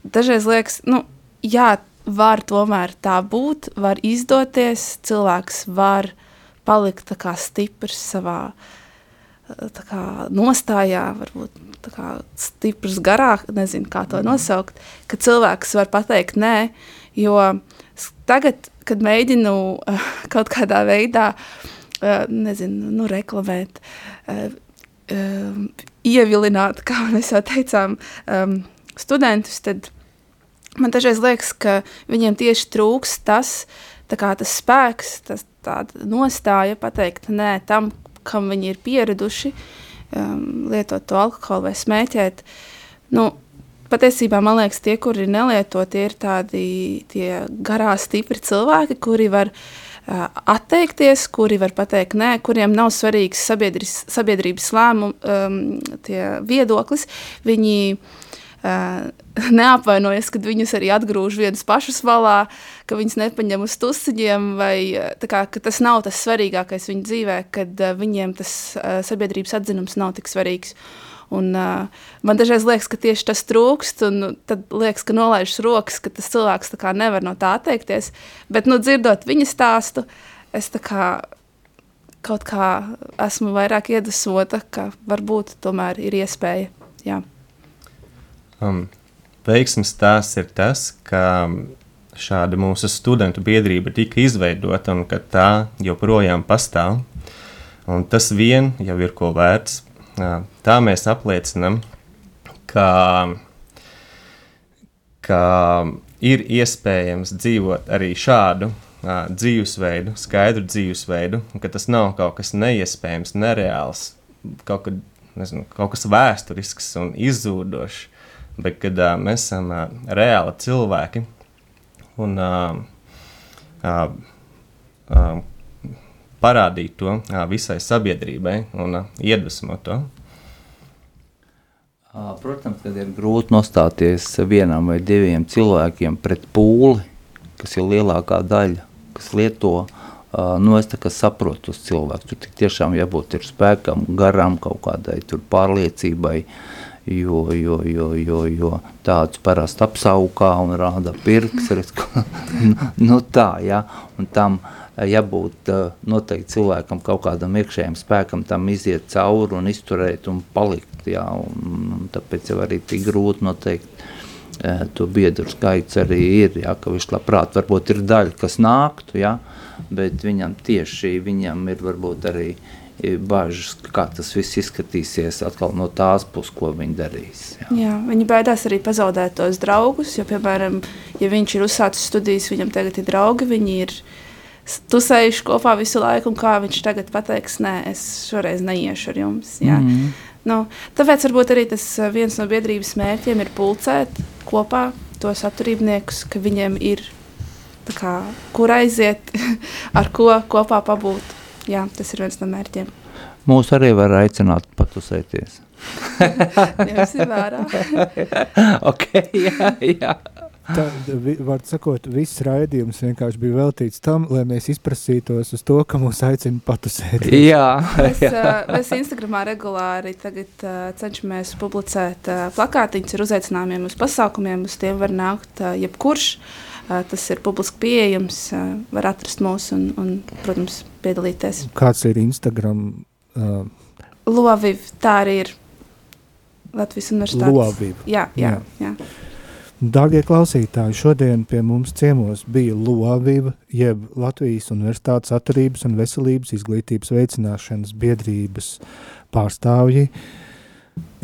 dažreiz 0.03 0.47
liekas, 0.49 0.81
nu, 0.87 1.05
jā, 1.43 1.77
var 2.09 2.43
tomēr 2.49 2.95
tā 3.05 3.19
būt, 3.23 3.73
var 3.77 4.01
izdoties, 4.07 4.97
cilvēks 5.07 5.67
var 5.77 6.11
palikt 6.69 7.13
kā 7.21 7.35
stiprs 7.39 7.99
savā 8.15 8.41
kā, 9.89 10.29
nostājā, 10.35 11.05
varbūt 11.19 11.91
kā 11.95 12.19
stiprs 12.37 12.99
garā, 13.05 13.39
nezinu, 13.53 13.89
kā 13.91 14.05
to 14.09 14.21
nosaukt, 14.27 14.81
ka 15.09 15.17
cilvēks 15.17 15.75
var 15.79 15.89
pateikt 15.93 16.37
nē, 16.37 16.71
jo 17.17 17.37
tagad, 18.29 18.69
kad 18.89 19.05
mēģinu 19.05 19.55
uh, 19.77 20.09
kaut 20.33 20.53
kādā 20.53 20.85
veidā, 20.89 21.33
uh, 21.35 22.25
nezinu, 22.29 22.93
nu, 22.95 23.09
reklamēt, 23.11 23.81
um, 24.29 25.69
ievilināt, 26.09 26.83
kā 26.89 27.09
mēs 27.13 27.33
jau 27.35 27.45
teicām, 27.45 27.97
um, 28.27 28.61
studentus, 28.99 29.63
tad 29.65 29.91
man 30.77 30.93
dažreiz 30.95 31.21
liekas, 31.23 31.53
ka 31.57 31.81
viņiem 32.11 32.37
tieši 32.39 32.69
trūks 32.75 33.19
tas, 33.27 33.67
kā, 34.11 34.35
tas 34.39 34.53
spēks, 34.61 35.19
tas 35.29 35.45
tāda 35.65 36.07
nostāja 36.09 36.79
pateikt 36.81 37.31
nē 37.33 37.59
tam, 37.69 37.93
kam 38.29 38.51
viņi 38.53 38.73
ir 38.73 38.81
pieraduši, 38.85 39.53
um, 40.17 40.71
lietot 40.73 41.07
to 41.09 41.19
alkoholu 41.19 41.69
vai 41.69 41.75
smēķēt. 41.77 42.45
Nu, 43.17 43.31
patiesībā 43.93 44.41
man 44.45 44.61
liekas, 44.61 44.83
tie, 44.85 44.99
kuri 45.01 45.29
nelieto, 45.31 45.85
tie 45.89 46.09
ir 46.11 46.17
tādi 46.21 46.65
tie 47.13 47.45
garā, 47.65 47.95
stipri 48.01 48.41
cilvēki, 48.45 48.99
kuri 49.01 49.31
var 49.33 49.53
uh, 49.53 50.29
atteikties, 50.45 51.25
kuri 51.33 51.61
var 51.61 51.73
pateikt 51.77 52.19
nē, 52.19 52.37
kuriem 52.45 52.77
nav 52.77 52.93
svarīgs 52.97 53.47
sabiedrības 53.49 54.73
lēmums, 54.77 55.21
um, 55.25 55.61
viedoklis. 56.49 57.09
Viņi 57.49 57.79
uh, 57.97 58.17
neapvainojas, 59.61 60.31
kad 60.35 60.47
viņus 60.49 60.75
arī 60.79 60.93
atgrūž 60.95 61.39
vienus 61.39 61.65
pašus 61.67 62.01
valā, 62.07 62.49
ka 62.91 62.99
viņus 62.99 63.19
nepaņem 63.23 63.67
uz 63.67 63.77
tusiņiem, 63.81 64.49
vai 64.59 64.77
kā, 65.31 65.45
tas 65.47 65.83
nav 65.85 66.03
tas 66.07 66.23
svarīgākais 66.25 66.89
viņu 66.91 67.05
dzīvē, 67.07 67.39
kad 67.55 67.85
viņiem 68.01 68.35
tas 68.39 68.51
sabiedrības 69.07 69.55
atzinums 69.61 69.99
nav 70.01 70.17
tik 70.19 70.31
svarīgs. 70.31 70.75
Un, 71.31 71.53
uh, 71.53 71.89
man 72.23 72.39
dažreiz 72.41 72.65
liekas, 72.65 72.89
ka 72.89 72.97
tieši 72.97 73.27
tas 73.29 73.43
trūkst, 73.45 74.01
un 74.07 74.37
tad 74.49 74.65
liekas, 74.73 75.05
ka 75.05 75.17
nolaižas 75.17 75.61
rokas, 75.65 75.99
ka 76.01 76.13
tas 76.13 76.31
cilvēks 76.33 76.73
nevar 76.97 77.25
no 77.25 77.35
tā 77.37 77.59
atteikties. 77.59 78.13
Bet, 78.49 78.65
nu, 78.65 78.79
dzirdot 78.81 79.29
viņa 79.29 79.45
stāstu, 79.45 80.07
es 80.57 80.73
kā, 80.73 81.21
kaut 82.25 82.49
kā 82.49 82.97
esmu 83.21 83.53
vairāk 83.53 83.93
iedvesmota, 83.93 84.63
ka 84.71 84.91
varbūt 85.05 85.59
tomēr 85.61 86.01
ir 86.01 86.17
iespēja. 86.17 86.73
Jā. 87.05 87.21
Um, 88.61 88.87
veiksmes 89.47 89.93
stāsts 89.95 90.39
ir 90.41 90.49
tas, 90.55 90.93
ka 91.07 91.49
šāda 92.19 92.59
mūsu 92.59 92.91
studentu 92.91 93.43
biedrība 93.45 93.93
tika 93.95 94.21
izveidota 94.25 94.97
un 94.97 95.05
ka 95.09 95.21
tā 95.23 95.51
joprojām 95.83 96.43
pastāv. 96.47 97.05
Un 97.89 98.03
tas 98.05 98.33
vien 98.35 98.75
jau 98.85 98.99
ir 99.01 99.15
ko 99.17 99.31
vērts 99.33 99.85
Tā 100.67 100.79
mēs 100.83 101.07
apliecinam, 101.11 101.79
ka, 102.71 102.89
ka 105.23 105.43
ir 106.19 106.43
iespējams 106.59 107.35
dzīvot 107.37 107.91
arī 107.95 108.11
šādu 108.19 108.71
uh, 108.73 109.29
dzīvesveidu, 109.31 110.17
skaidru 110.19 110.65
dzīvesveidu, 110.67 111.43
un 111.55 111.63
ka 111.63 111.71
tas 111.71 111.87
nav 111.91 112.17
kaut 112.19 112.39
kas 112.41 112.51
neiespējams, 112.57 113.37
nereāls, 113.39 114.09
kaut, 114.67 114.89
kad, 114.89 114.99
nezinu, 115.39 115.67
kaut 115.77 115.95
kas 115.95 116.09
vēsturisks 116.11 116.91
un 116.99 117.13
izzūdošs, 117.15 118.09
bet 118.59 118.81
kad 118.83 118.99
uh, 118.99 119.15
mēs 119.21 119.49
esam 119.49 119.73
uh, 119.73 119.87
reāli 120.19 120.55
cilvēki 120.65 121.25
un 122.19 122.39
uh, 122.43 122.79
uh, 123.83 124.07
uh, 125.15 125.41
parādīt 126.43 126.97
to 126.99 127.19
uh, 127.19 127.43
visai 127.51 127.79
sabiedrībai 127.83 128.59
un 128.79 129.03
uh, 129.03 129.11
iedvesmot 129.23 129.85
to. 129.87 130.01
Protams, 132.43 132.81
kad 132.83 132.97
ir 132.99 133.11
grūti 133.15 133.53
nostāties 133.55 134.25
vienam 134.49 134.89
vai 134.91 134.97
diviem 134.99 135.45
cilvēkiem 135.47 136.17
pret 136.19 136.49
pūli, 136.57 137.05
kas 137.61 137.77
ir 137.77 137.85
lielākā 137.87 138.41
daļa, 138.49 138.87
kas 139.15 139.29
lieto, 139.39 139.73
nu 140.65 140.75
es 140.81 140.89
tā 140.91 140.99
kā 140.99 141.13
saprotu 141.15 141.69
tos 141.69 141.83
cilvēkus, 141.87 142.33
tur 142.33 142.57
tiešām 142.59 142.97
jābūt 142.99 143.39
ir 143.39 143.47
spēkam, 143.47 144.03
garam 144.19 144.57
kaut 144.59 144.81
kādai 144.89 145.21
tur 145.31 145.45
pārliecībai, 145.53 146.41
jo, 147.09 147.47
jo, 147.57 147.81
jo, 147.89 148.11
jo, 148.15 148.43
jo. 148.47 148.73
Tāds 149.07 149.41
parasti 149.43 149.85
apsaukā 149.87 150.53
un 150.65 150.77
rāda 150.79 151.15
pirks, 151.25 151.73
nu, 153.09 153.21
tā, 153.33 153.51
ja, 153.65 153.85
un 154.19 154.29
tam, 154.33 154.61
uh, 154.63 154.89
jābūt 155.07 155.71
noteikti 156.09 156.57
cilvēkam 156.57 157.01
kaut 157.05 157.23
kādam 157.27 157.57
iekšējam 157.61 157.97
spēkam 157.99 158.43
tam 158.47 158.67
iziet 158.73 159.07
cauri 159.13 159.59
un 159.59 159.71
izturēt 159.71 160.27
un 160.31 160.41
palikt, 160.55 161.07
jā, 161.07 161.23
un, 161.23 161.93
un 161.99 162.09
tāpēc 162.13 162.51
jau 162.51 162.59
arī 162.65 162.81
tik 162.81 163.05
grūti 163.07 163.47
noteikt 163.47 164.07
to 164.99 165.07
biedru 165.07 165.47
skaits 165.47 166.01
arī 166.03 166.19
ir, 166.41 166.57
jā, 166.65 166.75
ka 166.75 166.91
viņš 166.91 167.13
labprāt 167.15 167.55
varbūt 167.61 167.93
ir 167.95 168.03
daļa, 168.11 168.35
kas 168.41 168.59
nāktu, 168.59 169.21
jā, 169.21 169.37
bet 169.95 170.25
viņam 170.25 170.57
tieši, 170.67 171.15
viņam 171.23 171.63
ir 171.71 171.85
varbūt 171.85 172.27
arī 172.33 172.49
bažas, 172.99 173.77
kā 173.95 174.09
tas 174.11 174.33
viss 174.35 174.59
izskatīsies 174.59 175.43
atkal 175.47 175.75
no 175.77 175.87
tās 175.87 176.25
puses, 176.27 176.51
ko 176.55 176.73
viņi 176.75 176.97
darīs. 176.99 177.43
Jā. 177.61 177.69
jā, 177.79 177.93
viņi 178.09 178.27
baidās 178.29 178.67
arī 178.67 178.81
pazaudēt 178.83 179.37
tos 179.39 179.61
draugus, 179.63 180.17
jo, 180.19 180.27
piemēram, 180.27 180.81
ja 181.23 181.31
viņš 181.31 181.55
ir 181.55 181.67
uzsācis 181.69 182.09
studijas, 182.11 182.51
viņam 182.51 182.73
tagad 182.75 182.99
ir 182.99 183.07
draugi, 183.07 183.47
viņi 183.49 183.77
ir 183.85 183.95
tusējuši 184.93 185.45
kopā 185.47 185.77
visu 185.79 186.03
laiku, 186.03 186.33
un 186.33 186.39
kā 186.39 186.57
viņš 186.65 186.81
tagad 186.85 187.13
pateiks, 187.15 187.61
nē, 187.65 187.77
es 187.93 188.03
šoreiz 188.29 188.65
neiešu 188.65 189.13
ar 189.15 189.23
jums. 189.23 189.55
Jā. 189.63 189.79
Mm 189.79 189.89
-hmm. 189.89 190.11
nu, 190.51 190.59
tāpēc 190.99 191.29
varbūt 191.29 191.55
arī 191.55 191.69
tas 191.71 191.87
eh, 191.99 192.11
viens 192.11 192.39
no 192.39 192.47
biedrības 192.47 192.97
mērķiem 192.97 193.41
ir 193.41 193.55
pulcēt 193.57 194.11
kopā 194.45 194.91
tos 195.21 195.45
atturībniekus, 195.45 196.25
ka 196.25 196.39
viņiem 196.39 196.77
ir 196.81 197.03
kā, 197.95 198.23
kur 198.53 198.71
aiziet, 198.71 199.21
ar 200.01 200.11
ko 200.13 200.43
kopā 200.49 200.83
pabūt. 200.83 201.38
Jā, 201.69 201.85
tas 201.97 202.15
ir 202.15 202.25
viens 202.25 202.41
no 202.41 202.49
mērķiem. 202.51 202.91
Mūs 203.49 203.73
arī 203.77 203.95
var 203.97 204.13
aicināt 204.23 204.67
patusēties. 204.77 205.63
Ņemsim 206.89 207.31
vērā. 207.31 207.63
ok, 208.91 209.09
jā, 209.37 209.73
jā. 209.85 210.13
Tā, 210.69 210.85
var 211.49 211.63
sakot, 211.65 212.11
viss 212.13 212.43
raidījums 212.45 212.99
vienkārši 213.01 213.41
bija 213.41 213.57
veltīts 213.57 214.03
tam, 214.05 214.27
lai 214.29 214.43
mēs 214.49 214.69
izprasītos 214.75 215.55
uz 215.57 215.65
to, 215.65 215.79
ka 215.89 216.01
mūs 216.03 216.21
aicina 216.29 216.61
patusēt. 216.65 217.25
Jā. 217.33 217.79
mēs, 217.97 218.21
uh, 218.29 218.69
mēs 218.75 218.93
Instagramā 218.99 219.47
regulāri 219.49 220.13
tagad 220.21 220.65
uh, 220.69 220.79
cenšamies 221.01 221.55
publicēt 221.61 222.29
uh, 222.29 222.49
plakātiņus 222.57 223.17
ar 223.17 223.25
uzaicinājumiem 223.29 223.89
uz 223.89 223.97
pasākumiem, 224.01 224.69
uz 224.69 224.77
tiem 224.81 225.01
var 225.01 225.15
nākt 225.15 225.65
uh, 225.65 225.73
jebkurš. 225.79 226.35
Uh, 226.37 226.68
tas 226.89 227.25
ir 227.33 227.43
publiski 227.45 227.81
pieejams, 227.85 228.41
uh, 228.57 228.75
var 228.95 229.11
atrast 229.13 229.43
mūs 229.45 229.71
un, 229.77 229.89
un, 230.01 230.13
protams, 230.45 230.83
piedalīties. 231.05 231.67
Kāds 231.79 232.05
ir 232.09 232.21
Instagram? 232.21 232.85
Uh... 233.37 233.65
Loviv, 234.29 234.91
tā 235.01 235.21
arī 235.23 235.39
ir 235.45 235.55
Latvijas 236.77 237.13
universitātes. 237.15 237.55
Loviv. 237.55 238.05
Jā, 238.09 238.29
jā, 238.37 238.59
jā. 238.81 238.93
jā. 238.93 239.09
Dārgie 239.79 240.25
klausītāji, 240.27 240.97
šodien 240.99 241.45
pie 241.47 241.61
mums 241.63 241.93
ciemos 241.95 242.41
bija 242.51 242.75
Loavība, 242.75 243.53
jeb 243.71 244.09
Latvijas 244.19 244.73
Universitātes 244.75 245.31
atturības 245.37 245.87
un 245.87 245.95
veselības 246.01 246.51
izglītības 246.57 247.13
veicināšanas 247.15 247.93
biedrības 247.95 248.73
pārstāvji. 249.31 250.09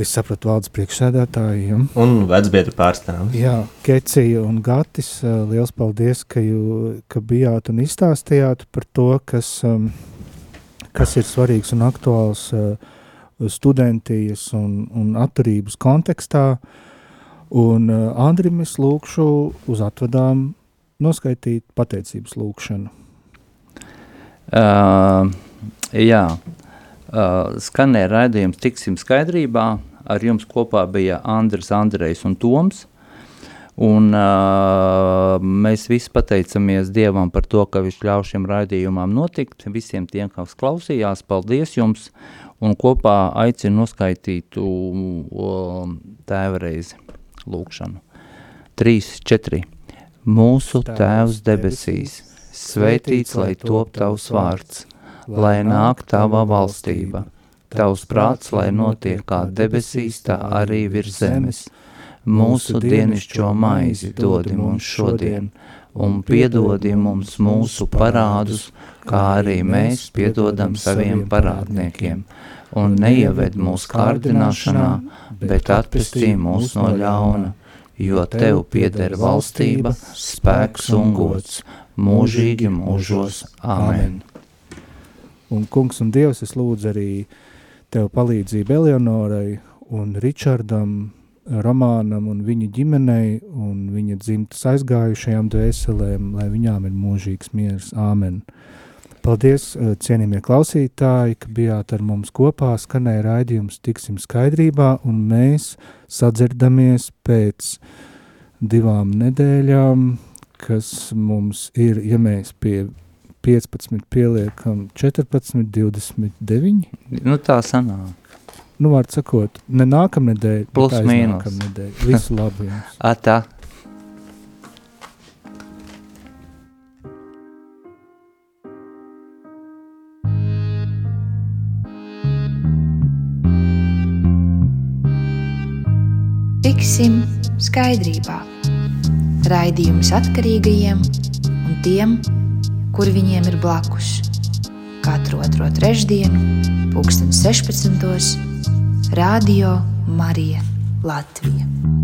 Es 0.01 0.11
sapratu 0.15 0.51
valdes 0.51 0.73
priekšsēdētājiem. 0.75 1.87
Un 2.01 2.17
vecbiedru 2.31 2.75
pārstāvji. 2.79 3.43
Jā, 3.45 3.61
Kecija 3.87 4.43
un 4.43 4.59
Gatis, 4.65 5.19
liels 5.23 5.75
paldies, 5.77 6.25
ka, 6.27 6.43
jū, 6.43 6.97
ka 7.11 7.23
bijāt 7.23 7.71
un 7.73 7.83
izstāstījāt 7.85 8.67
par 8.75 8.89
to, 8.97 9.09
kas, 9.25 9.61
kas 10.97 11.17
ir 11.21 11.29
svarīgs 11.29 11.75
un 11.77 11.87
aktuāls 11.87 12.49
studentijas 13.51 14.49
un, 14.57 14.85
un 14.95 15.15
atturības 15.21 15.79
kontekstā. 15.81 16.47
Un 17.55 17.91
uh, 17.93 18.11
Andrim 18.19 18.63
es 18.65 18.77
lūkšu 18.83 19.27
uz 19.71 19.83
atvadām 19.85 20.49
noskaitīt 21.05 21.65
pateicības 21.79 22.37
lūkšanu. 22.41 22.91
Uh, 24.55 25.31
jā, 25.95 26.25
skanēja 27.65 28.11
raidījums 28.11 28.61
Tiksim 28.63 28.99
skaidrībā. 29.01 29.69
Ar 30.05 30.25
jums 30.25 30.45
kopā 30.45 30.85
bija 30.91 31.23
Andris, 31.25 31.71
Andrejs 31.73 32.27
un 32.29 32.35
Toms. 32.37 32.85
Un, 33.75 34.13
uh, 34.15 35.43
mēs 35.43 35.89
visi 35.91 36.13
pateicamies 36.15 36.93
Dievam 36.95 37.33
par 37.35 37.47
to, 37.51 37.65
ka 37.67 37.83
Viņš 37.83 37.97
ļauj 38.07 38.29
šiem 38.31 38.47
raidījumam 38.47 39.15
notikt. 39.17 39.67
Visiem 39.67 40.07
tiem, 40.07 40.31
kas 40.31 40.55
klausījās, 40.55 41.25
paldies 41.27 41.75
jums! 41.79 42.11
Un 42.63 42.77
kopā 42.79 43.33
aicinu 43.43 43.83
noskaitīt 43.83 44.57
uh, 44.61 45.91
tēvreizi 46.31 47.01
lūkšanu. 47.51 47.99
3, 48.79 49.11
4. 49.27 49.61
Mūsu 50.25 50.81
Tēvs 50.87 51.43
debesīs, 51.45 52.15
svētīts 52.55 53.35
lai 53.37 53.53
top 53.61 53.91
tavs 53.95 54.31
vārds, 54.33 54.85
lai 55.29 55.63
nāk 55.67 56.05
tava 56.09 56.45
valstība, 56.49 57.25
tavs 57.73 58.05
prāts, 58.11 58.53
lai 58.55 58.71
notiek 58.73 59.25
kā 59.27 59.45
debesīs, 59.51 60.23
tā 60.27 60.39
arī 60.63 60.87
virs 60.93 61.21
zemes. 61.23 61.65
Mūsu 62.25 62.81
dienišķo 62.81 63.51
maizi 63.53 64.15
dodi 64.17 64.55
mums 64.57 64.85
šodien, 64.89 65.51
un 65.95 66.23
piedodi 66.25 66.95
mums 66.97 67.37
mūsu 67.37 67.87
parādus, 67.93 68.71
kā 69.05 69.21
arī 69.41 69.59
mēs 69.67 70.09
piedodam 70.15 70.79
saviem 70.81 71.27
parādniekiem, 71.29 72.25
un 72.81 72.97
neieved 72.97 73.59
mūsu 73.61 73.93
kārdināšanā, 73.93 74.89
bet 75.43 75.69
atpestī 75.71 76.33
mūs 76.41 76.75
no 76.79 76.89
ļauna, 76.97 77.53
jo 78.01 78.25
Tev 78.27 78.65
pieder 78.73 79.15
valstība, 79.21 79.93
spēks 80.19 80.91
un 80.97 81.13
gods, 81.15 81.61
mūžīgi 82.01 82.73
mūžos. 82.73 83.45
Āmen. 83.63 84.23
Un 85.55 85.67
kungs 85.71 86.01
un 86.03 86.11
Dievs, 86.15 86.43
es 86.43 86.57
lūdzu 86.59 86.91
arī 86.91 87.11
Tev 87.95 88.09
palīdzību 88.11 88.75
Eleonorai 88.75 89.59
un 89.95 90.17
Ričardam, 90.19 91.13
Romānam 91.45 92.31
un 92.33 92.41
viņa 92.43 92.71
ģimenei 92.73 93.37
un 93.53 93.91
viņa 93.93 94.17
dzimtas 94.23 94.65
aizgājušajām 94.73 95.51
dvēselēm, 95.53 96.33
lai 96.39 96.49
viņām 96.49 96.89
ir 96.89 96.95
mūžīgs 96.97 97.53
miers. 97.55 97.93
Āmen. 97.93 98.41
Paldies, 99.25 99.71
cienījamie 99.77 100.41
klausītāji, 100.45 101.39
ka 101.41 101.53
bijāt 101.57 101.95
ar 101.97 102.03
mums 102.05 102.33
kopā, 102.35 102.73
skanēja 102.81 103.23
raidījums 103.29 103.79
Tiksim 103.85 104.19
skaidrībā, 104.21 104.99
un 105.05 105.23
mēs 105.31 105.75
sadzirdamies 106.13 107.11
pēc 107.25 107.77
divām 108.61 109.15
nedēļām, 109.21 110.11
kas 110.65 111.13
mums 111.17 111.69
ir, 111.77 112.03
ja 112.05 112.19
mēs 112.21 112.57
pie 112.57 112.87
15 113.45 114.01
pieliekam 114.13 114.87
14, 114.97 115.65
29. 115.75 116.87
Nu 117.25 117.37
tā 117.39 117.59
sanāk. 117.65 118.13
Nu, 118.81 118.91
var 118.91 119.07
sakot, 119.07 119.61
ne 119.71 119.85
nākamnedēļ, 119.87 120.65
Plus 120.75 120.91
bet 120.97 121.05
mīnus. 121.07 121.45
aiznākamnedēļ. 121.45 121.91
Visu 122.09 122.35
labu 122.35 122.67
jums! 122.67 122.97
Atā. 123.13 123.43
Tiksim 136.65 137.21
skaidrībā. 137.61 138.39
Raidījums 139.53 140.11
atkarīgajiem 140.17 141.01
un 141.53 141.75
tiem, 141.85 142.15
kur 142.95 143.11
viņiem 143.11 143.49
ir 143.51 143.59
blakus. 143.63 144.21
Katru 145.05 145.43
otro 145.43 145.67
trešdienu, 145.75 146.41
pulksten 146.95 147.35
16. 147.35 149.11
Radio 149.19 149.77
Marija 150.07 150.63
Latvija. 151.03 152.04